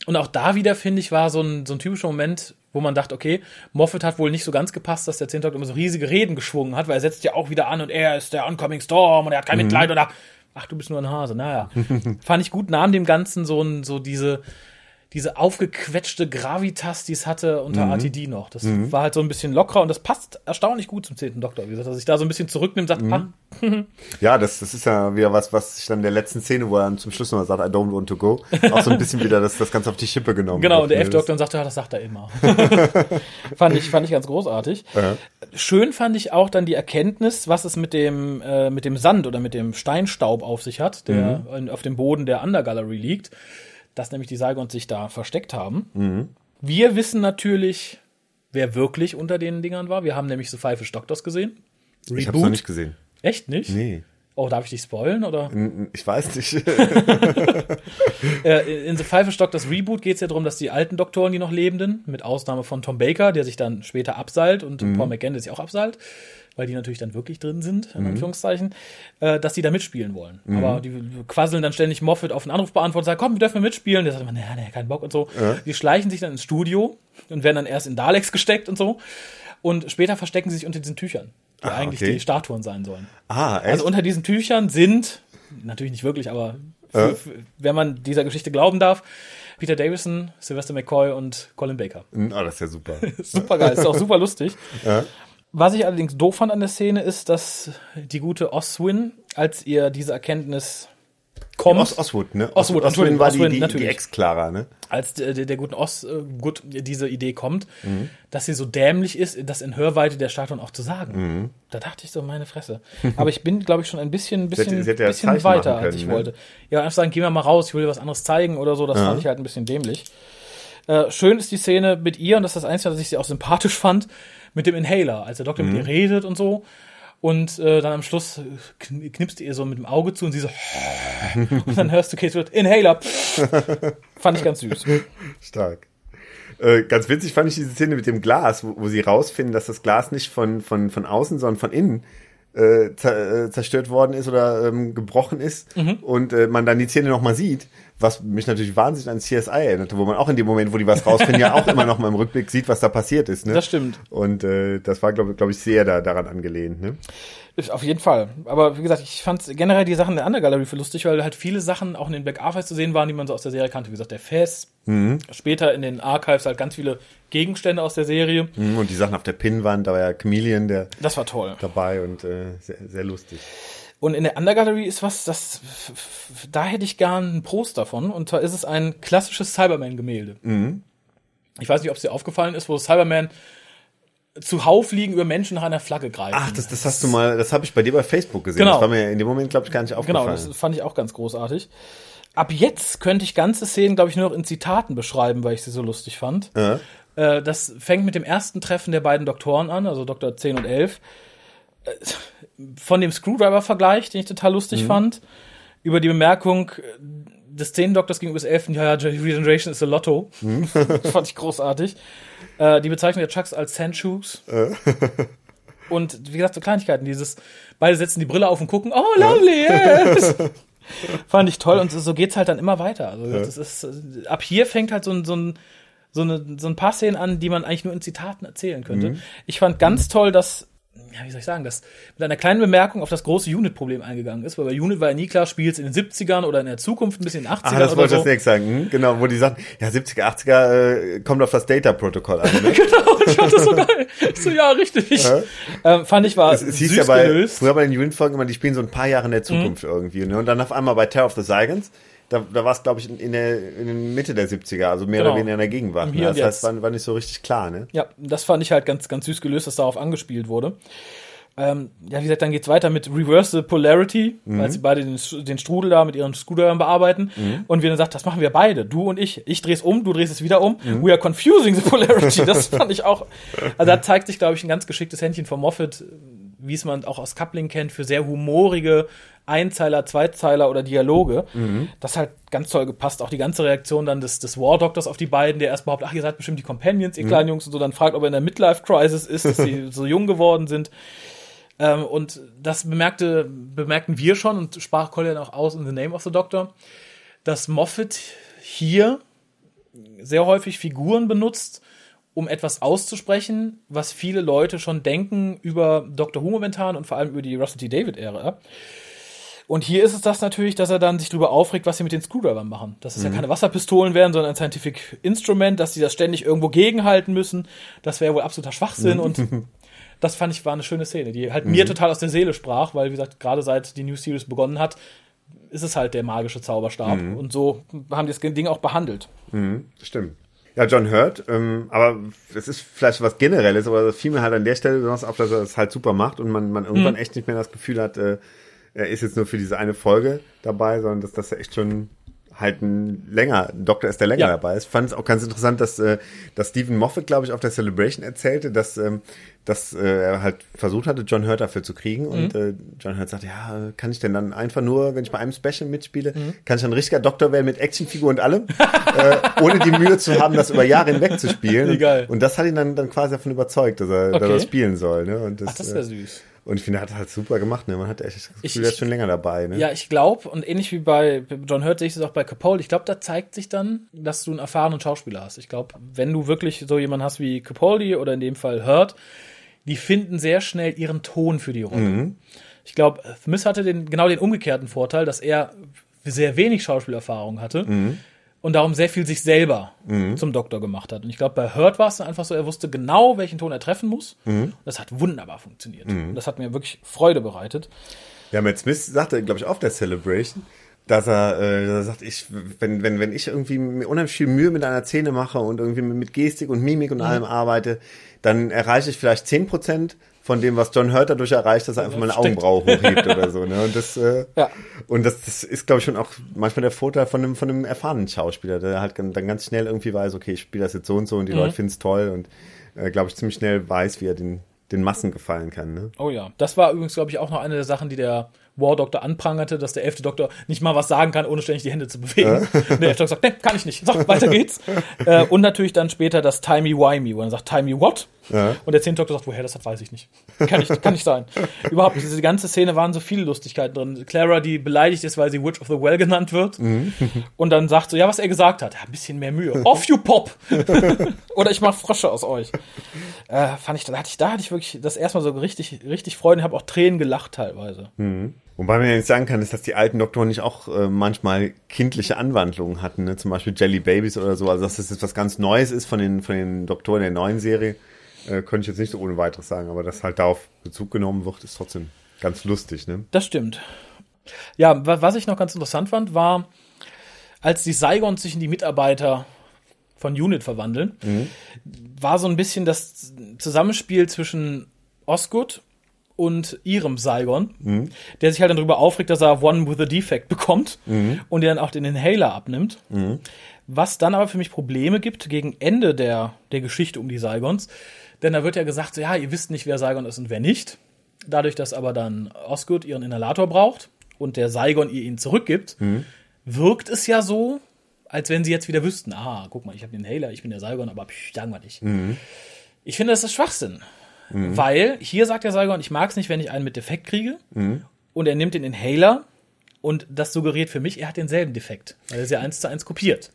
[0.09, 2.95] Und auch da wieder, finde ich, war so ein, so ein typischer Moment, wo man
[2.95, 3.43] dachte, okay,
[3.75, 6.77] Moffat hat wohl nicht so ganz gepasst, dass der Doktor immer so riesige Reden geschwungen
[6.77, 9.33] hat, weil er setzt ja auch wieder an und er ist der Oncoming Storm und
[9.33, 9.65] er hat kein Mhm.
[9.65, 10.15] Mitleid ach,
[10.55, 11.35] ach, du bist nur ein Hase.
[11.35, 11.69] Naja,
[12.25, 14.41] fand ich gut, nahm dem Ganzen so, ein, so diese,
[15.15, 17.93] diese aufgequetschte Gravitas, die es hatte unter Mhm.
[17.93, 18.51] RTD noch.
[18.51, 21.65] Das war halt so ein bisschen lockerer und das passt erstaunlich gut zum zehnten Doktor.
[21.65, 23.13] Wie gesagt, dass sich da so ein bisschen zurücknimmt, sagt, Mhm.
[23.15, 23.29] ah,
[24.21, 26.77] Ja, das, das ist ja wieder was, was ich dann in der letzten Szene, wo
[26.77, 29.21] er dann zum Schluss nochmal sagt, I don't want to go, auch so ein bisschen
[29.25, 30.61] wieder das, das Ganze auf die Schippe genommen.
[30.61, 31.05] Genau, wird, und der ne?
[31.05, 32.29] F-Doktor dann sagt, ja, das sagt er immer.
[33.57, 34.85] fand, ich, fand ich ganz großartig.
[35.55, 39.27] Schön fand ich auch dann die Erkenntnis, was es mit dem, äh, mit dem Sand
[39.27, 43.31] oder mit dem Steinstaub auf sich hat, der in, auf dem Boden der Undergallery liegt,
[43.95, 46.31] dass nämlich die Saigons sich da versteckt haben.
[46.61, 47.99] Wir wissen natürlich,
[48.53, 50.05] wer wirklich unter den Dingern war.
[50.05, 51.57] Wir haben nämlich The Five Doctors gesehen.
[52.09, 52.97] Das, ich hab's noch nicht gesehen.
[53.23, 53.71] Echt nicht?
[53.71, 54.05] Nee.
[54.35, 55.25] Oh, darf ich dich spoilen?
[55.25, 55.51] Oder?
[55.93, 56.63] Ich weiß nicht.
[58.45, 61.33] Äh, in The Five Stock, das Reboot, geht es ja darum, dass die alten Doktoren,
[61.33, 65.07] die noch lebenden, mit Ausnahme von Tom Baker, der sich dann später abseilt und Paul
[65.07, 65.99] McGann, der sich auch abseilt,
[66.59, 68.75] weil die natürlich dann wirklich drin sind, in Anführungszeichen,
[69.21, 70.41] äh, dass die da mitspielen wollen.
[70.49, 70.93] Aber die
[71.29, 74.05] quasseln dann ständig Moffat auf einen Anrufbeantworter und sagen, komm, wir dürfen mitspielen.
[74.05, 75.29] Der sagt immer, naja, nee, keinen Bock und so.
[75.65, 76.99] Die schleichen sich dann ins Studio
[77.31, 78.99] und werden dann erst in Daleks gesteckt und so.
[79.63, 81.31] Und später verstecken sie sich unter diesen Tüchern,
[81.63, 82.13] die Ah, eigentlich okay.
[82.13, 83.07] die Statuen sein sollen.
[83.29, 83.67] ah, echt?
[83.67, 85.23] Also unter diesen Tüchern sind,
[85.65, 86.57] natürlich nicht wirklich, aber
[86.91, 89.03] für, für, wenn man dieser Geschichte glauben darf,
[89.59, 92.05] Peter Davison, Sylvester McCoy und Colin Baker.
[92.17, 92.95] oh, das ist ja super.
[93.23, 94.53] Super geil, ist auch super lustig.
[94.85, 95.05] Ja.
[95.53, 99.91] Was ich allerdings doof fand an der Szene ist, dass die gute Oswin, als ihr
[99.91, 100.89] diese Erkenntnis
[101.57, 102.51] kommt, Os Oswood, ne?
[102.55, 103.89] Oswood, Oswin Entschuldigung, war Oswin, die, die, die natürlich.
[103.89, 104.67] Ex-Clara, ne?
[104.91, 107.67] als der, der, der guten Os äh, gut diese Idee kommt,
[108.31, 111.51] dass sie so dämlich ist, das in Hörweite der Statuen auch zu sagen.
[111.71, 112.81] Da dachte ich so, meine Fresse.
[113.17, 115.75] Aber ich bin, glaube ich, schon ein bisschen, bisschen, hätte- sie hätte ja bisschen weiter,
[115.75, 116.15] machen als ich können, ne?
[116.17, 116.35] wollte.
[116.71, 118.87] Ja, einfach sagen, geh mal mal raus, ich will dir was anderes zeigen oder so.
[118.87, 120.05] Das fand ich halt ein bisschen dämlich.
[120.89, 123.17] Äh, schön ist die Szene mit ihr, und das ist das Einzige, dass ich sie
[123.17, 124.09] auch sympathisch fand,
[124.55, 126.65] mit dem Inhaler, als der Doktor mit ihr redet und so.
[127.21, 128.43] Und äh, dann am Schluss äh,
[128.83, 130.49] kn- knipst ihr so mit dem Auge zu und sie so
[131.67, 133.01] und dann hörst du Kate Stewart, Inhaler.
[134.19, 134.85] Fand ich ganz süß.
[135.41, 135.89] Stark.
[136.59, 139.67] Äh, ganz witzig fand ich diese Szene mit dem Glas, wo, wo sie rausfinden, dass
[139.67, 142.03] das Glas nicht von, von, von außen, sondern von innen
[142.55, 145.99] äh, äh, zerstört worden ist oder ähm, gebrochen ist Mhm.
[146.03, 147.69] und äh, man dann die Szene nochmal sieht,
[148.01, 150.87] was mich natürlich wahnsinnig an CSI erinnerte, wo man auch in dem Moment, wo die
[150.87, 153.47] was rausfinden, ja auch immer noch mal im Rückblick sieht, was da passiert ist.
[153.47, 153.53] Ne?
[153.53, 153.99] Das stimmt.
[154.11, 156.81] Und äh, das war, glaube glaub ich, sehr da, daran angelehnt.
[156.81, 156.97] Ne?
[157.71, 158.29] Auf jeden Fall.
[158.45, 161.61] Aber wie gesagt, ich fand generell die Sachen der Undergallery für lustig, weil halt viele
[161.61, 163.69] Sachen auch in den Black Archives zu sehen waren, die man so aus der Serie
[163.69, 163.89] kannte.
[163.89, 164.69] Wie gesagt, der Fess.
[165.33, 166.99] Später in den Archives halt ganz viele
[167.31, 168.49] Gegenstände aus der Serie.
[168.57, 171.57] Mhm, Und die Sachen auf der Pinnwand, da war ja Chameleon der Das war toll.
[171.61, 173.39] dabei und äh, sehr, sehr lustig.
[174.01, 175.61] Und in der Undergallery ist was, das,
[176.53, 178.11] da hätte ich gern einen Prost davon.
[178.13, 180.37] Und zwar ist es ein klassisches Cyberman-Gemälde.
[181.61, 183.29] Ich weiß nicht, ob es dir aufgefallen ist, wo Cyberman
[184.41, 186.37] zuhauf liegen über Menschen nach einer Flagge greifen.
[186.39, 188.61] Ach, das, das hast du mal, das habe ich bei dir bei Facebook gesehen.
[188.61, 188.73] Genau.
[188.73, 190.49] Das war mir in dem Moment, glaube ich, gar nicht Genau, aufgefallen.
[190.49, 191.69] das fand ich auch ganz großartig.
[192.35, 195.63] Ab jetzt könnte ich ganze Szenen, glaube ich, nur noch in Zitaten beschreiben, weil ich
[195.63, 196.51] sie so lustig fand.
[196.57, 196.79] Ja.
[197.17, 200.65] Äh, das fängt mit dem ersten Treffen der beiden Doktoren an, also Doktor 10 und
[200.65, 201.01] 11.
[201.85, 201.91] Äh,
[202.81, 205.21] Von dem Screwdriver-Vergleich, den ich total lustig fand,
[205.83, 206.71] über die Bemerkung
[207.51, 207.95] des 10.
[207.95, 208.71] Doktors gegenüber des 11.
[208.71, 210.31] Ja, ja, Regeneration ist a Lotto.
[210.41, 211.97] Das fand ich großartig.
[212.59, 214.43] Äh, die Bezeichnung der Chucks als Sandshoes.
[215.89, 217.37] Und wie gesagt, so Kleinigkeiten, dieses,
[217.79, 220.35] beide setzen die Brille auf und gucken, oh, lovely, yes.
[221.29, 223.11] Fand ich toll und so, geht's halt dann immer weiter.
[223.11, 225.59] Also das ist, äh, ab hier fängt halt so ein, so ein,
[226.13, 229.17] so eine, so ein paar Szenen an, die man eigentlich nur in Zitaten erzählen könnte.
[229.47, 230.67] Ich fand ganz toll, dass,
[231.13, 231.83] ja, wie soll ich sagen, dass
[232.17, 235.15] mit einer kleinen Bemerkung auf das große Unit-Problem eingegangen ist, weil bei Unit war ja
[235.15, 237.75] nie klar, spielt's in den 70ern oder in der Zukunft, ein bisschen in den 80ern
[237.75, 238.17] Ah, das wollte ich so.
[238.19, 238.65] als nächstes sagen.
[238.67, 242.51] Hm, genau, wo die sagen, ja, 70er, 80er äh, kommt auf das Data-Protokoll an.
[242.63, 242.73] Ne?
[242.73, 244.07] Genau, ich fand das so geil.
[244.35, 245.27] So, ja, richtig.
[245.85, 247.59] Ähm, fand ich war Es, es hieß ja bei, gelöst.
[247.59, 249.89] früher bei den Unit-Folgen immer, die spielen so ein paar Jahre in der Zukunft Mhm.
[249.91, 250.27] irgendwie.
[250.27, 250.39] Ne?
[250.39, 251.91] Und dann auf einmal bei Terror of the Zygons,
[252.29, 255.21] da, da war es, glaube ich, in, der in der Mitte der 70er, also mehr
[255.21, 255.31] Genau.
[255.31, 256.15] oder weniger in der Gegenwart.
[256.15, 256.23] Ne?
[256.23, 257.89] Das heißt, war, war nicht so richtig klar, ne?
[257.93, 260.75] Ja, das fand ich halt ganz, ganz süß gelöst, dass darauf angespielt wurde.
[261.61, 265.19] Ähm, ja, wie gesagt, dann geht's weiter mit Reverse the Polarity, weil sie beide den,
[265.45, 267.33] den Strudel da mit ihren Screwdrivern bearbeiten.
[267.67, 269.43] Und wir dann sagt, das machen wir beide, du und ich.
[269.45, 270.77] Ich dreh's um, du drehst es wieder um.
[271.03, 272.45] We are confusing the polarity.
[272.45, 273.27] Das fand ich auch.
[273.77, 276.05] Also da zeigt sich, glaube ich, ein ganz geschicktes Händchen von Moffat,
[276.59, 279.09] wie es man auch aus Coupling kennt, für sehr humorige
[279.47, 281.45] Einzeiler, Zweizeiler oder Dialoge.
[282.01, 283.23] Das hat ganz toll gepasst.
[283.23, 286.09] Auch die ganze Reaktion dann des, des War Doctors auf die beiden, der erst behauptet,
[286.11, 288.27] ach, ihr seid bestimmt die Companions, ihr kleinen Jungs und so, dann fragt, ob er
[288.27, 290.91] in der Midlife-Crisis ist, dass sie so jung geworden sind.
[291.79, 296.15] Ähm, und das bemerkte, bemerkten wir schon und sprach Collier auch aus in The Name
[296.15, 296.75] of the Doctor,
[297.45, 298.19] dass Moffat
[298.61, 299.21] hier
[300.21, 301.83] sehr häufig Figuren benutzt,
[302.39, 307.31] um etwas auszusprechen, was viele Leute schon denken über Doctor Who momentan und vor allem
[307.31, 307.89] über die Russell T.
[307.89, 308.59] David-Ära.
[309.67, 312.13] Und hier ist es das natürlich, dass er dann sich darüber aufregt, was sie mit
[312.13, 312.95] den Screwdrivern machen.
[313.01, 316.69] Dass es ja keine Wasserpistolen werden, sondern ein Scientific Instrument, dass sie das ständig irgendwo
[316.69, 317.67] gegenhalten müssen.
[318.03, 319.43] Das wäre wohl absoluter Schwachsinn und
[320.21, 322.95] das fand ich war eine schöne Szene, die halt mir total aus der Seele sprach,
[322.95, 324.95] weil, wie gesagt, gerade seit die New Series begonnen hat,
[325.71, 327.19] ist es halt der magische Zauberstab.
[327.37, 327.83] Und so
[328.13, 329.29] haben die das Ding auch behandelt.
[330.01, 330.37] Stimmt.
[330.79, 332.21] Ja, John Hurt, ähm, aber
[332.55, 335.37] es ist vielleicht was Generelles, aber das fiel mir halt an der Stelle besonders auf,
[335.37, 338.01] dass er das halt super macht und man, man irgendwann echt nicht mehr das Gefühl
[338.01, 338.39] hat, äh,
[338.95, 342.11] er ist jetzt nur für diese eine Folge dabei, sondern dass das echt schon
[342.59, 344.49] halt ein länger, ein Doktor ist, der länger Ja.
[344.49, 344.87] dabei ist.
[344.87, 346.19] Fand es auch ganz interessant, dass, äh,
[346.57, 349.23] dass Stephen Moffat, glaube ich, auf der Celebration erzählte, dass, ähm,
[349.65, 352.27] dass äh, er halt versucht hatte, John Hurt dafür zu kriegen.
[352.27, 352.61] Und Mhm.
[352.61, 355.53] äh, John Hurt sagte, ja, kann ich denn dann einfach nur, wenn ich bei einem
[355.53, 356.55] Special mitspiele, Mhm.
[356.65, 358.67] kann ich dann ein richtiger Doktor werden mit Actionfigur und allem,
[359.17, 361.91] äh, ohne die Mühe zu haben, das über Jahre hinweg zu spielen.
[361.91, 362.25] Wie geil.
[362.29, 364.53] Und das hat ihn dann, dann quasi davon überzeugt, dass er, dass Okay.
[364.55, 365.27] er spielen soll.
[365.27, 365.39] Ne?
[365.39, 366.43] Und das, Ach, das äh, wäre süß.
[366.69, 367.89] Und ich finde, er hat halt super gemacht.
[367.89, 367.97] Ne?
[367.97, 369.67] Man hat echt das Gefühl, Ich- er ist schon länger dabei.
[369.67, 369.79] Ne?
[369.79, 372.83] Ja, ich glaube, und ähnlich wie bei John Hurt sehe ich es auch bei Capaldi,
[372.83, 375.57] ich glaube, da zeigt sich dann, dass du einen erfahrenen Schauspieler hast.
[375.57, 379.15] Ich glaube, wenn du wirklich so jemanden hast wie Capaldi oder in dem Fall Hurt,
[379.87, 382.33] die finden sehr schnell ihren Ton für die Rolle.
[382.85, 385.71] Ich glaube, Smith hatte den, genau den umgekehrten Vorteil, dass er
[386.25, 387.87] sehr wenig Schauspielerfahrung hatte
[388.61, 389.93] und darum sehr viel sich selber
[390.37, 391.23] zum Doktor gemacht hat.
[391.25, 393.71] Und ich glaube, bei Hurt war es dann einfach so, er wusste genau, welchen Ton
[393.73, 394.37] er treffen muss.
[394.71, 396.09] Und das hat wunderbar funktioniert.
[396.29, 397.89] Und das hat mir wirklich Freude bereitet.
[398.51, 400.65] Ja, Matt Smith sagte, glaube ich, auf der Celebration,
[401.07, 402.47] dass er, äh, dass er sagt, ich,
[402.81, 406.03] wenn, wenn, wenn ich irgendwie mir unheimlich viel Mühe mit einer Szene mache und irgendwie
[406.03, 407.99] mit Gestik und Mimik und allem arbeite,
[408.43, 410.17] dann erreiche ich vielleicht 10%
[410.49, 412.39] von dem, was John Hurt dadurch erreicht, dass er einfach mal eine.
[412.39, 413.67] Augenbraue hochhebt oder so.
[413.67, 413.85] Ne?
[413.85, 414.71] Und das, äh, Ja.
[415.07, 417.85] und das, das ist, glaube ich, schon auch manchmal der Vorteil von einem, von einem
[417.85, 421.17] erfahrenen Schauspieler, der halt dann ganz schnell irgendwie weiß, okay, ich spiele das jetzt so
[421.17, 422.49] und so und die Leute finden es toll und,
[422.99, 425.93] äh, glaube ich, ziemlich schnell weiß, wie er den, den Massen gefallen kann.
[425.93, 426.13] Ne?
[426.19, 428.97] Oh ja, das war übrigens, glaube ich, auch noch eine der Sachen, die der War
[428.97, 432.09] Doctor anprangerte, dass der elfte Doktor nicht mal was sagen kann, ohne ständig die Hände
[432.09, 432.67] zu bewegen.
[432.73, 434.07] der elfte Doktor sagt, nee, kann ich nicht.
[434.07, 434.81] So, weiter geht's.
[435.27, 438.29] äh, und natürlich dann später das Timey-Wimey, wo er sagt, Timey what?
[438.51, 438.77] Ja.
[438.85, 440.29] Und der zehnte Doktor sagt, woher das hat, weiß ich nicht.
[440.59, 441.45] Kann nicht, kann nicht sein.
[441.91, 444.27] Überhaupt, diese ganze Szene waren so viele Lustigkeiten drin.
[444.27, 446.79] Clara, die beleidigt ist, weil sie Witch of the Well genannt wird.
[447.57, 448.95] Und dann sagt so, ja, was er gesagt hat.
[448.95, 449.85] Ja, ein bisschen mehr Mühe.
[449.85, 450.57] Off you pop!
[451.55, 452.71] Oder ich mach Frösche aus euch.
[453.49, 456.37] Äh, fand ich, da hatte ich, da hatte ich wirklich das erstmal so richtig, richtig
[456.37, 458.11] Freude und habe auch Tränen gelacht teilweise.
[458.79, 461.73] Wobei man ja nicht sagen kann, ist, dass die alten Doktoren nicht auch äh, manchmal
[461.89, 463.37] kindliche Anwandlungen hatten, ne?
[463.37, 464.71] zum Beispiel Jelly Babies oder so.
[464.71, 467.59] Also dass das jetzt was ganz Neues ist von den, von den Doktoren der neuen
[467.59, 467.97] Serie,
[468.47, 469.91] äh, könnte ich jetzt nicht so ohne weiteres sagen.
[469.91, 472.11] Aber dass halt darauf Bezug genommen wird, ist trotzdem
[472.41, 473.07] ganz lustig.
[473.09, 473.25] Ne?
[473.31, 473.81] Das stimmt.
[474.77, 476.69] Ja, wa- was ich noch ganz interessant fand, war,
[477.61, 479.45] als die Saigons sich in die Mitarbeiter
[480.17, 481.17] von Unit verwandeln,
[482.21, 484.87] war so ein bisschen das Zusammenspiel zwischen
[485.27, 485.83] Osgood
[486.37, 487.75] und ihrem Saigon,
[488.41, 490.99] der sich halt dann darüber aufregt, dass er One with a Defect bekommt
[491.49, 492.99] und der dann auch den Inhaler abnimmt.
[493.87, 497.89] Was dann aber für mich Probleme gibt gegen Ende der, der Geschichte um die Saigons.
[498.43, 500.61] Denn da wird ja gesagt, so, ja, ihr wisst nicht, wer Saigon ist und wer
[500.61, 500.99] nicht.
[501.47, 504.09] Dadurch, dass aber dann Osgood ihren Inhalator braucht
[504.39, 505.97] und der Saigon ihr ihn zurückgibt,
[506.65, 507.81] wirkt es ja so,
[508.29, 510.71] als wenn sie jetzt wieder wüssten, ah, guck mal, ich habe den Inhaler, ich bin
[510.71, 512.03] der Saigon, aber psch, sagen wir nicht.
[513.05, 514.01] Ich finde, das ist Schwachsinn.
[514.77, 517.59] Weil hier sagt der Saigon, ich mag es nicht, wenn ich einen mit Defekt kriege.
[518.35, 519.45] Und er nimmt den Inhaler
[520.01, 523.05] und das suggeriert für mich, er hat denselben Defekt, weil er sie eins zu eins
[523.05, 523.51] kopiert.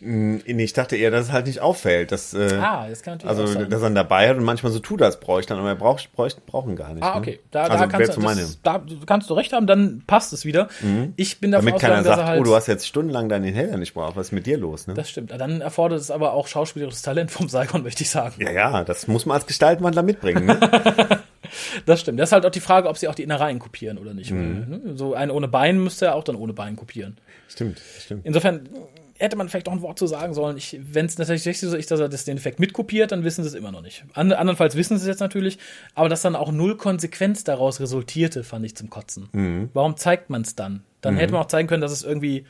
[0.00, 2.12] Ich dachte eher, dass es halt nicht auffällt.
[2.12, 3.68] Dass, äh, Ah, das kann natürlich also, sein.
[3.68, 6.12] dass er ihn dabei hat und manchmal so tut, als bräuchte er, aber er braucht,
[6.12, 7.02] bräuchte, braucht ihn gar nicht.
[7.02, 7.20] Ah, ne?
[7.20, 7.40] okay.
[7.50, 10.68] Da, also, da, kannst du, das, da kannst du recht haben, dann passt es wieder.
[11.16, 12.40] Ich bin davon Damit keiner er sagt, halt.
[12.40, 14.14] oh, du hast jetzt stundenlang deinen Inhaler nicht braucht.
[14.14, 14.86] Was ist mit dir los?
[14.86, 14.94] Ne?
[14.94, 15.32] das stimmt.
[15.32, 18.34] Dann erfordert es aber auch schauspielerisches Talent vom Saigon, möchte ich sagen.
[18.40, 20.46] Ja, ja, das muss man als Gestaltwandler mitbringen.
[20.46, 20.58] Ne?
[21.86, 22.20] Das stimmt.
[22.20, 24.30] Das ist halt auch die Frage, ob sie auch die Innereien kopieren oder nicht.
[24.32, 24.66] Mhm.
[24.68, 27.16] Ne, So ein ohne Bein müsste er auch dann ohne Bein kopieren.
[27.48, 28.26] stimmt, stimmt.
[28.26, 28.68] Insofern
[29.18, 30.58] hätte man vielleicht auch ein Wort zu sagen sollen.
[30.78, 33.54] Wenn es natürlich so ist, dass er das den Effekt mitkopiert, dann wissen sie es
[33.54, 34.04] immer noch nicht.
[34.14, 35.58] And, andernfalls wissen sie es jetzt natürlich,
[35.94, 39.28] aber dass dann auch null Konsequenz daraus resultierte, fand ich zum Kotzen.
[39.32, 39.70] Mhm.
[39.74, 40.84] Warum zeigt man es dann?
[41.00, 42.44] Dann hätte man auch zeigen können, dass es irgendwie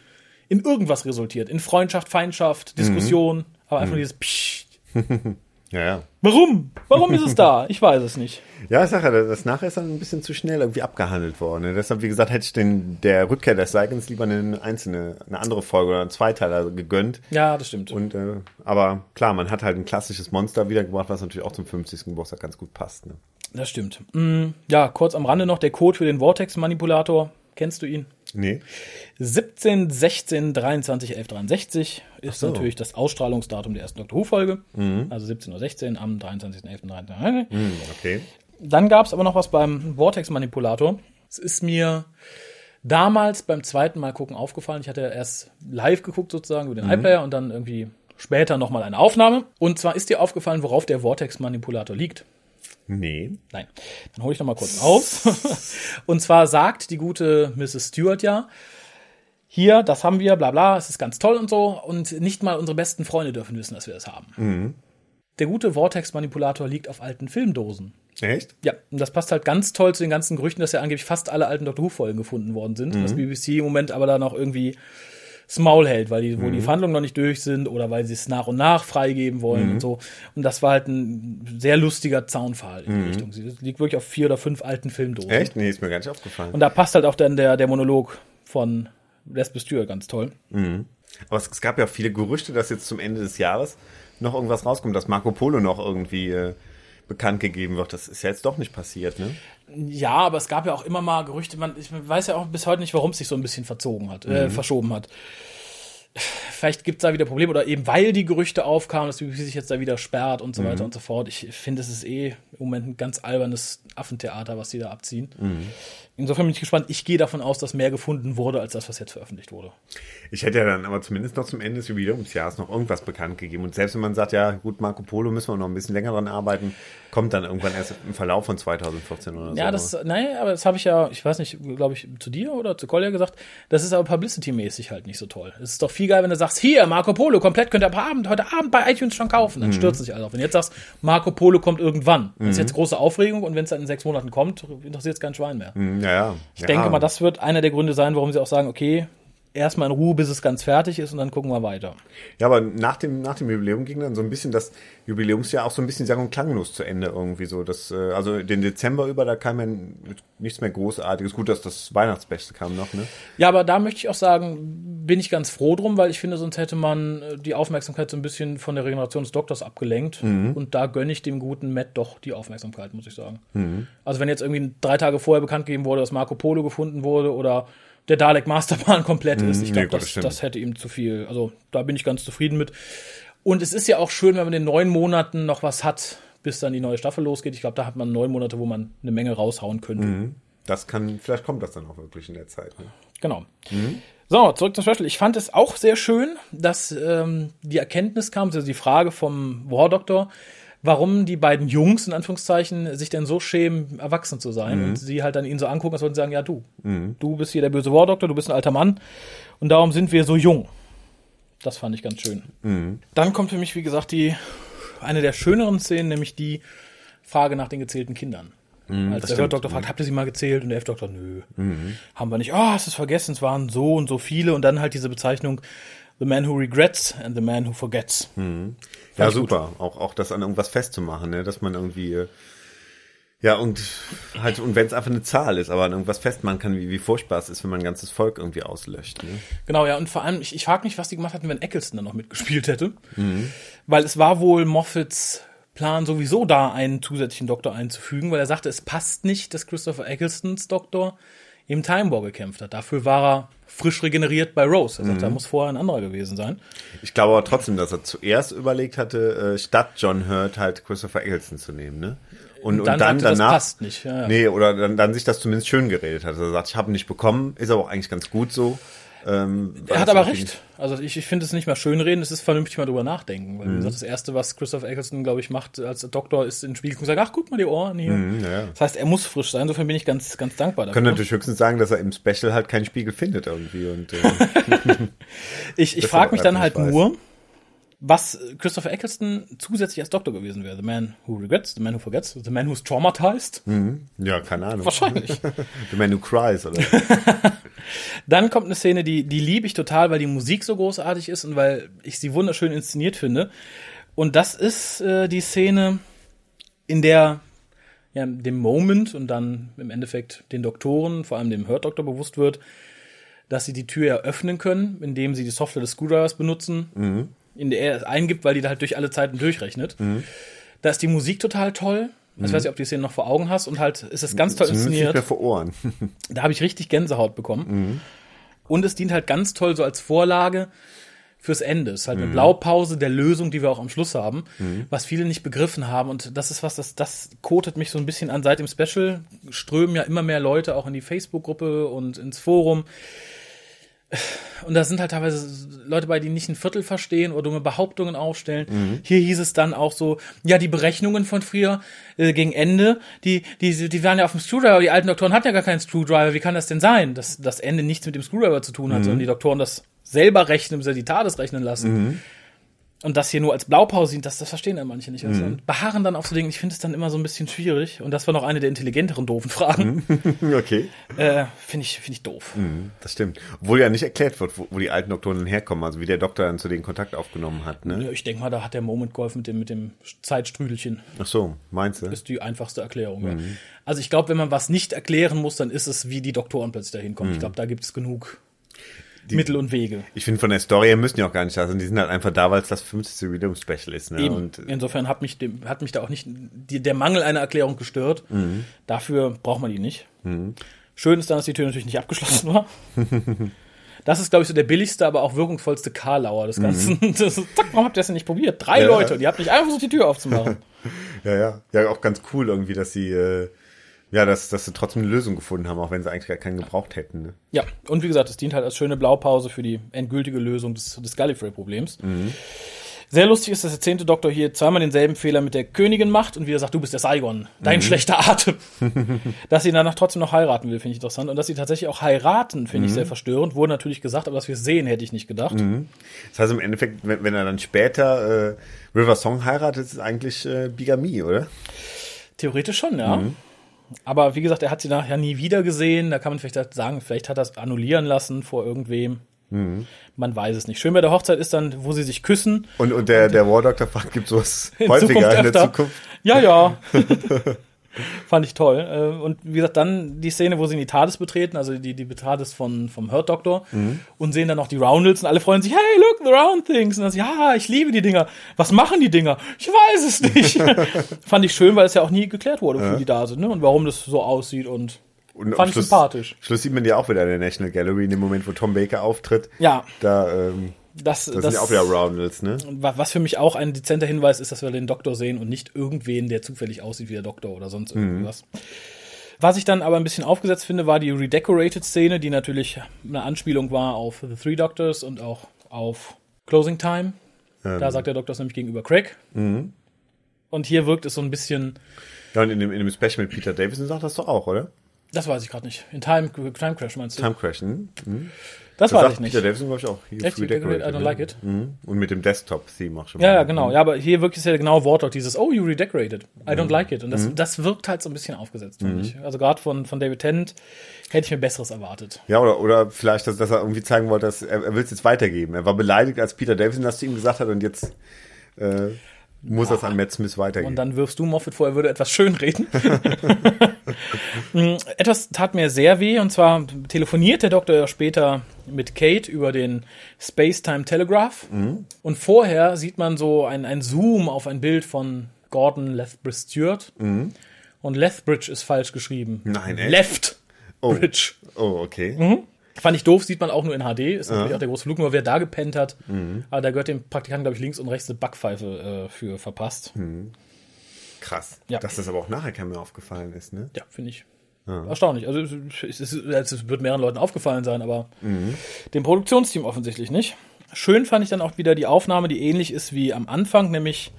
[0.49, 1.49] in irgendwas resultiert.
[1.49, 2.83] In Freundschaft, Feindschaft, Mhm.
[2.83, 4.81] Diskussion, aber einfach nur dieses Psst.
[5.71, 6.03] Ja, ja.
[6.23, 6.71] Warum?
[6.89, 7.67] Warum ist es da?
[7.69, 8.43] Ich weiß es nicht.
[8.69, 11.63] Ja, ja, das nachher ist dann ein bisschen zu schnell irgendwie abgehandelt worden.
[11.63, 11.75] Ne?
[11.75, 15.63] Deshalb, wie gesagt, hätte ich den, der Rückkehr des Saigons lieber eine einzelne, eine andere
[15.63, 17.21] Folge oder einen Zweiteiler gegönnt.
[17.31, 17.93] Ja, das stimmt.
[17.93, 21.67] Und, äh, aber klar, man hat halt ein klassisches Monster wiedergebracht, was natürlich auch zum
[21.67, 22.05] 50.
[22.07, 23.07] Geburtstag ganz gut passt.
[23.07, 23.15] Ne?
[23.53, 24.01] Das stimmt.
[24.13, 27.31] Mm, ja, kurz am Rande noch der Code für den Vortex-Manipulator.
[27.59, 28.07] Kennst du ihn?
[28.35, 28.61] Nee.
[29.19, 32.51] 17, 16, 23, 11, 63 ist so.
[32.51, 34.59] natürlich das Ausstrahlungsdatum der ersten Doctor Who-Folge.
[35.11, 36.65] Also 17 Uhr 16 am 23.
[36.65, 36.83] 11.
[36.83, 37.51] 23.
[37.51, 38.21] Hm, okay.
[38.61, 41.01] Dann gab es aber noch was beim Vortex-Manipulator.
[41.29, 42.05] Es ist mir
[42.85, 44.83] damals beim zweiten Mal gucken aufgefallen.
[44.83, 48.85] Ich hatte ja erst live geguckt sozusagen über den iPlayer und dann irgendwie später nochmal
[48.85, 49.47] eine Aufnahme.
[49.59, 52.25] Und zwar ist dir aufgefallen, worauf der Vortex-Manipulator liegt.
[52.89, 53.33] Nee.
[53.53, 53.67] Nein.
[54.15, 55.23] Dann hole ich noch mal kurz aus.
[56.07, 57.89] Und zwar sagt die gute Mrs.
[57.89, 58.49] Stewart ja,
[59.47, 61.81] hier, das haben wir, bla bla, es ist ganz toll und so.
[61.83, 64.75] Und nicht mal unsere besten Freunde dürfen wissen, dass wir das haben.
[65.39, 67.95] Der gute Vortex-Manipulator liegt auf alten Filmdosen.
[68.21, 68.57] Echt?
[68.65, 71.31] Ja, und das passt halt ganz toll zu den ganzen Gerüchten, dass ja angeblich fast
[71.31, 73.03] alle alten Doctor Who-Folgen gefunden worden sind.
[73.03, 74.77] Was BBC im Moment aber da noch irgendwie
[75.49, 78.13] das Maul hält, weil die, wo die Verhandlungen noch nicht durch sind oder weil sie
[78.13, 79.99] es nach und nach freigeben wollen und so.
[80.35, 83.33] Und das war halt ein sehr lustiger Zaunpfahl in die Richtung.
[83.33, 85.31] Sie liegt wirklich auf vier oder fünf alten Filmdosen.
[85.31, 85.57] Echt?
[85.57, 86.53] Nee, ist mir gar nicht aufgefallen.
[86.53, 88.91] Und da passt halt auch dann der, der Monolog von
[89.25, 90.33] Lesbos Tür ganz toll.
[91.29, 93.79] Aber es, es gab ja viele Gerüchte, dass jetzt zum Ende des Jahres
[94.21, 96.55] noch irgendwas rauskommt, dass Marco Polo noch irgendwie äh,
[97.09, 97.95] bekannt gegeben wird.
[97.95, 99.35] Das ist ja jetzt doch nicht passiert, ne?
[99.75, 102.67] Ja, aber es gab ja auch immer mal Gerüchte, man, ich weiß ja auch bis
[102.67, 105.09] heute nicht, warum es sich so ein bisschen verzogen hat, äh, verschoben hat.
[106.17, 109.55] Vielleicht gibt's da wieder Probleme oder eben weil die Gerüchte aufkamen, dass die BBC sich
[109.55, 111.29] jetzt da wieder sperrt und so weiter und so fort.
[111.29, 115.29] Ich finde, es ist eh im Moment ein ganz albernes Affentheater, was die da abziehen.
[116.19, 116.87] Insofern bin ich gespannt.
[116.89, 119.71] Ich gehe davon aus, dass mehr gefunden wurde, als das, was jetzt veröffentlicht wurde.
[120.31, 123.63] Ich hätte ja dann aber zumindest noch zum Ende des Jubiläumsjahres noch irgendwas bekannt gegeben.
[123.65, 126.11] Und selbst wenn man sagt, ja, gut, Marco Polo müssen wir noch ein bisschen länger
[126.11, 126.75] dran arbeiten,
[127.13, 129.57] kommt dann irgendwann erst im Verlauf von 2014 oder so.
[129.57, 132.53] Ja, das, naja, aber das habe ich ja, ich weiß nicht, glaube ich, zu dir
[132.53, 133.39] oder zu Kolja gesagt,
[133.71, 135.53] das ist aber publicity-mäßig halt nicht so toll.
[135.63, 137.97] Es ist doch viel geil, wenn du sagst, hier, Marco Polo, komplett könnt ihr ab
[137.97, 139.61] Abend, heute Abend bei iTunes schon kaufen.
[139.61, 140.33] Dann stürzt sich alle auf.
[140.33, 143.65] Wenn du jetzt sagst, Marco Polo kommt irgendwann, das ist jetzt große Aufregung und wenn
[143.65, 145.75] es dann in sechs Monaten kommt, interessiert es kein Schwein mehr.
[145.75, 146.35] Hm, Ja, ja.
[146.55, 149.07] Ich denke mal, das wird einer der Gründe sein, warum sie auch sagen, okay,
[149.55, 151.95] erstmal in Ruhe, bis es ganz fertig ist und dann gucken wir weiter.
[152.41, 154.73] Ja, aber nach dem, nach dem Jubiläum ging dann so ein bisschen das
[155.07, 157.65] Jubiläumsjahr auch so ein bisschen sang- und klanglos zu Ende irgendwie so.
[157.65, 159.67] Das, äh, also den Dezember über, da kam ja
[160.39, 161.35] nichts mehr Großartiges.
[161.35, 163.07] Gut, dass das Weihnachtsbeste kam noch, ne?
[163.37, 166.37] Ja, aber da möchte ich auch sagen, bin ich ganz froh drum, weil ich finde,
[166.37, 170.23] sonst hätte man äh, die Aufmerksamkeit so ein bisschen von der Regeneration des Doktors abgelenkt.
[170.23, 173.41] Und da gönne ich dem guten Matt doch die Aufmerksamkeit, muss ich sagen.
[174.05, 177.33] Also wenn jetzt irgendwie drei Tage vorher bekannt gegeben wurde, dass Marco Polo gefunden wurde
[177.35, 177.67] oder
[178.09, 181.27] der Dalek Masterplan komplett ist, ich nee, glaube, gut, das das, hätte ihm zu viel.
[181.29, 182.73] Also da bin ich ganz zufrieden mit.
[183.43, 186.61] Und es ist ja auch schön, wenn man in neun Monaten noch was hat, bis
[186.61, 187.55] dann die neue Staffel losgeht.
[187.55, 190.33] Ich glaube, da hat man neun Monate, wo man eine Menge raushauen könnte.
[190.67, 192.79] Das kann, vielleicht kommt das dann auch wirklich in der Zeit.
[192.79, 192.87] Ne?
[193.21, 193.47] Genau.
[194.29, 195.07] So, zurück zum Special.
[195.07, 199.71] Ich fand es auch sehr schön, dass ähm, die Erkenntnis kam, also die Frage vom
[199.71, 200.31] War Doctor,
[200.83, 204.79] warum die beiden Jungs, in Anführungszeichen, sich denn so schämen, erwachsen zu sein.
[204.85, 206.63] Und sie halt dann ihn so angucken, als würden sie sagen, ja du,
[207.19, 209.01] du bist hier der böse War Doctor, du bist ein alter Mann
[209.61, 210.69] und darum sind wir so jung.
[211.63, 212.43] Das fand ich ganz schön.
[213.15, 214.35] Dann kommt für mich, wie gesagt, die
[215.01, 216.61] eine der schöneren Szenen, nämlich die
[217.23, 218.53] Frage nach den gezählten Kindern.
[218.89, 219.49] Als der.
[219.49, 220.63] Doktor fragt, habt ihr sie mal gezählt?
[220.63, 221.43] Und der F-Doktor, nö.
[222.15, 222.55] Haben wir nicht.
[222.55, 223.33] Oh, hast du es vergessen?
[223.33, 224.55] Es waren so und so viele.
[224.55, 225.61] Und dann halt diese Bezeichnung,
[226.21, 228.31] The Man Who Regrets and The Man Who Forgets.
[229.19, 229.35] Ja, gut.
[229.35, 229.73] super.
[229.79, 231.45] Auch, auch das an irgendwas festzumachen, ne?
[231.45, 232.29] dass man irgendwie, äh,
[233.41, 233.81] ja, und
[234.41, 236.99] halt, und wenn es einfach eine Zahl ist, aber an irgendwas festmachen kann, wie, wie
[236.99, 239.23] furchtbar es ist, wenn man ein ganzes Volk irgendwie auslöscht.
[239.23, 239.39] Ne?
[239.67, 239.97] Genau, ja.
[239.97, 242.15] Und vor allem, ich, ich frage mich, was die gemacht hätten, wenn Eccleston dann noch
[242.15, 242.95] mitgespielt hätte.
[243.87, 245.43] Weil es war wohl Moffats
[245.79, 250.09] Plan, sowieso da einen zusätzlichen Doktor einzufügen, weil er sagte, es passt nicht, dass Christopher
[250.09, 251.17] Ecclestons Doktor
[251.69, 252.75] im Time War gekämpft hat.
[252.75, 253.49] Dafür war er
[253.79, 255.01] frisch regeneriert bei Rose.
[255.03, 256.61] Er sagt, da muss vorher ein anderer gewesen sein.
[257.03, 261.23] Ich glaube aber trotzdem, dass er zuerst überlegt hatte, äh, statt John Hurt halt Christopher
[261.23, 262.17] Eccleston zu nehmen, ne?
[262.61, 263.53] Und, und dann, sagte, das danach.
[263.53, 264.05] passt nicht.
[264.05, 264.29] Ja, ja.
[264.29, 266.31] Nee, oder dann, dann sich das zumindest schön geredet hat.
[266.31, 268.81] Also er sagt, ich habe ihn nicht bekommen, ist aber auch eigentlich ganz gut so.
[269.31, 270.59] Ähm, Er hat aber recht.
[270.79, 273.59] Also ich, ich finde es nicht mehr schönreden, es ist vernünftig mal drüber nachdenken.
[273.59, 273.77] Weil wie Mhm.
[273.79, 276.97] gesagt, das Erste, was Christopher Eccleston, glaube ich, macht als Doktor, ist in den Spiegel
[276.99, 278.13] und sagt, ach, guck mal die Ohren hier.
[278.13, 278.67] Mhm, ja.
[278.69, 280.95] Das heißt, er muss frisch sein, insofern bin ich ganz, ganz dankbar dafür.
[280.95, 283.87] Können natürlich höchstens sagen, dass er im Special halt keinen Spiegel findet irgendwie.
[283.89, 284.17] Und, äh,
[285.77, 286.91] Ich, ich frage mich dann halt weiß.
[286.91, 287.17] nur,
[288.01, 290.77] was Christopher Eccleston zusätzlich als Doktor gewesen wäre.
[290.77, 293.63] The Man Who Regrets, The Man Who Forgets, The Man Who's Traumatized.
[294.19, 294.85] ja, keine Ahnung.
[294.85, 295.31] Wahrscheinlich.
[295.91, 296.81] The Man Who Cries, oder?
[298.27, 301.45] Dann kommt eine Szene, die, die liebe ich total, weil die Musik so großartig ist
[301.45, 303.51] und weil ich sie wunderschön inszeniert finde.
[304.15, 305.99] Und das ist äh, die Szene,
[306.87, 307.41] in der
[308.15, 312.59] ja, dem Moment und dann im Endeffekt den Doktoren, vor allem dem Hurt-Doktor bewusst wird,
[313.49, 317.81] dass sie die Tür eröffnen können, indem sie die Software des Screwdrivers benutzen, in der
[317.81, 319.97] er es eingibt, weil die da halt durch alle Zeiten durchrechnet.
[320.83, 322.11] Da ist die Musik total toll.
[322.37, 324.37] Ich weiß nicht, ob du die Szene noch vor Augen hast und halt ist es
[324.37, 325.15] ganz toll Zumindest nicht inszeniert.
[325.15, 325.73] mehr vor Ohren.
[326.31, 328.01] Da habe ich richtig Gänsehaut bekommen.
[328.69, 330.69] Und es dient halt ganz toll so als Vorlage
[331.41, 331.93] fürs Ende.
[331.93, 334.45] Es ist halt eine Blaupause der Lösung, die wir auch am Schluss haben,
[334.91, 336.11] was viele nicht begriffen haben.
[336.11, 338.43] Und das ist was, das, das kotet mich so ein bisschen an.
[338.45, 339.21] Seit dem Special
[339.51, 342.85] strömen ja immer mehr Leute auch in die Facebook-Gruppe und ins Forum.
[344.67, 348.17] Und da sind halt teilweise Leute bei, die nicht ein Viertel verstehen oder dumme Behauptungen
[348.17, 349.01] aufstellen.
[349.03, 351.81] Hier hieß es dann auch so, ja, die Berechnungen von früher
[352.17, 355.47] äh, gegen Ende, die, die, die waren ja auf dem Screwdriver, die alten Doktoren hatten
[355.47, 358.23] ja gar keinen Screwdriver, wie kann das denn sein, dass das Ende nichts mit dem
[358.23, 362.23] Screwdriver zu tun hat, sondern die Doktoren das selber rechnen, die TARDIS rechnen lassen.
[363.05, 365.25] Und das hier nur als Blaupause sehen, das, das verstehen dann manche nicht.
[365.25, 367.47] Also, Und beharren dann auf so Dingen, ich finde es dann immer so ein bisschen
[367.47, 368.01] schwierig.
[368.03, 370.05] Und das war noch eine der intelligenteren doofen Fragen.
[370.57, 370.89] okay.
[371.17, 372.57] Äh, finde ich, finde ich doof.
[372.57, 373.39] Mhm, das stimmt.
[373.63, 376.47] Obwohl ja nicht erklärt wird, wo, wo die alten Doktoren herkommen, also wie der Doktor
[376.47, 378.03] dann zu denen Kontakt aufgenommen hat, ne?
[378.03, 379.93] Ja, ich denke mal, da hat der Moment geholfen mit dem, mit dem
[380.23, 381.01] Zeitstrüdelchen.
[381.21, 382.07] Ach so, meinst du?
[382.07, 383.25] ist die einfachste Erklärung.
[383.27, 383.37] Ja.
[383.85, 386.73] Also ich glaube, wenn man was nicht erklären muss, dann ist es, wie die Doktoren
[386.73, 387.33] plötzlich dahin kommen.
[387.33, 388.39] Ich glaube, da gibt es genug
[389.37, 390.05] Mittel und Wege.
[390.15, 391.79] Ich finde, von der Story her müssen die auch gar nicht da sein.
[391.79, 393.23] Die sind halt einfach da, weil es das 50.
[393.23, 394.11] Jubiläum Special ist.
[394.11, 394.21] Ne?
[394.23, 394.35] Eben.
[394.35, 397.77] Und Insofern hat mich, dem, hat mich da auch nicht die, der Mangel einer Erklärung
[397.77, 398.25] gestört.
[398.87, 400.07] Dafür braucht man die nicht.
[400.95, 402.67] Schön ist dann, dass die Tür natürlich nicht abgeschlossen war.
[404.05, 406.99] Das ist, glaube ich, so der billigste, aber auch wirkungsvollste Karlauer des Ganzen.
[407.13, 408.65] Das ist, zack, warum habt ihr das denn nicht probiert?
[408.65, 408.87] Drei Ja.
[408.87, 410.57] Leute und ihr habt nicht einfach versucht, die Tür aufzumachen.
[411.25, 411.61] ja, ja.
[411.73, 413.51] Ja, auch ganz cool irgendwie, dass sie, äh,
[414.11, 416.59] ja, dass, dass sie trotzdem eine Lösung gefunden haben, auch wenn sie eigentlich gar keinen
[416.59, 417.23] gebraucht hätten.
[417.23, 417.35] Ne?
[417.53, 421.01] Ja, und wie gesagt, es dient halt als schöne Blaupause für die endgültige Lösung des,
[421.03, 421.99] des Gallifrey-Problems.
[423.11, 426.37] Sehr lustig ist, dass der zehnte Doktor hier zweimal denselben Fehler mit der Königin macht
[426.37, 428.57] und wieder sagt, du bist der Saigon, dein schlechter Atem.
[429.49, 431.31] dass sie danach trotzdem noch heiraten will, finde ich interessant.
[431.31, 433.55] Und dass sie tatsächlich auch heiraten, finde ich sehr verstörend.
[433.55, 435.57] Wurde natürlich gesagt, aber dass wir es sehen, hätte ich nicht gedacht.
[436.31, 438.57] Das heißt im Endeffekt, wenn, wenn er dann später äh,
[438.95, 441.47] River Song heiratet, ist es eigentlich äh, Bigamie, oder?
[442.37, 443.23] Theoretisch schon, ja.
[444.05, 446.11] Aber wie gesagt, er hat sie nachher nie wieder gesehen.
[446.11, 449.21] Da kann man vielleicht sagen, vielleicht hat er es annullieren lassen vor irgendwem.
[449.51, 450.79] Man weiß es nicht.
[450.79, 452.67] Schön bei der Hochzeit ist dann, wo sie sich küssen.
[452.77, 455.63] Und, und der, der War Doctor fragt, gibt sowas In häufiger in der.
[455.63, 455.95] Zukunft?
[456.23, 456.77] Ja, ja.
[458.27, 458.79] Fand ich toll.
[458.79, 461.95] Äh, Und wie gesagt, dann die Szene, wo sie in die TARDIS betreten, also die,
[461.95, 463.65] die TARDIS von, vom Hurt Doctor,
[464.19, 466.97] und sehen dann noch die Roundels und alle freuen sich, hey, look, the round things.
[466.99, 468.27] Und dann, so, ja, ich liebe die Dinger.
[468.57, 469.39] Was machen die Dinger?
[469.59, 470.63] Ich weiß es nicht.
[471.27, 473.49] Fand ich schön, weil es ja auch nie geklärt wurde, wofür die da sind, ne?
[473.49, 474.99] Und warum das so aussieht und
[475.35, 476.37] Und Fand ich sympathisch.
[476.41, 478.75] Schluss sieht man ja auch wieder in der National Gallery, in dem Moment, wo Tom
[478.75, 479.49] Baker auftritt.
[479.59, 480.73] ja, Da, ähm,
[481.03, 482.57] das, das, das, sind ja auch wieder Roundels, ne?
[482.69, 485.49] wa- was für mich auch ein dezenter Hinweis ist, dass wir den Doktor sehen und
[485.49, 488.45] nicht irgendwen, der zufällig aussieht wie der Doktor oder sonst irgendwas.
[489.41, 493.71] Was ich dann aber ein bisschen aufgesetzt finde, war die Redecorated-Szene, die natürlich eine Anspielung
[493.71, 496.17] war auf The Three Doctors und auch auf
[496.47, 497.13] Closing Time.
[497.63, 499.17] Da sagt der Doktor es nämlich gegenüber Craig.
[500.51, 501.79] Und hier wirkt es so ein bisschen,
[502.35, 504.71] Ja, und in dem, in dem Special mit Peter Davison sagt das doch auch, oder?
[505.13, 505.87] das weiß ich gerade nicht.
[505.93, 507.23] In Time, Time Crash meinst du?
[507.23, 507.89] Time Crash, hm?
[508.79, 509.33] Das Das ich nicht.
[509.33, 509.99] Peter Davison, glaube ich, auch.
[510.09, 510.41] Hier, Echt?
[510.41, 511.05] Redecorated, I don't ne?
[511.05, 511.37] like it.
[511.43, 511.75] Mhm.
[511.85, 513.21] Und mit dem Desktop-Theme auch schon.
[513.21, 513.35] Ja, mal.
[513.35, 513.73] ja, genau.
[513.73, 516.25] Ja, aber hier wirkt es ja genau Wortlaut, dieses Oh, you redecorated.
[516.49, 517.03] I don't like it.
[517.03, 519.19] Und das, das wirkt halt so ein bisschen aufgesetzt, finde ich.
[519.21, 520.55] Also gerade von, von David Tennant
[521.11, 522.23] hätte ich mir Besseres erwartet.
[522.29, 524.91] Ja, oder, oder vielleicht, dass, dass er irgendwie zeigen wollte, dass er, er will es
[524.91, 525.55] jetzt weitergeben.
[525.55, 527.97] Er war beleidigt, als Peter Davison das zu ihm gesagt hat und jetzt
[528.59, 528.91] äh,
[529.43, 530.71] muss das an Matt Smith weitergeben.
[530.71, 532.67] Und dann wirfst du Moffat vor, er würde etwas schönreden.
[534.53, 539.31] Mm, etwas tat mir sehr weh, und zwar telefoniert der Doktor ja später mit Kate
[539.31, 539.85] über den
[540.19, 541.47] Space-Time Telegraph.
[542.03, 546.93] Und vorher sieht man so ein, ein Zoom auf ein Bild von Gordon Lethbridge Stewart.
[547.81, 549.41] Und Lethbridge ist falsch geschrieben.
[549.45, 549.91] Nein, echt?
[549.91, 550.37] Left
[550.81, 550.95] oh.
[550.95, 551.33] Bridge.
[551.55, 552.15] oh, okay.
[552.19, 552.43] Mhm.
[552.81, 554.01] Fand ich doof, sieht man auch nur in HD.
[554.01, 555.97] Ist natürlich auch der große Flug, nur wer da gepennt hat.
[556.51, 559.95] Aber da gehört dem Praktikanten, glaube ich, links und rechts eine Backpfeife äh, für verpasst.
[561.21, 561.61] Krass.
[561.69, 561.79] Ja.
[561.79, 563.71] Dass das aber auch nachher keiner mehr aufgefallen ist, ne?
[563.77, 564.25] Ja, finde ich.
[564.67, 565.27] Erstaunlich.
[565.27, 565.53] Also es,
[565.83, 568.11] es, es, es wird mehreren Leuten aufgefallen sein, aber
[568.93, 570.37] dem Produktionsteam offensichtlich nicht.
[570.75, 574.13] Schön fand ich dann auch wieder die Aufnahme, die ähnlich ist wie am Anfang, nämlich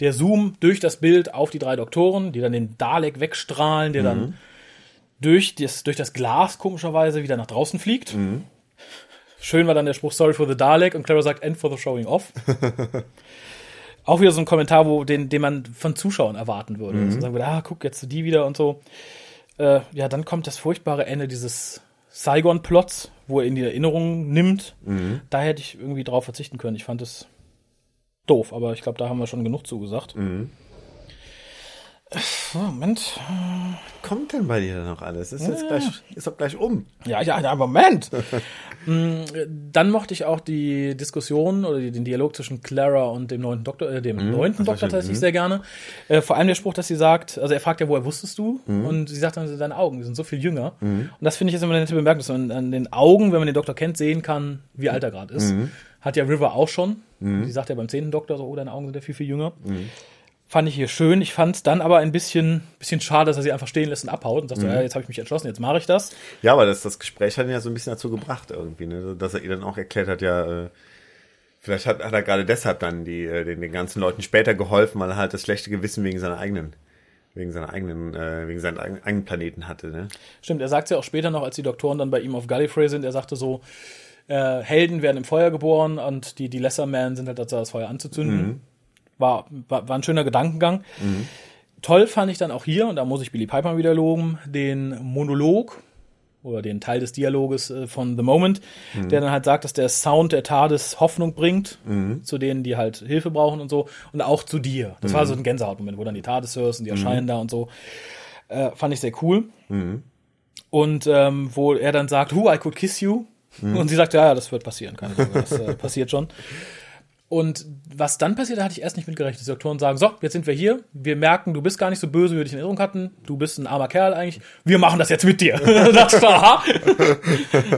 [0.00, 4.02] der Zoom durch das Bild auf die drei Doktoren, die dann den Dalek wegstrahlen, der
[4.02, 4.34] dann
[5.20, 8.14] durch das, durch das Glas komischerweise wieder nach draußen fliegt.
[9.40, 11.78] Schön war dann der Spruch Sorry for the Dalek und Clara sagt End for the
[11.78, 12.32] showing off.
[14.04, 16.98] Auch wieder so ein Kommentar, wo den, den man von Zuschauern erwarten würde.
[17.00, 18.80] Also sagen würde, ah, guck jetzt die wieder und so.
[19.58, 21.80] Äh, ja, dann kommt das furchtbare Ende dieses
[22.10, 24.76] Saigon-Plots, wo er in die Erinnerung nimmt.
[25.30, 26.76] Da hätte ich irgendwie drauf verzichten können.
[26.76, 27.26] Ich fand es
[28.26, 30.14] doof, aber ich glaube, da haben wir schon genug zugesagt.
[30.14, 30.46] Äh,
[32.54, 33.18] Moment.
[34.02, 35.32] Kommt denn bei dir noch alles?
[35.32, 35.82] Ist jetzt gleich,
[36.14, 36.86] ist doch gleich um.
[37.04, 38.10] Ja, ja, ja, Moment.
[38.88, 39.24] Mm,
[39.72, 43.90] Dann mochte ich auch die Diskussion oder den Dialog zwischen Clara und dem neunten Doktor,
[43.90, 45.62] äh, dem neunten das war Doktor tatsächlich sehr gerne.
[46.06, 48.60] Äh, vor allem der Spruch, dass sie sagt, also er fragt ja, woher wusstest du?
[48.68, 50.74] Und sie sagt dann, deine Augen, die sind so viel jünger.
[50.80, 53.40] Und das finde ich jetzt immer eine nette Bemerkung, dass man an den Augen, wenn
[53.40, 55.52] man den Doktor kennt, sehen kann, wie alt er gerade ist.
[56.00, 56.98] Hat ja River auch schon.
[57.18, 59.50] Die sagt ja beim zehnten Doktor so, oh, deine Augen sind ja viel, viel jünger.
[60.48, 61.20] Fand ich hier schön.
[61.22, 64.04] Ich fand es dann aber ein bisschen, bisschen schade, dass er sie einfach stehen lässt
[64.04, 66.12] und abhaut und sagt so, ja, jetzt habe ich mich entschlossen, jetzt mache ich das.
[66.42, 69.16] Ja, aber das, das Gespräch hat ihn ja so ein bisschen dazu gebracht irgendwie, ne?
[69.18, 70.68] Dass er ihr dann auch erklärt hat, ja, äh,
[71.58, 75.00] vielleicht hat, hat er gerade deshalb dann die, äh, den, den ganzen Leuten später geholfen,
[75.00, 76.74] weil er halt das schlechte Gewissen wegen seiner eigenen,
[77.34, 80.06] wegen seiner eigenen, äh, wegen seinen eigenen, Planeten hatte, ne?
[80.42, 82.88] Stimmt, er sagt ja auch später noch, als die Doktoren dann bei ihm auf Gallifrey
[82.88, 83.62] sind, er sagte so,
[84.28, 87.88] Äh, Helden werden im Feuer geboren und die, die Lesser-Man sind halt dazu, das Feuer
[87.88, 88.60] anzuzünden.
[89.18, 90.82] War, war, war ein schöner Gedankengang.
[91.82, 94.98] Toll fand ich dann auch hier, und da muss ich Billy Piper wieder loben, den
[95.02, 95.82] Monolog
[96.42, 98.60] oder den Teil des Dialoges äh, von The Moment,
[99.10, 101.78] der dann halt sagt, dass der Sound der TARDIS Hoffnung bringt
[102.24, 104.96] zu denen, die halt Hilfe brauchen und so und auch zu dir.
[105.00, 107.50] Das war so ein Gänsehautmoment, wo dann die TARDIS hörst und die erscheinen da und
[107.50, 107.68] so.
[108.48, 109.44] Äh, fand ich sehr cool.
[110.70, 113.24] Und ähm, wo er dann sagt, who I could kiss you.
[113.62, 116.28] Und sie sagt, ja, ja, das wird passieren, keine Sorge, das äh, passiert schon.
[117.28, 119.40] Und was dann passiert, da hatte ich erst nicht mit gerechnet.
[119.44, 120.80] Die Doktoren sagen, so, jetzt sind wir hier.
[120.92, 123.10] Wir merken, du bist gar nicht so böse, wie wir dich in Erinnerung hatten.
[123.26, 124.40] Du bist ein armer Kerl eigentlich.
[124.64, 125.56] Wir machen das jetzt mit dir.
[125.58, 126.62] Da dachte ich, aha.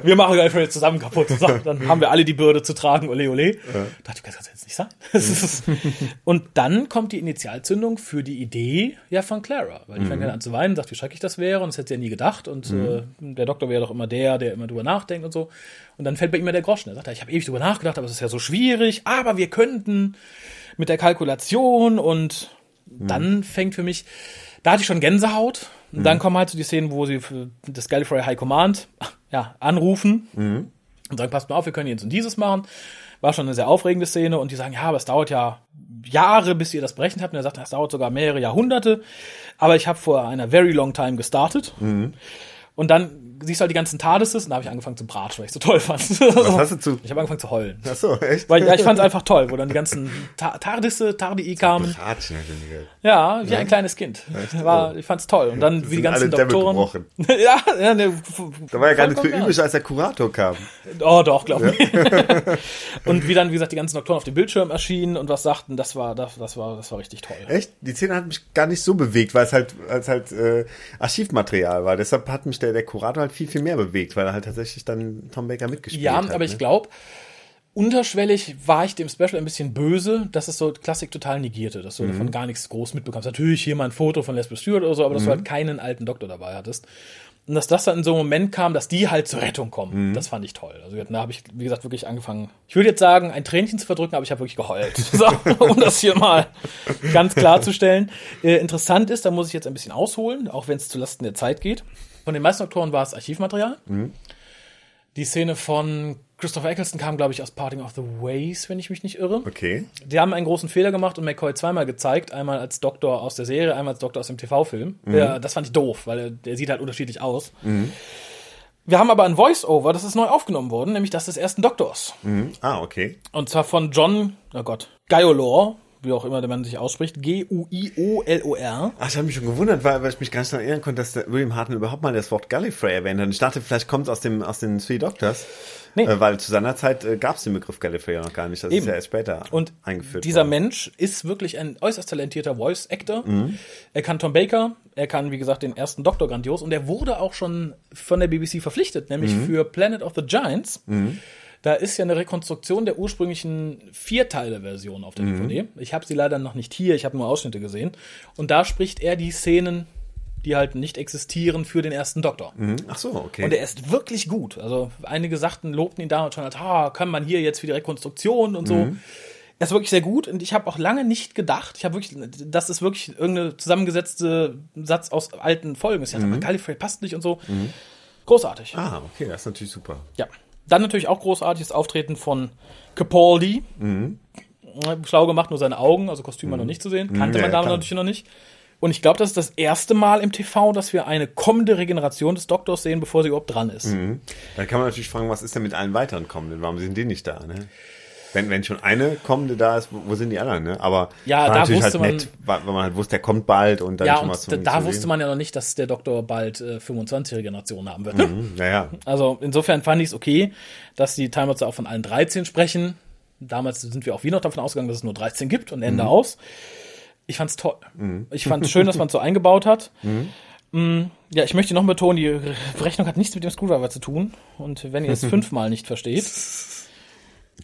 [0.03, 1.29] wir machen einfach jetzt zusammen kaputt.
[1.31, 3.53] So, dann haben wir alle die Bürde zu tragen, ole ole.
[3.73, 4.89] Da dachte ich, das kann jetzt nicht sein.
[5.12, 5.65] Das ist-
[6.25, 9.81] und dann kommt die Initialzündung für die Idee ja von Clara.
[9.87, 11.61] Weil die fängt dann an zu weinen, sagt, wie schrecklich das wäre.
[11.61, 12.49] Und das hätte sie ja nie gedacht.
[12.49, 15.49] Und äh, der Doktor wäre doch immer der, der immer drüber nachdenkt und so.
[15.97, 16.91] Und dann fällt bei ihm ja der Groschen.
[16.91, 19.01] Er sagt, ich habe ewig drüber nachgedacht, aber es ist ja so schwierig.
[19.05, 20.16] Aber wir könnten
[20.77, 22.51] mit der Kalkulation und
[22.86, 24.05] dann fängt für mich,
[24.62, 25.70] da hatte ich schon Gänsehaut.
[25.90, 27.20] Und dann kommen halt so die Szenen, wo sie
[27.66, 28.89] das Gallifrey High Command
[29.31, 30.28] ja, anrufen
[31.10, 32.66] und sagen, passt mal auf, wir können jetzt und dieses machen.
[33.20, 35.60] War schon eine sehr aufregende Szene und die sagen, ja, aber es dauert ja
[36.05, 37.32] Jahre, bis ihr das berechnet habt.
[37.32, 39.02] Und er sagt, das dauert sogar mehrere Jahrhunderte.
[39.56, 41.74] Aber ich habe vor einer very long time gestartet.
[42.77, 45.43] Und dann siehst du halt die ganzen TARDISes und da habe ich angefangen zu bratschen,
[45.43, 46.01] weil ich so toll fand.
[46.20, 47.01] Was hast du zu?
[47.02, 47.81] Ich habe angefangen zu heulen.
[47.89, 48.48] Ach so, echt?
[48.48, 51.97] Weil ja, ich fand es einfach toll, wo dann die ganzen Ta Tardisse, Tardii kamen.
[52.19, 52.36] Ich nie
[52.69, 52.89] gehört.
[53.02, 54.23] Ja, wie ein kleines Kind.
[54.62, 55.48] War, ich fand's toll.
[55.48, 56.77] Und dann wie die ganzen alle Doktoren.
[56.77, 57.06] gebrochen.
[57.28, 58.12] ja, ja, ne,
[58.70, 60.56] Da war ja gar nichts vollkommen übrig, als der Kurator kam.
[61.01, 61.93] Oh, doch, glaube ich.
[63.05, 65.77] und wie dann, wie gesagt, die ganzen Doktoren auf dem Bildschirm erschienen und was sagten,
[65.77, 67.36] das war, das, das war, das war richtig toll.
[67.48, 67.73] Echt?
[67.81, 70.65] Die Szene hat mich gar nicht so bewegt, weil es halt, es halt äh,
[70.98, 71.97] Archivmaterial war.
[71.97, 74.85] Deshalb hat mich der, der Kurator halt viel, viel mehr bewegt, weil er halt tatsächlich
[74.85, 76.31] dann Tom Baker mitgespielt Ja, hat.
[76.31, 76.59] aber ich ne?
[76.59, 76.89] glaube,
[77.75, 81.97] unterschwellig war ich dem Special ein bisschen böse, dass es so Klassik total negierte, dass
[81.97, 82.09] du Mhm.
[82.09, 83.27] davon gar nichts groß mitbekommst.
[83.27, 85.27] Natürlich hier mal ein Foto von Leslie Stewart oder so, aber dass Mhm.
[85.27, 86.87] du halt keinen alten Doktor dabei hattest.
[87.47, 90.11] Und dass das dann in so einem Moment kam, dass die halt zur Rettung kommen,
[90.11, 90.15] Mhm.
[90.15, 90.75] das fand ich toll.
[90.85, 92.51] Also da habe ich, wie gesagt, wirklich angefangen.
[92.67, 94.93] Ich würde jetzt sagen, ein Tränchen zu verdrücken, aber ich habe wirklich geheult.
[95.13, 95.27] So,
[95.59, 96.49] um das hier mal
[97.13, 98.11] ganz klarzustellen.
[98.43, 101.33] Äh, interessant ist, da muss ich jetzt ein bisschen ausholen, auch wenn es zulasten der
[101.35, 101.85] Zeit geht.
[102.29, 103.79] Von den meisten Doktoren war es Archivmaterial.
[105.17, 108.91] Die Szene von Christopher Eccleston kam, glaube ich, aus Parting of the Ways, wenn ich
[108.91, 109.37] mich nicht irre.
[109.47, 109.87] Okay.
[110.05, 112.35] Die haben einen großen Fehler gemacht und McCoy zweimal gezeigt.
[112.35, 114.99] Einmal als Doktor aus der Serie, einmal als Doktor aus dem TV-Film.
[115.07, 117.51] Ja, das fand ich doof, weil er, der sieht halt unterschiedlich aus.
[118.85, 122.13] Wir haben aber ein Voice-Over, das ist neu aufgenommen worden, nämlich das des ersten Doktors.
[122.21, 122.53] Mhm.
[122.61, 123.17] Ah, okay.
[123.33, 128.93] Und zwar von John, oh Gott, Giolor, wie auch immer der Mann sich ausspricht, G-U-I-O-L-O-R.
[128.99, 131.03] Ach, ich habe mich schon gewundert, weil, weil ich mich gar nicht daran erinnern konnte,
[131.03, 133.29] dass William Hartnell überhaupt mal das Wort Gallifrey erwähnt hat.
[133.29, 135.47] Ich dachte, vielleicht kommt es aus, dem, aus den Three Doctors.
[135.95, 136.05] Nee.
[136.05, 138.62] Äh, weil zu seiner Zeit äh, gab es den Begriff Gallifrey ja noch gar nicht.
[138.62, 138.81] Das Eben.
[138.81, 140.51] ist ja erst später Und eingeführt dieser worden.
[140.51, 143.25] Mensch ist wirklich ein äußerst talentierter Voice-Actor.
[143.95, 147.19] Er kann Tom Baker, er kann, wie gesagt, den ersten Doktor grandios und er wurde
[147.19, 150.85] auch schon von der BBC verpflichtet, nämlich für Planet of the Giants.
[151.69, 155.66] Da ist ja eine Rekonstruktion der ursprünglichen Vierteile-Version auf der DVD.
[155.77, 157.93] Ich habe sie leider noch nicht hier, ich habe nur Ausschnitte gesehen.
[158.39, 159.86] Und da spricht er die Szenen,
[160.47, 162.55] die halt nicht existieren, für den ersten Doktor.
[162.57, 162.77] Mhm.
[162.89, 163.45] Ach so, okay.
[163.45, 164.57] Und er ist wirklich gut.
[164.57, 167.73] Also einige sagten, lobten ihn damals schon als, ah, kann man hier jetzt für die
[167.73, 168.89] Rekonstruktion und so.
[169.59, 172.19] Er ist wirklich sehr gut und ich habe auch lange nicht gedacht, ich habe wirklich,
[172.47, 176.03] das ist wirklich irgendeine zusammengesetzte Satz aus alten Folgen.
[176.03, 177.40] Ich dachte, aber Gallifrey passt nicht und so.
[178.24, 178.74] Großartig.
[178.74, 180.01] ah, okay, das ist natürlich super.
[180.16, 180.28] Ja.
[180.69, 182.51] Dann natürlich auch großartiges Auftreten von
[182.95, 183.62] Capaldi.
[185.05, 187.12] Schlau gemacht, nur seine Augen, also Kostüm war noch nicht zu sehen.
[187.12, 188.27] Kannte Ja, man damals natürlich noch nicht.
[188.81, 192.36] Und ich glaube, das ist das erste Mal im TV, dass wir eine kommende Regeneration
[192.36, 193.86] des Doktors sehen, bevor sie überhaupt dran ist.
[193.86, 194.20] Mhm.
[194.57, 196.62] Da kann man natürlich fragen, was ist denn mit allen weiteren Kommenden?
[196.62, 197.40] Warum sind die nicht da?
[197.45, 197.66] Ne?
[198.35, 200.63] Wenn, wenn schon eine Kommende da ist, wo, sind die anderen?
[200.65, 200.81] Ne?
[200.81, 203.19] Aber Ja, war da natürlich wusste halt man- nett, weil weil man halt wusste, der
[203.21, 205.27] kommt bald und dann Ja, schon und was da, zum da zu wusste man ja
[205.27, 208.19] noch nicht, dass der Doktor bald äh, 25 Regenerationen haben wird.
[208.19, 210.53] Mhm, Naja, Also insofern fand ich es okay,
[210.95, 212.99] dass die Timelapse auch von allen 13 sprechen.
[213.41, 216.05] Damals sind wir auch wieder noch davon ausgegangen, dass es nur 13 gibt und Ende
[216.05, 216.37] aus.
[217.27, 217.77] Ich fand's toll.
[218.31, 219.91] Ich fand's schön, dass man es so eingebaut hat.
[220.71, 222.39] Mm, Ja, ich möchte noch betonen, die
[222.77, 224.35] Berechnung hat nichts mit dem Screwdriver zu tun.
[224.59, 226.25] Und wenn ihr es fünfmal nicht versteht,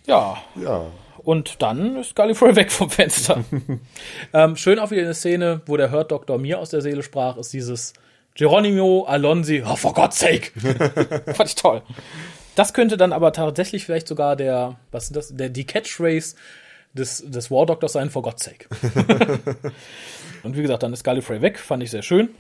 [0.07, 0.87] ja, ja.
[1.19, 3.45] und dann ist Gallifrey weg vom Fenster.
[4.33, 7.37] ähm, schön auch wieder eine Szene, wo der Hurt Doktor mir aus der Seele sprach,
[7.37, 7.95] ist dieses
[8.35, 10.51] Geronimo Alonsi, oh, for God's sake.
[11.35, 11.83] Fand ich toll.
[12.57, 16.37] Das könnte dann aber tatsächlich vielleicht sogar der, was ist das, der, die Catchphrase
[16.93, 18.69] des, des War Doctors sein, for God's sake.
[20.43, 22.31] und wie gesagt, dann ist Gallifrey weg, fand ich sehr schön.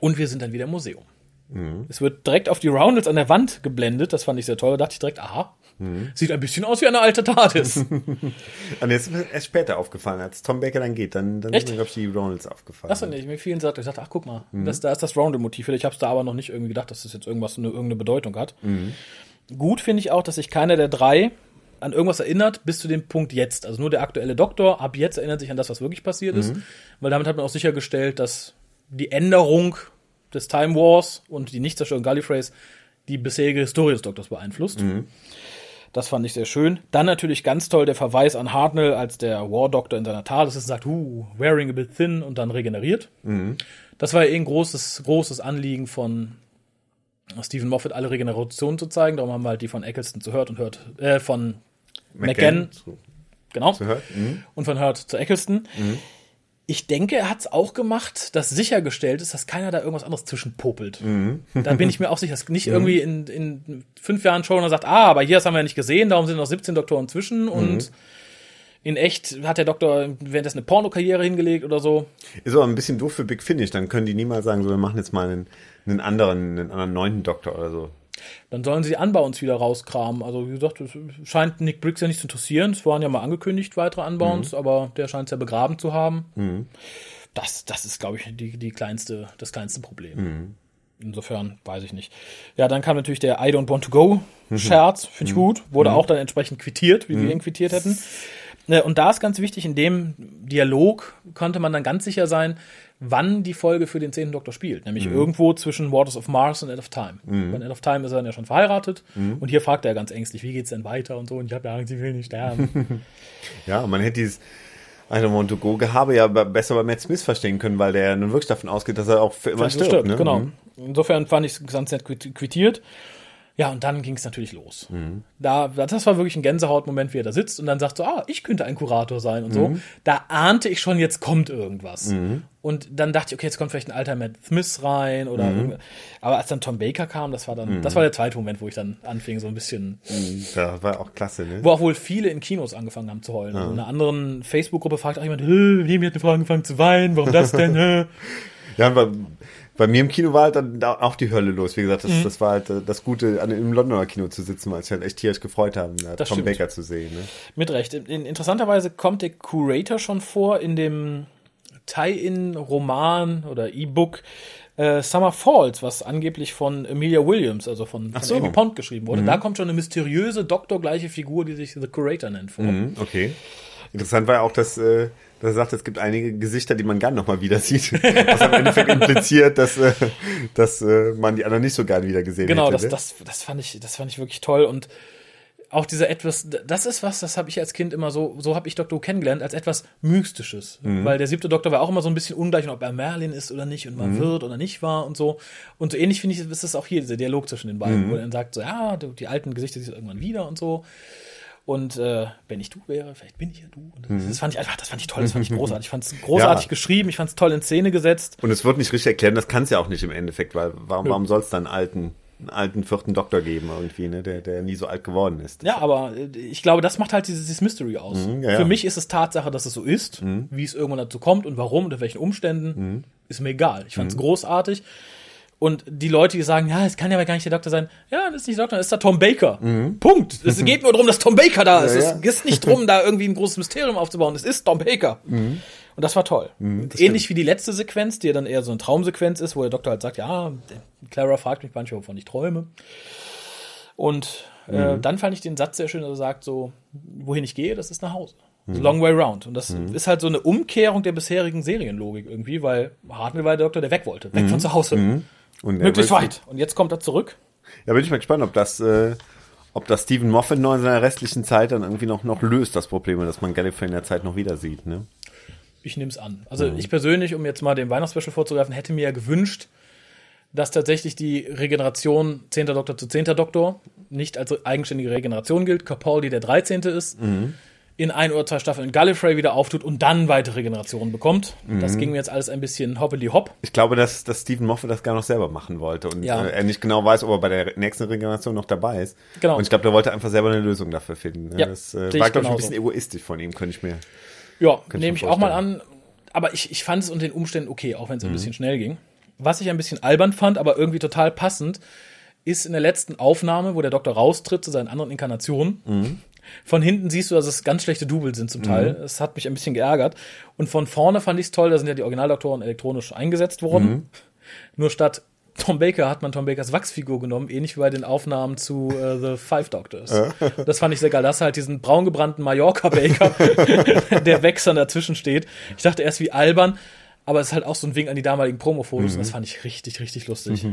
[0.00, 1.04] Und wir sind dann wieder im Museum.
[1.48, 1.86] Mhm.
[1.88, 4.12] Es wird direkt auf die Roundels an der Wand geblendet.
[4.12, 4.72] Das fand ich sehr toll.
[4.72, 6.10] Da dachte ich direkt, aha, mhm.
[6.14, 7.76] sieht ein bisschen aus wie eine alte TARDIS.
[8.80, 11.64] Und jetzt ist mir erst später aufgefallen, als Tom Baker dann geht, dann, dann Echt?
[11.64, 12.88] ist mir, glaube ich, die Roundels aufgefallen.
[12.88, 13.26] Das nicht.
[13.26, 15.68] Mir vielen sagt, ich dachte, ach guck mal, das, da ist das Roundel-Motiv.
[15.68, 17.96] Ich habe es da aber noch nicht irgendwie gedacht, dass das jetzt irgendwas eine, irgendeine
[17.96, 18.54] Bedeutung hat.
[19.56, 21.30] Gut finde ich auch, dass sich keiner der drei
[21.78, 23.66] an irgendwas erinnert, bis zu dem Punkt jetzt.
[23.66, 26.54] Also nur der aktuelle Doktor ab jetzt erinnert sich an das, was wirklich passiert ist.
[27.00, 28.54] Weil damit hat man auch sichergestellt, dass
[28.88, 29.76] die Änderung
[30.32, 32.52] des Time Wars und die Nichtzerstörung Gallifreys
[33.08, 34.80] die bisherige Historie des Doktors beeinflusst.
[35.96, 36.80] Das fand ich sehr schön.
[36.90, 40.54] Dann natürlich ganz toll der Verweis an Hartnell, als der War Doctor in seiner TARDIS
[40.54, 43.08] ist und sagt, uh, wearing a bit thin und dann regeneriert.
[43.96, 46.32] Das war ja eh ein großes, großes Anliegen von
[47.40, 49.16] Stephen Moffat, alle Regenerationen zu zeigen.
[49.16, 51.54] Darum haben wir halt die von Eccleston zu Hurt und Hurt, äh, von
[52.12, 52.98] McGann, zu,
[53.54, 53.72] genau.
[53.80, 54.44] Mhm.
[54.54, 55.66] und von Hurt zu Eccleston.
[56.68, 60.24] Ich denke, er hat es auch gemacht, dass sichergestellt ist, dass keiner da irgendwas anderes
[60.24, 61.00] zwischenpopelt.
[61.54, 64.84] Da bin ich mir auch sicher, dass nicht irgendwie in, in fünf Jahren Showrunner sagt,
[64.84, 67.48] ah, aber hier das haben wir ja nicht gesehen, darum sind noch 17 Doktoren zwischen
[67.48, 67.92] und
[68.86, 72.06] in echt hat der Doktor währenddessen eine Pornokarriere hingelegt oder so.
[72.44, 73.70] Ist aber ein bisschen doof für Big Finish.
[73.70, 75.46] Dann können die niemals sagen, so, wir machen jetzt mal einen,
[75.86, 77.90] einen anderen, einen anderen neunten Doktor oder so.
[78.50, 80.22] Dann sollen sie Unbounds wieder rauskramen.
[80.22, 80.92] Also wie gesagt, es
[81.24, 82.72] scheint Nick Briggs ja nicht zu interessieren.
[82.72, 86.68] Es waren ja mal angekündigt, weitere Unbounds, aber der scheint es ja begraben zu haben.
[87.34, 90.54] Das, das ist, glaube ich, die, die kleinste, das kleinste Problem.
[90.98, 92.12] Insofern weiß ich nicht.
[92.56, 94.20] Ja, dann kam natürlich der I don't want to go
[94.54, 95.62] Scherz, finde ich gut.
[95.70, 97.98] Wurde auch dann entsprechend quittiert, wie wir ihn quittiert hätten.
[98.68, 102.56] Ne, Und da ist ganz wichtig, in dem Dialog konnte man dann ganz sicher sein,
[103.00, 104.86] wann die Folge für den zehnten Doktor spielt.
[104.86, 107.18] Nämlich irgendwo zwischen Waters of Mars und End of Time.
[107.24, 109.02] Bei End of Time ist er dann ja schon verheiratet.
[109.14, 111.36] Und hier fragt er ganz ängstlich, wie geht's denn weiter und so.
[111.36, 113.02] Und ich habe ja Angst, sie will nicht sterben.
[113.66, 114.40] Ja, man hätte dieses
[115.08, 117.92] I don't want to go Gehabe ja be- besser bei Matt Smith verstehen können, weil
[117.92, 119.86] der nun wirklich davon ausgeht, dass er auch für immer stirbt.
[119.92, 120.16] stimmt, ne?
[120.16, 120.38] genau.
[120.40, 120.52] Mhm.
[120.76, 122.82] Insofern fand ich es ganz nett quit- quittiert.
[123.58, 124.86] Ja, und dann ging es natürlich los.
[124.90, 125.22] Mhm.
[125.38, 128.22] Da, das war wirklich ein Gänsehautmoment, wie er da sitzt und dann sagt so, ah,
[128.26, 129.54] ich könnte ein Kurator sein und Mhm.
[129.54, 129.76] so.
[130.04, 132.14] Da ahnte ich schon, jetzt kommt irgendwas.
[132.60, 135.74] Und dann dachte ich, okay, jetzt kommt vielleicht ein alter Matt Smith rein oder Mhm.
[136.20, 138.68] aber als dann Tom Baker kam, das war dann, das war der zweite Moment, wo
[138.68, 140.00] ich dann anfing, so ein bisschen,
[140.54, 141.60] Ja, war auch klasse, ne?
[141.62, 143.56] wo auch wohl viele in Kinos angefangen haben zu heulen.
[143.56, 146.76] Also in einer anderen Facebook-Gruppe fragt auch jemand, "Hä, Nemi hat eine Frau angefangen zu
[146.76, 147.74] weinen, warum das denn?
[147.76, 148.04] Hä?"
[148.76, 149.06] Ja, bei,
[149.76, 151.76] bei mir im Kino war halt dann da auch die Hölle los.
[151.76, 152.08] Wie gesagt, Mhm.
[152.08, 154.90] das, das war halt äh, das Gute, an, im Londoner Kino zu sitzen, weil ich
[154.90, 156.46] halt echt tierisch gefreut haben, da Das Tom stimmt.
[156.46, 157.12] Baker zu sehen.
[157.14, 157.20] Ne?
[157.54, 157.94] Mit Recht.
[157.94, 161.26] In, in, interessanterweise kommt der Curator schon vor in dem
[161.86, 164.22] Tie-in-Roman oder E-Book
[164.76, 168.34] äh, Summer Falls, was angeblich von Amelia Williams, also von, von so.
[168.36, 168.44] Mhm.
[168.44, 169.22] Amy Pond geschrieben wurde.
[169.22, 172.64] Da kommt schon eine mysteriöse doktorgleiche Figur, die sich The Curator nennt, vor.
[172.64, 173.32] Mhm, okay.
[173.92, 175.08] Interessant war ja auch, dass, äh,
[175.40, 177.92] dass er sagt, es gibt einige Gesichter, die man gern nochmal wieder sieht.
[177.92, 179.92] Was am Endeffekt impliziert, dass, äh,
[180.54, 182.72] dass äh, man die anderen nicht so gern wieder gesehen Genau, hätte.
[182.72, 182.88] das, ne?
[182.90, 184.88] das, das, fand ich, das fand ich wirklich toll und
[185.68, 188.68] auch dieser etwas, das ist was, das habe ich als Kind immer so, so habe
[188.68, 190.78] ich Doktor kennengelernt, als etwas Mystisches.
[190.82, 191.04] Mhm.
[191.04, 193.50] Weil der siebte Doktor war auch immer so ein bisschen ungleich, ob er Merlin ist
[193.50, 194.18] oder nicht und mal Mhm.
[194.20, 195.38] wird oder nicht war und so.
[195.76, 197.80] Und so ähnlich finde ich, ist es auch hier, dieser Dialog zwischen den Mhm.
[197.80, 200.56] beiden, wo er dann sagt, so, ja, die alten Gesichter siehst du irgendwann wieder und
[200.56, 200.84] so.
[201.66, 203.92] Und äh, wenn ich du wäre, vielleicht bin ich ja du.
[204.08, 205.86] Das, das fand ich einfach, das fand ich toll, das fand ich großartig.
[205.86, 206.66] Ich fand es großartig Mhm.
[206.66, 206.68] Ja.
[206.70, 208.38] geschrieben, ich fand es toll in Szene gesetzt.
[208.40, 210.72] Und es wird nicht richtig erklären, das kann es ja auch nicht im Endeffekt, weil
[210.76, 214.42] warum, warum soll es dann einen alten, einen alten vierten Doktor geben irgendwie, ne, der,
[214.42, 215.64] der nie so alt geworden ist.
[215.64, 218.26] Ja, aber äh, ich glaube, das macht halt dieses, dieses Mystery aus.
[218.28, 218.56] Mhm, ja.
[218.56, 220.22] Für mich ist es Tatsache, dass es so ist.
[220.22, 223.04] Wie es irgendwann dazu kommt und warum, unter welchen Umständen, Mhm.
[223.28, 223.86] ist mir egal.
[223.88, 224.84] Ich fand es großartig.
[225.58, 227.88] Und die Leute, die sagen, ja, es kann ja aber gar nicht der Doktor sein.
[228.10, 229.58] Ja, das ist nicht der Doktor, das ist der Tom Baker.
[230.00, 230.40] Punkt.
[230.44, 231.94] Es geht nur darum, dass Tom Baker da ist.
[231.94, 232.00] Mhm.
[232.00, 232.16] Ja, ja.
[232.16, 234.34] Es geht nicht darum, da irgendwie ein großes Mysterium aufzubauen.
[234.34, 235.20] Es ist Tom Baker.
[235.24, 235.62] Mhm.
[235.96, 236.50] Und das war toll.
[236.60, 239.70] Ähnlich wie die letzte Sequenz, die ja dann eher so eine Traumsequenz ist, wo der
[239.70, 240.52] Doktor halt sagt, ja,
[241.10, 242.66] Clara fragt mich manchmal, wovon ich träume.
[243.96, 247.54] Und äh, dann fand ich den Satz sehr schön, dass er sagt so, wohin ich
[247.54, 248.34] gehe, das ist nach Hause.
[248.68, 249.46] The long way round.
[249.46, 253.64] Und das ist halt so eine Umkehrung der bisherigen Serienlogik irgendwie, weil Hartnell war der
[253.64, 254.34] Doktor, der weg wollte.
[254.34, 255.22] Weg von zu Hause.
[255.62, 256.42] Und Möglichst weit.
[256.46, 257.36] Und jetzt kommt er zurück.
[257.86, 259.16] Ja, bin ich mal gespannt, ob das, äh,
[259.72, 262.86] ob das Stephen Moffat noch in seiner restlichen Zeit dann irgendwie noch, noch löst, das
[262.86, 265.06] Problem, dass man Gallifrey in der Zeit noch wieder sieht, ne?
[265.82, 266.44] Ich nehme es an.
[266.50, 269.68] Also ich persönlich, um jetzt mal den Weihnachtsspecial vorzugreifen, hätte mir ja gewünscht,
[270.52, 272.66] dass tatsächlich die Regeneration 10.
[272.66, 273.24] Doktor zu 10.
[273.24, 273.80] Doktor
[274.10, 275.86] nicht als eigenständige Regeneration gilt.
[275.86, 276.80] Capaldi der 13.
[276.82, 277.18] ist,
[277.98, 281.54] in ein oder zwei Staffeln Gallifrey wieder auftut und dann weitere Regenerationen bekommt.
[281.80, 283.52] Das ging mir jetzt alles ein bisschen hoppeli hopp.
[283.62, 286.44] Ich glaube, dass, dass Stephen Moffat das gar noch selber machen wollte und Ja.
[286.44, 289.16] äh, er nicht genau weiß, ob er bei der nächsten Regeneration noch dabei ist.
[289.40, 289.56] Genau.
[289.56, 291.48] Und ich glaube, der wollte einfach selber eine Lösung dafür finden.
[291.48, 291.60] Ne?
[291.60, 293.96] Ja, das äh, ich war, glaube ich, ein bisschen egoistisch von ihm, könnte ich mir.
[294.60, 295.80] Ja, ich nehme mir ich auch mal an.
[296.34, 298.76] Aber ich, ich fand es unter den Umständen okay, auch wenn es ein bisschen schnell
[298.76, 298.98] ging.
[299.38, 301.80] Was ich ein bisschen albern fand, aber irgendwie total passend,
[302.44, 305.80] ist in der letzten Aufnahme, wo der Doktor raustritt zu seinen anderen Inkarnationen.
[305.86, 306.18] Mhm.
[306.64, 308.96] Von hinten siehst du, dass es ganz schlechte Double sind zum Teil.
[309.04, 310.14] Es hat mich ein bisschen geärgert.
[310.56, 314.08] Und von vorne fand ich es toll, da sind ja die Originaldoktoren elektronisch eingesetzt worden.
[314.76, 315.22] Nur statt
[315.58, 319.18] Tom Baker hat man Tom Bakers Wachsfigur genommen, ähnlich wie bei den Aufnahmen zu äh,
[319.18, 320.12] The Five Doctors.
[320.66, 321.22] Das fand ich sehr geil.
[321.22, 323.30] Das halt diesen braungebrannten Mallorca Baker,
[324.20, 325.46] der wechselnd dazwischen steht.
[325.76, 326.78] Ich dachte erst wie albern,
[327.24, 329.46] aber es ist halt auch so ein Wink an die damaligen Promo-Fotos und das fand
[329.46, 330.66] ich richtig, richtig lustig.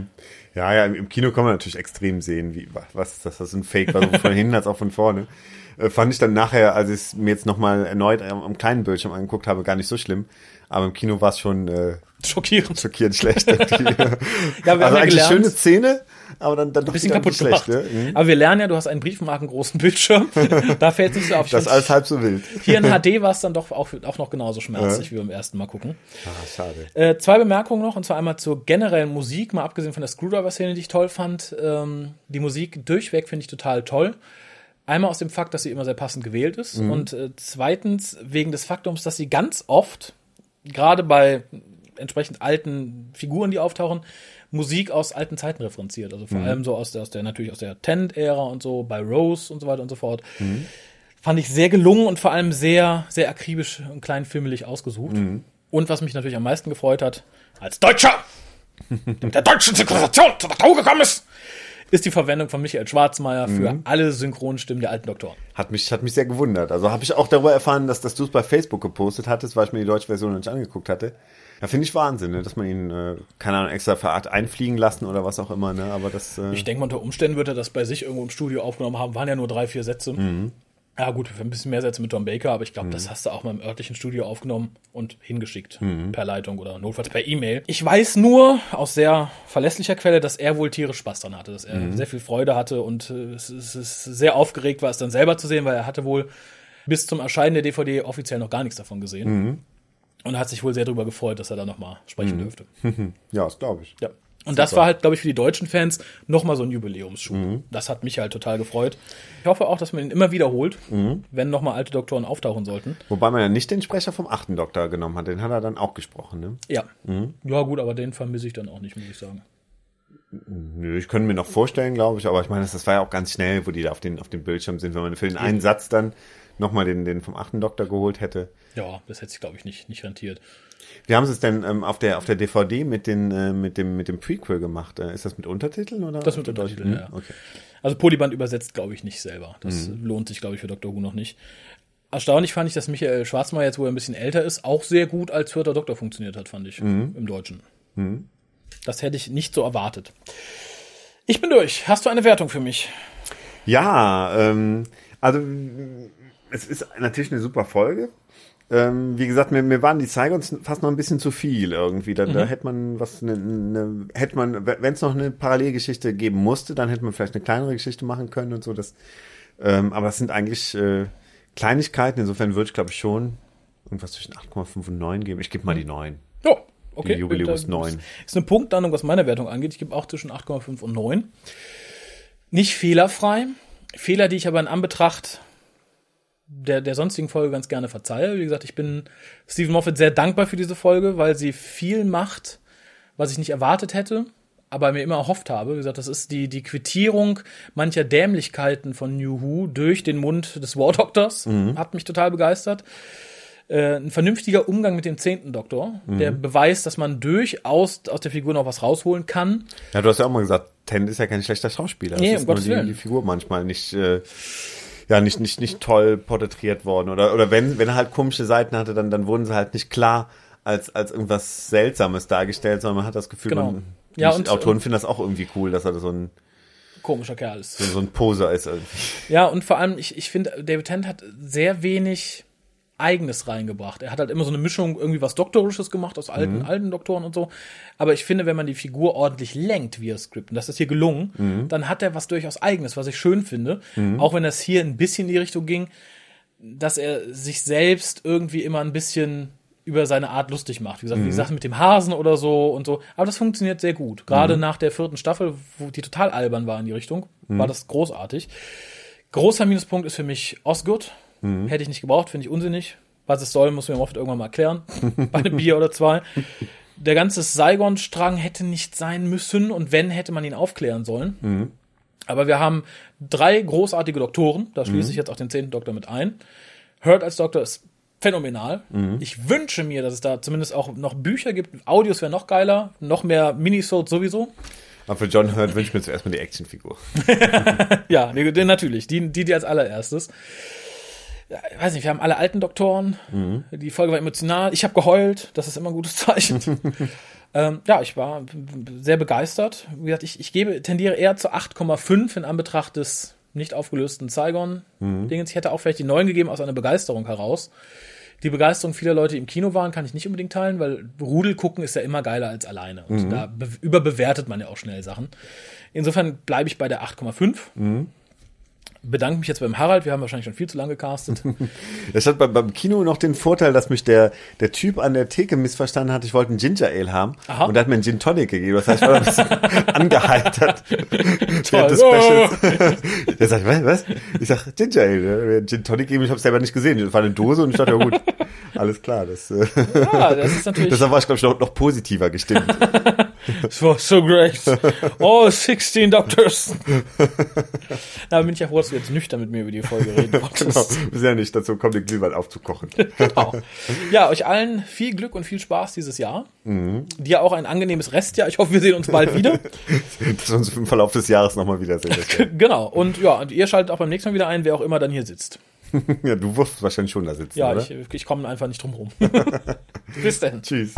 [0.54, 3.96] Ja, ja, im Kino kann man natürlich extrem sehen, wie, was, das ist ein Fake,
[3.96, 5.28] also von hinten als auch von vorne.
[5.78, 8.84] Äh, fand ich dann nachher, als ich es mir jetzt nochmal erneut am, am kleinen
[8.84, 10.26] Bildschirm angeguckt habe, gar nicht so schlimm.
[10.70, 12.80] Aber im Kino war es schon äh, Schockierend.
[12.80, 13.48] schockierend schlecht.
[14.66, 16.02] Ja, wir also haben ja eigentlich schöne Szene,
[16.40, 17.68] aber dann, dann doch ein bisschen kaputt schlecht.
[17.68, 17.84] Ne?
[17.92, 18.16] Mhm.
[18.16, 20.30] Aber wir lernen ja, du hast einen briefmarkengroßen Bildschirm.
[20.80, 21.50] da fällt es nicht so auf.
[21.50, 22.44] Das ist alles halb so wild.
[22.64, 25.58] Hier in HD war es dann doch auch, auch noch genauso schmerzlich wie beim ersten
[25.58, 25.96] Mal gucken.
[26.26, 26.88] Ah, schade.
[26.94, 30.74] Äh, zwei Bemerkungen noch, und zwar einmal zur generellen Musik, mal abgesehen von der Screwdriver-Szene,
[30.74, 31.56] die ich toll fand.
[31.62, 34.16] Ähm, die Musik durchweg finde ich total toll.
[34.86, 36.78] Einmal aus dem Fakt, dass sie immer sehr passend gewählt ist.
[36.92, 40.14] Und äh, zweitens wegen des Faktums, dass sie ganz oft,
[40.66, 41.44] gerade bei
[41.98, 44.02] entsprechend alten Figuren, die auftauchen,
[44.52, 46.14] Musik aus alten Zeiten referenziert.
[46.14, 49.00] Also vor allem so aus der, aus der, natürlich aus der Tennant-Ära und so, bei
[49.00, 50.22] Rose und so weiter und so fort.
[51.22, 55.16] Fand ich sehr gelungen und vor allem sehr, sehr akribisch und kleinfilmelig ausgesucht.
[55.72, 57.24] Und was mich natürlich am meisten gefreut hat,
[57.60, 58.12] als Deutscher,
[58.90, 61.23] der mit der deutschen Synchronisation zur Doktor gekommen ist,
[61.94, 65.36] ist die Verwendung von Michael Schwarzmeier für alle Synchronstimmen der alten Doktoren.
[65.54, 66.72] Hat mich, hat mich sehr gewundert.
[66.72, 69.68] Also habe ich auch darüber erfahren, dass, dass du es bei Facebook gepostet hattest, weil
[69.68, 71.14] ich mir die deutsche Version noch nicht angeguckt hatte.
[71.62, 72.42] Ja, finde ich Wahnsinn, ne?
[72.42, 75.74] dass man ihn, äh, keine Ahnung, extra für Art einfliegen lassen oder was auch immer,
[75.74, 75.84] ne?
[75.94, 76.40] Aber das.
[76.40, 78.98] Äh, Ich denke mal, unter Umständen wird er das bei sich irgendwo im Studio aufgenommen
[78.98, 79.14] haben.
[79.14, 80.16] Waren ja nur drei, vier Sätze.
[80.98, 83.26] Ja, gut, für ein bisschen mehr Sätze mit Tom Baker, aber ich glaube, das hast
[83.26, 85.80] du auch mal im örtlichen Studio aufgenommen und hingeschickt.
[86.12, 87.64] Per Leitung oder notfalls per E-Mail.
[87.66, 91.66] Ich weiß nur aus sehr verlässlicher Quelle, dass er wohl tierisch Spaß dran hatte, dass
[91.66, 95.10] er sehr viel Freude hatte und äh, es, es ist sehr aufgeregt war, es dann
[95.10, 96.30] selber zu sehen, weil er hatte wohl
[96.86, 99.28] bis zum Erscheinen der DVD offiziell noch gar nichts davon gesehen.
[100.26, 102.66] Und hat sich wohl sehr darüber gefreut, dass er da nochmal sprechen dürfte.
[103.32, 103.96] ja, das glaube ich.
[104.00, 104.10] Ja.
[104.46, 107.64] Und das war halt, glaube ich, für die deutschen Fans nochmal so ein Jubiläumsschub.
[107.72, 108.98] Das hat mich halt total gefreut.
[109.42, 110.78] Ich hoffe auch, dass man ihn immer wiederholt,
[111.32, 112.98] wenn nochmal alte Doktoren auftauchen sollten.
[113.10, 115.78] Wobei man ja nicht den Sprecher vom achten Doktor genommen hat, den hat er dann
[115.78, 116.58] auch gesprochen, ne?
[116.70, 116.84] Ja.
[117.44, 119.42] Ja, gut, aber den vermisse ich dann auch nicht, muss ich sagen.
[120.48, 123.02] Nö, ich könnte mir noch vorstellen, glaube ich, aber ich meine, das, das war ja
[123.02, 125.28] auch ganz schnell, wo die da auf den, auf dem Bildschirm sind, wenn man für
[125.28, 126.14] den einen Satz dann
[126.58, 128.50] nochmal den, den vom achten Doktor geholt hätte.
[128.76, 130.42] Ja, das hätte sich, glaube ich, nicht, nicht rentiert.
[131.08, 133.78] Wie haben sie es denn ähm, auf der auf der DVD mit den äh, mit
[133.78, 135.00] dem mit dem Prequel gemacht?
[135.00, 136.20] Äh, ist das mit Untertiteln oder?
[136.20, 136.48] Das mit?
[136.48, 137.10] Untertiteln, Hm, ja.
[137.12, 137.34] Okay.
[137.82, 139.58] Also Polyband übersetzt, glaube ich, nicht selber.
[139.60, 140.96] Das lohnt sich, glaube ich, für Dr.
[140.96, 141.38] Who noch nicht.
[142.12, 145.08] Erstaunlich fand ich, dass Michael Schwarzmeier, jetzt wo er ein bisschen älter ist, auch sehr
[145.08, 147.62] gut als vierter Doktor funktioniert hat, fand ich, im Deutschen.
[148.86, 150.14] Das hätte ich nicht so erwartet.
[151.26, 151.88] Ich bin durch.
[151.88, 152.90] Hast du eine Wertung für mich?
[153.66, 154.84] Ja, ähm,
[155.22, 155.40] also
[156.52, 158.10] es ist natürlich eine super Folge.
[158.74, 162.16] Ähm, wie gesagt, mir, mir waren die Saigons fast noch ein bisschen zu viel irgendwie.
[162.16, 166.38] Da, da hätte man was, ne, ne, hätte man, wenn es noch eine Parallelgeschichte geben
[166.38, 168.74] musste, dann hätte man vielleicht eine kleinere Geschichte machen können und so.
[168.74, 168.96] Das,
[169.62, 171.06] ähm, aber das sind eigentlich äh,
[171.56, 172.22] Kleinigkeiten.
[172.22, 173.38] Insofern würde ich, glaube ich, schon
[173.86, 175.40] irgendwas zwischen 8,5 und 9 geben.
[175.40, 176.18] Ich gebe mal die 9.
[176.44, 176.58] Ja,
[176.96, 177.14] okay.
[177.14, 178.00] Die Jubiläums Das 9.
[178.26, 179.74] Ist eine Punktlandung, was meine Wertung angeht.
[179.74, 181.32] Ich gebe auch zwischen 8,5 und 9.
[182.50, 183.46] Nicht fehlerfrei.
[183.96, 185.42] Fehler, die ich aber in Anbetracht
[186.62, 188.38] der, der sonstigen Folge ganz gerne verzeihe.
[188.38, 189.04] Wie gesagt, ich bin
[189.48, 192.60] Stephen Moffat sehr dankbar für diese Folge, weil sie viel macht,
[193.18, 194.26] was ich nicht erwartet hätte,
[194.70, 195.74] aber mir immer erhofft habe.
[195.74, 197.40] Wie gesagt, das ist die, die Quittierung
[197.76, 201.48] mancher Dämlichkeiten von New Who durch den Mund des War Doctors.
[201.76, 202.84] Hat mich total begeistert.
[203.70, 208.30] Äh, ein vernünftiger Umgang mit dem zehnten Doktor, der beweist, dass man durchaus aus der
[208.30, 209.66] Figur noch was rausholen kann.
[209.94, 212.18] Ja, du hast ja auch mal gesagt, Tennant ist ja kein schlechter Schauspieler.
[212.18, 212.88] Nee, es um ist nur Gottes die, Willen.
[212.88, 214.22] die Figur manchmal nicht, äh,
[215.10, 217.10] ja, nicht, nicht, nicht toll porträtiert worden.
[217.10, 219.90] Oder, oder wenn, wenn er halt komische Seiten hatte, dann, dann wurden sie halt nicht
[219.90, 220.30] klar
[220.64, 223.72] als, als irgendwas Seltsames dargestellt, sondern man hat das Gefühl, Genau.
[223.74, 223.84] man,
[224.16, 226.30] Ja, die und- Autoren finden das auch irgendwie cool, dass er so ein,
[227.02, 227.78] Komischer Kerl ist.
[227.80, 228.88] so ein Poser ist irgendwie.
[229.28, 232.46] Ja, und vor allem, ich, ich finde, David Tennant hat sehr wenig
[233.04, 234.02] Eigenes reingebracht.
[234.02, 237.24] Er hat halt immer so eine Mischung, irgendwie was Doktorisches gemacht aus alten, alten Doktoren
[237.24, 237.50] und so.
[238.00, 240.88] Aber ich finde, wenn man die Figur ordentlich lenkt via Skript, und das ist hier
[240.88, 243.82] gelungen, dann hat er was durchaus Eigenes, was ich schön finde.
[244.18, 245.90] Auch wenn das hier ein bisschen in die Richtung ging,
[246.60, 249.50] dass er sich selbst irgendwie immer ein bisschen
[249.86, 251.02] über seine Art lustig macht.
[251.02, 253.02] Wie gesagt, wie gesagt, mit dem Hasen oder so und so.
[253.18, 254.26] Aber das funktioniert sehr gut.
[254.26, 257.88] Gerade nach der vierten Staffel, wo die total albern war in die Richtung, war das
[257.88, 258.48] großartig.
[259.34, 261.12] Großer Minuspunkt ist für mich Osgood.
[261.68, 262.98] Hätte ich nicht gebraucht, finde ich unsinnig.
[263.28, 264.82] Was es soll, muss mir Moffat irgendwann mal erklären.
[265.32, 266.22] Bei einem Bier oder zwei.
[266.98, 271.72] Der ganze Saigon-Strang hätte nicht sein müssen und wenn, hätte man ihn aufklären sollen.
[272.28, 272.84] Aber wir haben
[273.20, 276.36] drei großartige Doktoren, da schließe ich jetzt auch den zehnten Doktor mit ein.
[277.04, 277.84] Hurt als Doktor ist
[278.22, 278.84] phänomenal.
[279.20, 281.86] Ich wünsche mir, dass es da zumindest auch noch Bücher gibt.
[281.86, 284.54] Audios wäre noch geiler, noch mehr Minisodes sowieso.
[285.08, 286.98] Aber für John Hurt wünsche ich mir zuerst mal die Actionfigur.
[288.08, 289.08] Ja, natürlich.
[289.08, 290.30] Die, die, die als allererstes.
[291.50, 293.18] Ich weiß nicht, wir haben alle alten Doktoren.
[293.72, 294.74] Die Folge war emotional.
[294.74, 295.50] Ich habe geheult.
[295.54, 296.60] Das ist immer ein gutes Zeichen.
[297.54, 298.44] ähm, ja, ich war
[299.02, 299.88] sehr begeistert.
[299.98, 305.52] Wie gesagt, ich, ich gebe, tendiere eher zu 8,5 in Anbetracht des nicht aufgelösten Saigon-Dingens.
[305.52, 307.70] Ich hätte auch vielleicht die 9 gegeben aus einer Begeisterung heraus.
[308.42, 311.56] Die Begeisterung vieler Leute, die im Kino waren, kann ich nicht unbedingt teilen, weil Rudel
[311.56, 313.06] gucken ist ja immer geiler als alleine.
[313.08, 315.30] Und da be überbewertet man ja auch schnell Sachen.
[315.94, 317.58] Insofern bleibe ich bei der 8,5.
[319.06, 321.44] Bedanke mich jetzt beim Harald, wir haben wahrscheinlich schon viel zu lange gecastet.
[322.14, 325.28] Das hat beim, beim Kino noch den Vorteil, dass mich der, der Typ an der
[325.30, 326.24] Theke missverstanden hat.
[326.26, 327.36] Ich wollte einen Ginger Ale haben.
[327.48, 327.66] Aha.
[327.66, 328.76] Und der hat mir einen Gin Tonic gegeben.
[328.76, 329.50] Das heißt, ich war ein bisschen
[329.94, 330.84] angeheitert.
[331.70, 331.88] Toll.
[331.88, 332.98] des Specials.
[333.40, 333.84] Der sagt, was?
[333.84, 334.06] was?
[334.40, 335.58] Ich sag, Ginger Ale.
[335.58, 337.00] Einen Gin Tonic gegeben, ich habe es selber nicht gesehen.
[337.00, 338.22] Das war eine Dose und ich dachte, ja gut,
[338.76, 339.26] alles klar.
[339.26, 339.66] Das, äh,
[340.14, 340.90] Ja, das ist natürlich.
[340.92, 342.66] deshalb war ich, glaube ich, noch, noch positiver gestimmt.
[343.62, 344.60] Das war so great.
[345.20, 346.76] Oh, 16 Doctors.
[348.30, 350.32] Da bin ich ja froh, dass du jetzt nüchtern mit mir über die Folge reden
[350.32, 350.44] genau.
[350.46, 351.12] wolltest.
[351.12, 352.90] Bis ja nicht dazu kommt, den Glühwein aufzukochen.
[353.18, 353.54] Genau.
[354.12, 356.46] Ja, euch allen viel Glück und viel Spaß dieses Jahr.
[356.66, 358.48] Dir auch ein angenehmes Restjahr.
[358.48, 359.60] Ich hoffe, wir sehen uns bald wieder.
[360.38, 362.16] Dass wir uns im Verlauf des Jahres nochmal wiedersehen.
[362.58, 362.86] Genau.
[362.88, 365.12] Und ja, und ihr schaltet auch beim nächsten Mal wieder ein, wer auch immer dann
[365.12, 365.60] hier sitzt.
[366.24, 367.82] ja, du wirst wahrscheinlich schon da sitzen, Ja, oder?
[367.82, 369.10] ich, ich komme einfach nicht drum rum.
[370.22, 370.62] Bis dann.
[370.62, 370.94] Tschüss.